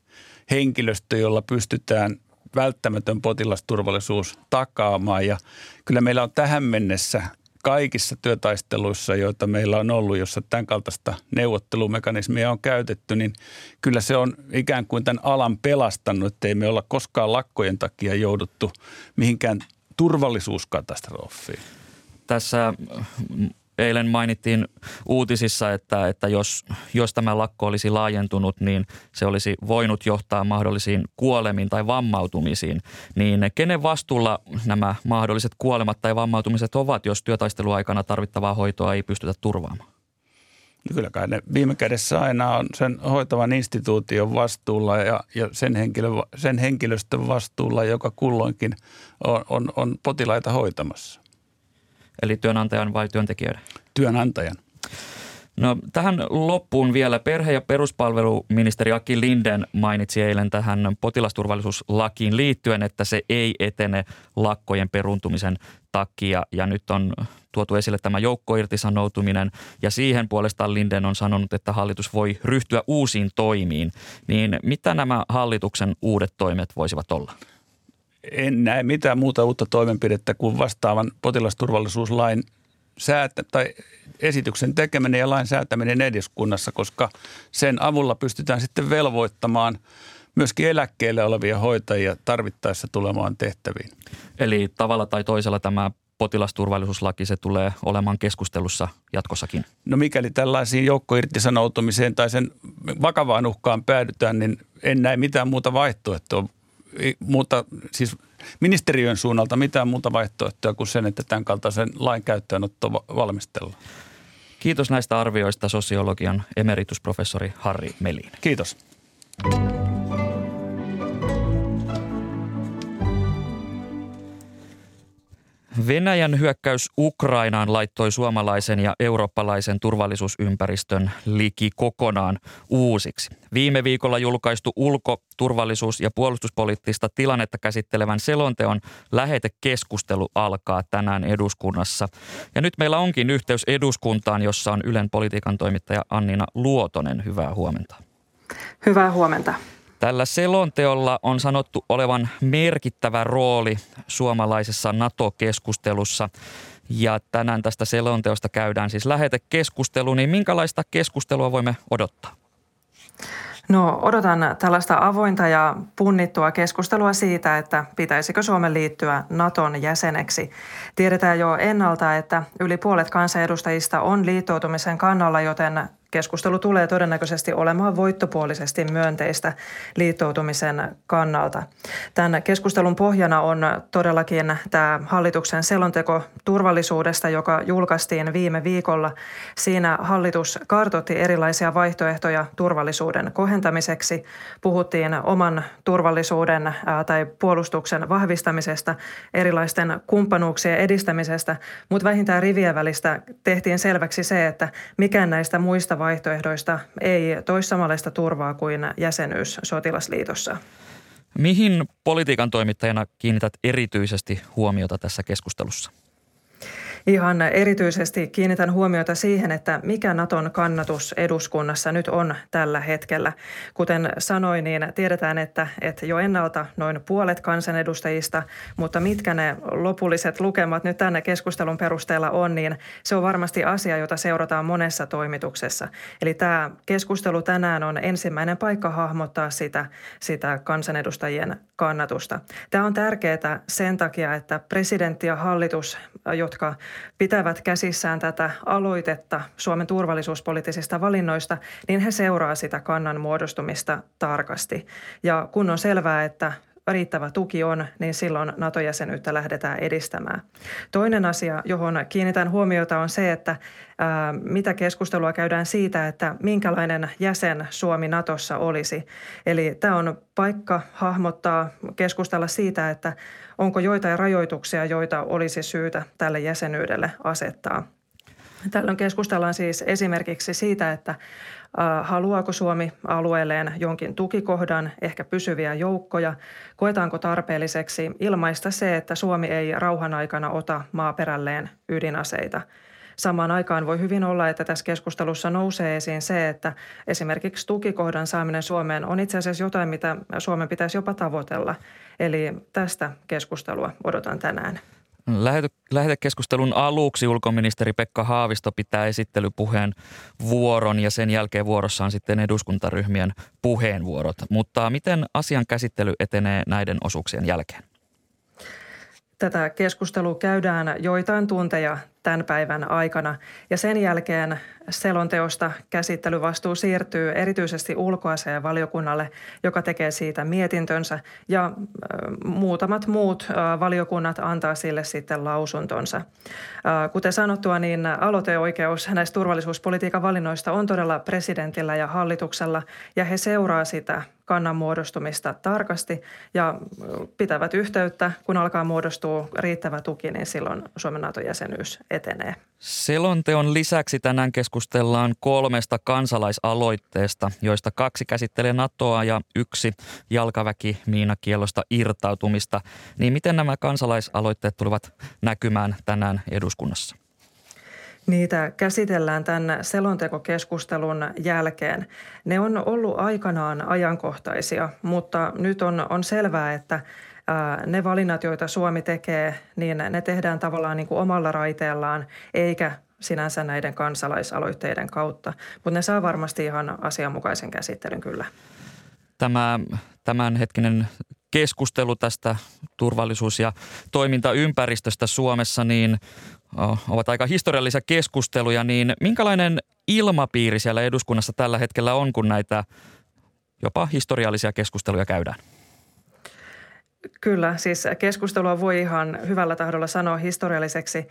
henkilöstö, 0.51 1.17
jolla 1.17 1.43
pystytään 1.43 2.17
välttämätön 2.57 3.23
potilasturvallisuus 3.23 4.39
takaamaan. 4.51 5.27
Ja 5.27 5.39
kyllä 5.85 6.01
meillä 6.01 6.23
on 6.23 6.33
tähän 6.35 6.63
mennessä 6.63 7.23
kaikissa 7.67 8.17
työtaisteluissa, 8.23 9.15
joita 9.15 9.47
meillä 9.47 9.79
on 9.79 9.91
ollut, 9.91 10.17
jossa 10.17 10.43
tämän 10.51 10.67
kaltaista 10.67 11.15
neuvottelumekanismia 11.37 12.51
on 12.51 12.59
käytetty, 12.59 13.17
niin 13.17 13.33
kyllä 13.81 14.01
se 14.01 14.17
on 14.17 14.35
ikään 14.53 14.87
kuin 14.87 15.05
tämän 15.05 15.25
alan 15.25 15.59
pelastanut, 15.59 16.35
että 16.35 16.49
ei 16.49 16.55
me 16.55 16.69
olla 16.69 16.83
koskaan 16.89 17.33
lakkojen 17.33 17.79
takia 17.79 18.15
jouduttu 18.15 18.73
mihinkään 19.17 19.59
turvallisuuskatastrofiin. 19.97 21.59
Tässä 22.27 22.75
eilen 23.79 24.09
mainittiin 24.09 24.69
uutisissa, 25.07 25.73
että, 25.73 26.09
että 26.09 26.29
jos, 26.29 26.65
jos 26.95 27.15
tämä 27.15 27.39
lakko 27.39 27.67
olisi 27.67 27.91
laajentunut, 27.91 28.61
niin 28.61 28.87
se 29.15 29.27
olisi 29.27 29.55
voinut 29.67 30.07
johtaa 30.07 30.45
mahdollisiin 30.45 31.05
kuolemiin 31.17 31.69
tai 31.69 31.87
vammautumisiin. 31.87 32.81
Niin 33.15 33.51
kenen 33.55 33.83
vastuulla 33.83 34.39
nämä 34.67 34.95
mahdolliset 35.05 35.53
kuolemat 35.59 35.99
tai 36.03 36.15
vammautumiset 36.15 36.75
ovat, 36.75 37.07
jos 37.07 37.23
työtaisteluaikana 37.23 38.05
tarvittavaa 38.05 38.55
hoitoa 38.55 38.95
ei 38.95 39.03
pystytä 39.03 39.33
turvaamaan? 39.41 39.97
No 40.89 40.95
kyllä 40.95 41.11
kai 41.11 41.29
ne 41.29 41.43
viime 41.55 41.75
kädessä 41.75 42.21
aina 42.21 42.57
on 42.57 42.67
sen 42.75 43.01
hoitavan 43.01 43.53
instituution 43.53 44.35
vastuulla 44.35 44.99
ja, 44.99 45.21
ja 45.35 45.49
sen, 45.53 45.77
henkilö, 45.77 46.09
sen 46.37 46.59
henkilöstön 46.59 47.29
vastuulla, 47.29 47.85
joka 47.85 48.13
kulloinkin 48.17 48.77
on, 49.25 49.45
on, 49.49 49.73
on 49.77 49.95
potilaita 50.03 50.53
hoitamassa. 50.53 51.21
Eli 52.23 52.37
työnantajan 52.37 52.93
vai 52.93 53.09
työntekijöiden? 53.09 53.61
Työnantajan. 53.95 54.57
No 55.61 55.77
tähän 55.93 56.27
loppuun 56.31 56.93
vielä 56.93 57.19
perhe- 57.19 57.53
ja 57.53 57.61
peruspalveluministeri 57.61 58.93
Aki 58.93 59.21
Linden 59.21 59.67
mainitsi 59.73 60.23
eilen 60.23 60.51
tähän 60.51 60.97
potilasturvallisuuslakiin 61.01 62.37
liittyen, 62.37 62.83
että 62.83 63.05
se 63.05 63.23
ei 63.29 63.55
etene 63.59 64.05
lakkojen 64.37 64.89
peruntumisen 64.89 65.57
takia 65.93 66.43
ja 66.53 66.67
nyt 66.67 66.91
on 66.91 67.13
tuotu 67.53 67.75
esille 67.75 67.99
tämä 68.03 68.19
joukkoirtisanoutuminen 68.19 69.51
ja 69.83 69.91
siihen 69.91 70.29
puolestaan 70.29 70.75
Linden 70.75 71.05
on 71.05 71.15
sanonut, 71.15 71.53
että 71.53 71.73
hallitus 71.73 72.15
voi 72.15 72.39
ryhtyä 72.45 72.83
uusiin 72.87 73.31
toimiin. 73.35 73.93
Niin 74.29 74.59
mitä 74.63 74.95
nämä 74.95 75.25
hallituksen 75.29 75.97
uudet 76.03 76.35
toimet 76.37 76.69
voisivat 76.77 77.13
olla? 77.13 77.33
En 78.31 78.65
näe 78.65 78.83
mitään 78.83 79.19
muuta 79.19 79.45
uutta 79.45 79.67
toimenpidettä 79.71 80.35
kuin 80.35 80.59
vastaavan 80.59 81.11
potilasturvallisuuslain 81.23 82.43
säätä, 82.99 83.43
tai 83.53 83.75
esityksen 84.21 84.75
tekeminen 84.75 85.19
ja 85.19 85.31
lain 85.31 85.47
säätäminen 85.47 86.01
eduskunnassa, 86.01 86.73
koska 86.73 87.09
sen 87.53 87.83
avulla 87.83 88.15
pystytään 88.15 88.61
sitten 88.61 88.91
velvoittamaan 88.91 89.79
myöskin 90.35 90.69
eläkkeelle 90.69 91.25
olevia 91.25 91.59
hoitajia 91.59 92.17
tarvittaessa 92.25 92.89
tulemaan 92.93 93.37
tehtäviin. 93.37 93.91
Eli 94.39 94.69
tavalla 94.77 95.07
tai 95.07 95.25
toisella 95.25 95.61
tämä 95.61 95.91
potilasturvallisuuslaki, 96.19 97.27
se 97.27 97.37
tulee 97.37 97.73
olemaan 97.85 98.19
keskustelussa 98.19 98.89
jatkossakin? 99.13 99.65
No 99.85 99.97
mikäli 99.97 100.31
tällaisiin 100.31 100.85
joukkoirtisanoutumiseen 100.85 102.15
tai 102.15 102.31
sen 102.31 102.51
vakavaan 103.03 103.47
uhkaan 103.47 103.85
päädytään, 103.85 104.39
niin 104.39 104.59
en 104.83 105.03
näe 105.03 105.17
mitään 105.17 105.49
muuta 105.49 105.73
vaihtoehtoa 105.73 106.49
muuta, 107.21 107.65
siis 107.93 108.17
ministeriön 108.61 109.17
suunnalta 109.17 109.57
mitään 109.57 109.89
muuta 109.89 110.13
vaihtoehtoa 110.13 110.75
kuin 110.75 110.87
sen, 110.87 111.07
että 111.07 111.23
tämän 111.29 111.45
kaltaisen 111.45 111.89
lain 111.95 112.23
käyttöönotto 112.23 112.93
valmistellaan. 112.93 113.79
Kiitos 114.61 114.91
näistä 114.91 115.21
arvioista 115.21 115.69
sosiologian 115.69 116.45
emeritusprofessori 116.57 117.53
Harri 117.57 117.95
Melin. 118.01 118.33
Kiitos. 118.41 118.77
Venäjän 125.87 126.41
hyökkäys 126.41 126.89
Ukrainaan 126.99 127.73
laittoi 127.73 128.13
suomalaisen 128.13 128.79
ja 128.79 128.95
eurooppalaisen 129.01 129.81
turvallisuusympäristön 129.81 131.11
liki 131.27 131.71
kokonaan 131.77 132.39
uusiksi. 132.71 133.31
Viime 133.55 133.85
viikolla 133.85 134.19
julkaistu 134.19 134.73
ulko-, 134.77 135.23
turvallisuus- 135.37 136.01
ja 136.01 136.11
puolustuspoliittista 136.15 137.09
tilannetta 137.15 137.59
käsittelevän 137.59 138.21
selonteon 138.21 138.81
lähetekeskustelu 139.13 140.29
alkaa 140.35 140.83
tänään 140.91 141.25
eduskunnassa. 141.25 142.09
Ja 142.55 142.61
nyt 142.61 142.75
meillä 142.79 142.99
onkin 142.99 143.31
yhteys 143.31 143.65
eduskuntaan, 143.67 144.43
jossa 144.43 144.73
on 144.73 144.81
Ylen 144.85 145.11
politiikan 145.11 145.59
toimittaja 145.59 146.03
Annina 146.11 146.45
Luotonen. 146.55 147.25
Hyvää 147.25 147.55
huomenta. 147.55 147.97
Hyvää 148.87 149.13
huomenta. 149.13 149.55
Tällä 150.01 150.25
selonteolla 150.25 151.19
on 151.23 151.41
sanottu 151.41 151.85
olevan 151.89 152.29
merkittävä 152.41 153.25
rooli 153.25 153.77
suomalaisessa 154.07 154.93
NATO-keskustelussa. 154.93 156.29
Ja 156.89 157.21
tänään 157.33 157.63
tästä 157.63 157.85
selonteosta 157.85 158.49
käydään 158.49 158.91
siis 158.91 159.07
lähetekeskustelu, 159.07 160.15
niin 160.15 160.31
minkälaista 160.31 160.83
keskustelua 160.91 161.53
voimme 161.53 161.77
odottaa? 161.91 162.33
No 163.69 163.99
odotan 164.03 164.57
tällaista 164.59 164.99
avointa 165.01 165.49
ja 165.49 165.77
punnittua 165.97 166.53
keskustelua 166.53 167.13
siitä, 167.13 167.59
että 167.59 167.85
pitäisikö 167.97 168.43
Suomen 168.43 168.75
liittyä 168.75 169.25
Naton 169.31 169.83
jäseneksi. 169.83 170.51
Tiedetään 170.97 171.39
jo 171.39 171.57
ennalta, 171.57 172.17
että 172.17 172.43
yli 172.61 172.77
puolet 172.77 173.11
kansanedustajista 173.11 174.01
on 174.01 174.27
liittoutumisen 174.27 174.99
kannalla, 174.99 175.41
joten 175.41 175.89
Keskustelu 176.11 176.59
tulee 176.59 176.87
todennäköisesti 176.87 177.53
olemaan 177.53 177.97
voittopuolisesti 177.97 178.85
myönteistä 178.85 179.53
liittoutumisen 179.97 180.97
kannalta. 181.07 181.63
Tämän 182.15 182.43
keskustelun 182.43 182.97
pohjana 182.97 183.41
on 183.41 183.63
todellakin 183.91 184.57
tämä 184.71 185.01
hallituksen 185.07 185.63
selonteko 185.63 186.23
turvallisuudesta, 186.45 187.29
joka 187.29 187.63
julkaistiin 187.67 188.33
viime 188.33 188.65
viikolla. 188.65 189.11
Siinä 189.59 189.99
hallitus 190.01 190.59
kartoitti 190.67 191.19
erilaisia 191.19 191.75
vaihtoehtoja 191.75 192.47
turvallisuuden 192.57 193.33
kohentamiseksi. 193.33 194.25
Puhuttiin 194.61 195.15
oman 195.23 195.65
turvallisuuden 195.85 196.75
tai 197.07 197.27
puolustuksen 197.39 198.09
vahvistamisesta, 198.09 198.95
erilaisten 199.35 200.01
kumppanuuksien 200.07 200.79
edistämisestä, 200.79 201.57
mutta 201.89 202.09
vähintään 202.09 202.43
rivien 202.43 202.75
välistä 202.75 203.23
tehtiin 203.45 203.79
selväksi 203.79 204.23
se, 204.23 204.47
että 204.47 204.69
mikään 204.99 205.31
näistä 205.31 205.59
muista 205.59 205.96
vaihtoehdoista 205.99 206.79
ei 207.01 207.43
toi 207.43 207.63
samanlaista 207.63 208.11
turvaa 208.11 208.55
kuin 208.55 208.81
jäsenyys 208.97 209.61
sotilasliitossa. 209.63 210.57
Mihin 211.39 211.85
politiikan 212.05 212.51
toimittajana 212.51 213.07
kiinnität 213.19 213.53
erityisesti 213.65 214.41
huomiota 214.57 214.99
tässä 214.99 215.23
keskustelussa? 215.23 215.91
Ihan 217.07 217.43
erityisesti 217.43 218.27
kiinnitän 218.27 218.73
huomiota 218.73 219.15
siihen, 219.15 219.53
että 219.53 219.81
mikä 219.83 220.15
Naton 220.15 220.51
kannatus 220.51 221.13
eduskunnassa 221.17 221.93
nyt 221.93 222.09
on 222.09 222.35
tällä 222.51 222.81
hetkellä. 222.81 223.33
Kuten 223.75 224.13
sanoin, 224.19 224.65
niin 224.65 224.93
tiedetään, 224.95 225.39
että, 225.39 225.67
että 225.81 226.07
jo 226.07 226.19
ennalta 226.19 226.67
noin 226.77 227.01
puolet 227.07 227.41
kansanedustajista, 227.41 228.43
mutta 228.77 229.01
mitkä 229.01 229.35
ne 229.35 229.57
lopulliset 229.71 230.41
lukemat 230.41 230.85
nyt 230.85 230.97
tänne 230.97 231.23
keskustelun 231.23 231.77
perusteella 231.77 232.31
on, 232.31 232.55
niin 232.55 232.79
se 233.05 233.17
on 233.17 233.23
varmasti 233.23 233.65
asia, 233.65 233.97
jota 233.97 234.17
seurataan 234.17 234.65
monessa 234.65 235.07
toimituksessa. 235.07 235.89
Eli 236.23 236.35
tämä 236.35 236.71
keskustelu 236.87 237.43
tänään 237.43 237.83
on 237.83 237.99
ensimmäinen 237.99 238.57
paikka 238.57 238.91
hahmottaa 238.91 239.51
sitä, 239.51 239.87
sitä 240.21 240.61
kansanedustajien 240.65 241.57
kannatusta. 241.77 242.41
Tämä 242.71 242.85
on 242.85 242.95
tärkeää 242.95 243.61
sen 243.69 243.97
takia, 243.97 244.35
että 244.35 244.59
presidentti 244.59 245.27
ja 245.27 245.37
hallitus, 245.37 245.99
jotka 246.35 246.75
pitävät 247.19 247.61
käsissään 247.61 248.19
tätä 248.19 248.51
aloitetta 248.67 249.41
Suomen 249.57 249.87
turvallisuuspoliittisista 249.87 251.01
valinnoista, 251.01 251.59
niin 251.89 252.01
he 252.01 252.11
seuraa 252.11 252.55
sitä 252.55 252.81
kannan 252.81 253.21
muodostumista 253.21 254.03
tarkasti. 254.19 254.87
Ja 255.23 255.49
kun 255.53 255.71
on 255.71 255.79
selvää, 255.79 256.25
että 256.25 256.53
riittävä 256.93 257.31
tuki 257.31 257.65
on, 257.65 257.87
niin 257.99 258.15
silloin 258.15 258.53
NATO-jäsenyyttä 258.57 259.35
lähdetään 259.35 259.79
edistämään. 259.79 260.43
Toinen 260.91 261.25
asia, 261.25 261.63
johon 261.65 262.07
kiinnitän 262.09 262.51
huomiota, 262.51 262.99
on 262.99 263.09
se, 263.09 263.33
että 263.33 263.57
ää, 263.99 264.33
mitä 264.33 264.75
keskustelua 264.75 265.33
käydään 265.33 265.67
siitä, 265.67 266.09
että 266.09 266.35
minkälainen 266.43 267.11
jäsen 267.19 267.67
Suomi 267.71 268.09
NATOssa 268.09 268.59
olisi. 268.59 269.07
Eli 269.47 269.77
tämä 269.81 269.97
on 269.97 270.19
paikka 270.35 270.81
hahmottaa, 270.93 271.71
keskustella 271.97 272.47
siitä, 272.47 272.91
että 272.91 273.13
onko 273.59 273.81
joitain 273.81 274.19
rajoituksia, 274.19 274.85
joita 274.85 275.23
olisi 275.23 275.63
syytä 275.63 276.03
tälle 276.19 276.41
jäsenyydelle 276.41 277.11
asettaa. 277.25 277.89
Tällöin 278.71 278.97
keskustellaan 278.97 279.55
siis 279.55 279.85
esimerkiksi 279.87 280.55
siitä, 280.55 280.93
että 280.93 281.15
haluaako 282.03 282.53
Suomi 282.53 282.93
alueelleen 283.07 283.73
jonkin 283.79 284.15
tukikohdan, 284.15 284.91
ehkä 285.03 285.25
pysyviä 285.25 285.75
joukkoja, 285.75 286.35
koetaanko 286.77 287.19
tarpeelliseksi 287.19 288.11
ilmaista 288.21 288.71
se, 288.71 288.97
että 288.97 289.15
Suomi 289.15 289.47
ei 289.47 289.73
rauhan 289.73 290.15
aikana 290.15 290.51
ota 290.51 290.85
maaperälleen 290.93 291.71
ydinaseita. 291.89 292.61
Samaan 293.17 293.51
aikaan 293.51 293.87
voi 293.87 294.01
hyvin 294.01 294.25
olla, 294.25 294.49
että 294.49 294.65
tässä 294.65 294.85
keskustelussa 294.85 295.51
nousee 295.51 295.97
esiin 295.97 296.23
se, 296.23 296.49
että 296.49 296.73
esimerkiksi 297.07 297.67
tukikohdan 297.67 298.27
saaminen 298.27 298.63
Suomeen 298.63 299.05
on 299.05 299.21
itse 299.21 299.39
asiassa 299.39 299.65
jotain, 299.65 299.89
mitä 299.89 300.17
Suomen 300.39 300.69
pitäisi 300.69 300.99
jopa 300.99 301.15
tavoitella. 301.15 301.75
Eli 302.21 302.53
tästä 302.73 303.11
keskustelua 303.27 303.93
odotan 304.05 304.39
tänään. 304.39 304.81
Lähetekeskustelun 305.91 306.73
aluksi 306.73 307.27
ulkoministeri 307.27 307.93
Pekka 307.93 308.25
Haavisto 308.25 308.73
pitää 308.73 309.07
esittelypuheen 309.07 309.93
vuoron 310.43 311.01
ja 311.01 311.11
sen 311.11 311.31
jälkeen 311.31 311.67
vuorossa 311.67 312.05
on 312.05 312.11
sitten 312.11 312.41
eduskuntaryhmien 312.41 313.33
puheenvuorot. 313.63 314.37
Mutta 314.51 314.91
miten 314.91 315.25
asian 315.35 315.65
käsittely 315.69 316.13
etenee 316.21 316.63
näiden 316.67 316.99
osuuksien 317.05 317.47
jälkeen? 317.47 317.83
Tätä 319.39 319.71
keskustelua 319.71 320.35
käydään 320.35 320.97
joitain 320.99 321.47
tunteja 321.47 321.99
tämän 322.27 322.45
päivän 322.45 322.91
aikana. 322.91 323.37
Ja 323.71 323.77
sen 323.77 323.97
jälkeen 323.97 324.61
selonteosta 324.91 325.71
käsittelyvastuu 325.91 326.75
siirtyy 326.75 327.33
erityisesti 327.33 327.97
ulkoaseen 327.97 328.63
valiokunnalle, 328.63 329.31
joka 329.63 329.83
tekee 329.83 330.11
siitä 330.11 330.45
mietintönsä. 330.45 331.21
Ja 331.49 331.73
muutamat 332.45 333.07
muut 333.07 333.49
valiokunnat 333.81 334.39
antaa 334.39 334.75
sille 334.75 335.05
sitten 335.05 335.45
lausuntonsa. 335.45 336.21
Kuten 337.13 337.33
sanottua, 337.33 337.79
niin 337.79 338.07
aloiteoikeus 338.07 339.09
näistä 339.09 339.35
turvallisuuspolitiikan 339.35 340.23
valinnoista 340.23 340.73
on 340.73 340.87
todella 340.87 341.19
presidentillä 341.19 341.97
ja 341.97 342.07
hallituksella 342.07 342.83
ja 343.17 343.25
he 343.25 343.37
seuraa 343.37 343.85
sitä 343.85 344.23
kannan 344.45 344.77
muodostumista 344.77 345.55
tarkasti 345.63 346.23
ja 346.55 346.75
pitävät 347.37 347.75
yhteyttä, 347.75 348.33
kun 348.45 348.57
alkaa 348.57 348.85
muodostua 348.85 349.49
riittävä 349.59 350.01
tuki, 350.01 350.31
niin 350.31 350.47
silloin 350.47 350.83
Suomen 350.97 351.21
NATO-jäsenyys 351.21 351.99
etenee. 352.17 352.55
Selonteon 352.79 353.75
lisäksi 353.75 354.21
tänään 354.21 354.53
keskustellaan 354.53 355.35
kolmesta 355.41 355.99
kansalaisaloitteesta, 356.05 357.51
joista 357.63 357.91
kaksi 357.91 358.25
käsittelee 358.25 358.73
NATOa 358.73 359.25
ja 359.25 359.41
yksi 359.57 359.93
jalkaväki 360.31 360.99
miinakielosta 361.07 361.83
irtautumista. 361.91 362.81
Niin 363.19 363.33
miten 363.33 363.57
nämä 363.57 363.77
kansalaisaloitteet 363.77 364.77
tulevat 364.77 365.15
näkymään 365.43 365.97
tänään 366.05 366.43
eduskunnassa? 366.51 367.17
Niitä 368.27 368.73
käsitellään 368.77 369.45
tämän 369.45 369.79
selontekokeskustelun 369.83 371.25
jälkeen. 371.39 372.07
Ne 372.45 372.61
on 372.61 372.89
ollut 372.89 373.19
aikanaan 373.19 373.89
ajankohtaisia, 373.89 374.89
mutta 375.03 375.53
nyt 375.59 375.83
on, 375.83 376.07
on 376.11 376.25
selvää, 376.25 376.75
että 376.75 377.01
ne 377.87 378.05
valinnat, 378.05 378.45
joita 378.45 378.69
Suomi 378.69 379.03
tekee, 379.03 379.59
niin 379.77 379.99
ne 380.11 380.23
tehdään 380.23 380.59
tavallaan 380.59 380.97
niin 380.97 381.07
kuin 381.07 381.21
omalla 381.21 381.53
raiteellaan, 381.53 382.27
eikä 382.55 382.93
sinänsä 383.21 383.65
näiden 383.65 383.95
kansalaisaloitteiden 383.95 385.07
kautta. 385.07 385.53
Mutta 385.75 385.91
ne 385.91 386.03
saa 386.03 386.23
varmasti 386.23 386.65
ihan 386.65 387.05
asianmukaisen 387.05 387.71
käsittelyn 387.71 388.21
kyllä. 388.21 388.45
Tämä 389.39 389.81
tämänhetkinen 390.25 391.09
keskustelu 391.51 392.17
tästä 392.17 392.57
turvallisuus- 392.97 393.61
ja 393.61 393.73
toimintaympäristöstä 394.13 395.27
Suomessa, 395.27 395.85
niin 395.85 396.17
ovat 397.09 397.29
aika 397.29 397.47
historiallisia 397.47 398.01
keskusteluja, 398.01 398.85
niin 398.85 399.13
minkälainen 399.21 399.79
ilmapiiri 400.09 400.79
siellä 400.79 401.03
eduskunnassa 401.03 401.53
tällä 401.57 401.79
hetkellä 401.79 402.15
on, 402.15 402.33
kun 402.33 402.49
näitä 402.49 402.85
jopa 403.83 404.07
historiallisia 404.07 404.73
keskusteluja 404.73 405.27
käydään? 405.27 405.59
Kyllä, 407.41 407.77
siis 407.77 408.05
keskustelua 408.19 408.81
voi 408.81 409.01
ihan 409.01 409.39
hyvällä 409.49 409.77
tahdolla 409.77 410.07
sanoa 410.07 410.37
historialliseksi. 410.37 411.29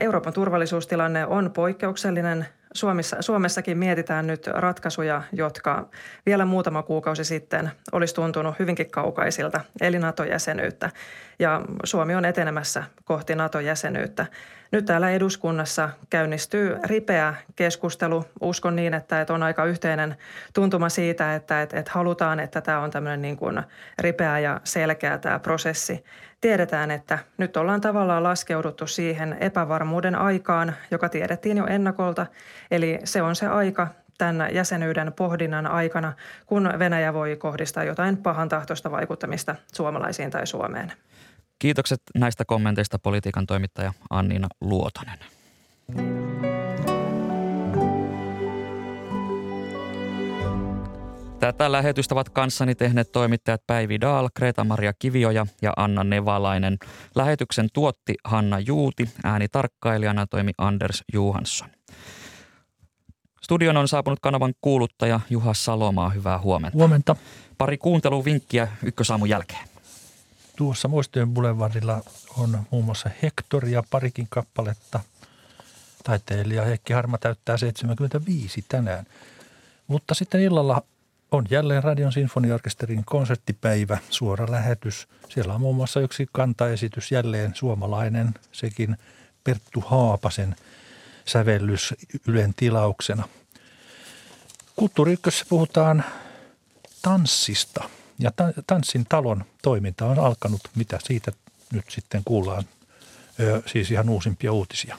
Euroopan 0.00 0.32
turvallisuustilanne 0.32 1.26
on 1.26 1.52
poikkeuksellinen. 1.52 2.46
Suomessa, 2.76 3.16
Suomessakin 3.20 3.78
mietitään 3.78 4.26
nyt 4.26 4.46
ratkaisuja, 4.46 5.22
jotka 5.32 5.88
vielä 6.26 6.44
muutama 6.44 6.82
kuukausi 6.82 7.24
sitten 7.24 7.70
olisi 7.92 8.14
tuntunut 8.14 8.58
hyvinkin 8.58 8.90
kaukaisilta, 8.90 9.60
eli 9.80 9.98
NATO-jäsenyyttä. 9.98 10.90
Ja 11.38 11.62
Suomi 11.84 12.14
on 12.14 12.24
etenemässä 12.24 12.84
kohti 13.04 13.34
NATO-jäsenyyttä. 13.34 14.26
Nyt 14.72 14.84
täällä 14.84 15.10
eduskunnassa 15.10 15.88
käynnistyy 16.10 16.76
ripeä 16.84 17.34
keskustelu. 17.56 18.24
Uskon 18.40 18.76
niin, 18.76 18.94
että 18.94 19.26
on 19.28 19.42
aika 19.42 19.64
yhteinen 19.64 20.16
tuntuma 20.54 20.88
siitä, 20.88 21.34
että, 21.34 21.62
että, 21.62 21.82
halutaan, 21.88 22.40
että 22.40 22.60
tämä 22.60 22.80
on 22.80 22.90
tämmöinen 22.90 23.22
niin 23.22 23.36
kuin 23.36 23.62
ripeä 23.98 24.38
ja 24.38 24.60
selkeä 24.64 25.18
tämä 25.18 25.38
prosessi. 25.38 26.04
Tiedetään, 26.40 26.90
että 26.90 27.18
nyt 27.38 27.56
ollaan 27.56 27.80
tavallaan 27.80 28.22
laskeuduttu 28.22 28.86
siihen 28.86 29.36
epävarmuuden 29.40 30.14
aikaan, 30.14 30.74
joka 30.90 31.08
tiedettiin 31.08 31.56
jo 31.56 31.66
ennakolta. 31.66 32.26
Eli 32.70 32.98
se 33.04 33.22
on 33.22 33.36
se 33.36 33.46
aika, 33.46 33.88
tämän 34.18 34.54
jäsenyyden 34.54 35.12
pohdinnan 35.12 35.66
aikana, 35.66 36.12
kun 36.46 36.70
Venäjä 36.78 37.14
voi 37.14 37.36
kohdistaa 37.36 37.84
jotain 37.84 38.16
pahan 38.16 38.48
tahtoista 38.48 38.90
vaikuttamista 38.90 39.56
suomalaisiin 39.74 40.30
tai 40.30 40.46
Suomeen. 40.46 40.92
Kiitokset 41.58 42.02
näistä 42.14 42.44
kommenteista 42.44 42.98
politiikan 42.98 43.46
toimittaja 43.46 43.92
Anniina 44.10 44.48
Luotonen. 44.60 45.18
Tätä 51.40 51.72
lähetystä 51.72 52.14
ovat 52.14 52.28
kanssani 52.28 52.74
tehneet 52.74 53.12
toimittajat 53.12 53.62
Päivi 53.66 54.00
Daal, 54.00 54.28
Kreta-Maria 54.34 54.92
Kivioja 54.98 55.46
ja 55.62 55.72
Anna 55.76 56.04
Nevalainen. 56.04 56.76
Lähetyksen 57.14 57.68
tuotti 57.72 58.14
Hanna 58.24 58.60
Juuti, 58.60 59.10
äänitarkkailijana 59.24 60.26
toimi 60.26 60.52
Anders 60.58 61.04
Johansson. 61.12 61.75
Studion 63.46 63.76
on 63.76 63.88
saapunut 63.88 64.20
kanavan 64.20 64.54
kuuluttaja 64.60 65.20
Juha 65.30 65.54
Salomaa. 65.54 66.10
Hyvää 66.10 66.38
huomenta. 66.38 66.78
Huomenta. 66.78 67.16
Pari 67.58 67.78
kuunteluvinkkiä 67.78 68.68
ykkösaamun 68.82 69.28
jälkeen. 69.28 69.68
Tuossa 70.56 70.88
Muistojen 70.88 71.28
Boulevardilla 71.28 72.02
on 72.38 72.58
muun 72.70 72.84
muassa 72.84 73.10
Hektoria 73.22 73.82
parikin 73.90 74.26
kappaletta. 74.30 75.00
Taiteilija 76.04 76.64
Heikki 76.64 76.92
Harma 76.92 77.18
täyttää 77.18 77.56
75 77.56 78.64
tänään. 78.68 79.04
Mutta 79.86 80.14
sitten 80.14 80.40
illalla 80.40 80.82
on 81.30 81.46
jälleen 81.50 81.84
Radion 81.84 82.12
Sinfoniorkesterin 82.12 83.04
konserttipäivä, 83.04 83.98
suora 84.10 84.46
lähetys. 84.50 85.08
Siellä 85.28 85.54
on 85.54 85.60
muun 85.60 85.76
muassa 85.76 86.00
yksi 86.00 86.26
kantaesitys, 86.32 87.12
jälleen 87.12 87.54
suomalainen, 87.54 88.34
sekin 88.52 88.96
Perttu 89.44 89.80
Haapasen 89.80 90.56
sävellys 91.26 91.94
Ylen 92.28 92.54
tilauksena. 92.54 93.28
Kulttuuri 94.76 95.16
puhutaan 95.48 96.04
tanssista 97.02 97.88
ja 98.18 98.30
Tanssin 98.66 99.06
talon 99.08 99.44
toiminta 99.62 100.06
on 100.06 100.18
alkanut. 100.18 100.60
Mitä 100.76 100.98
siitä 101.04 101.32
nyt 101.72 101.84
sitten 101.88 102.22
kuullaan? 102.24 102.64
Ö, 103.40 103.62
siis 103.66 103.90
ihan 103.90 104.08
uusimpia 104.08 104.52
uutisia. 104.52 104.98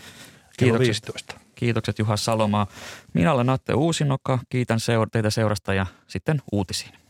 Kello 0.57 0.77
Kiitokset. 0.79 0.87
15. 0.87 1.35
Kiitokset 1.55 1.99
Juha 1.99 2.17
Salomaa. 2.17 2.67
Minä 3.13 3.33
olen 3.33 3.49
Atte 3.49 3.73
Uusinokka. 3.73 4.39
Kiitän 4.49 4.79
teitä 5.11 5.29
seurasta 5.29 5.73
ja 5.73 5.85
sitten 6.07 6.41
uutisiin. 6.51 7.06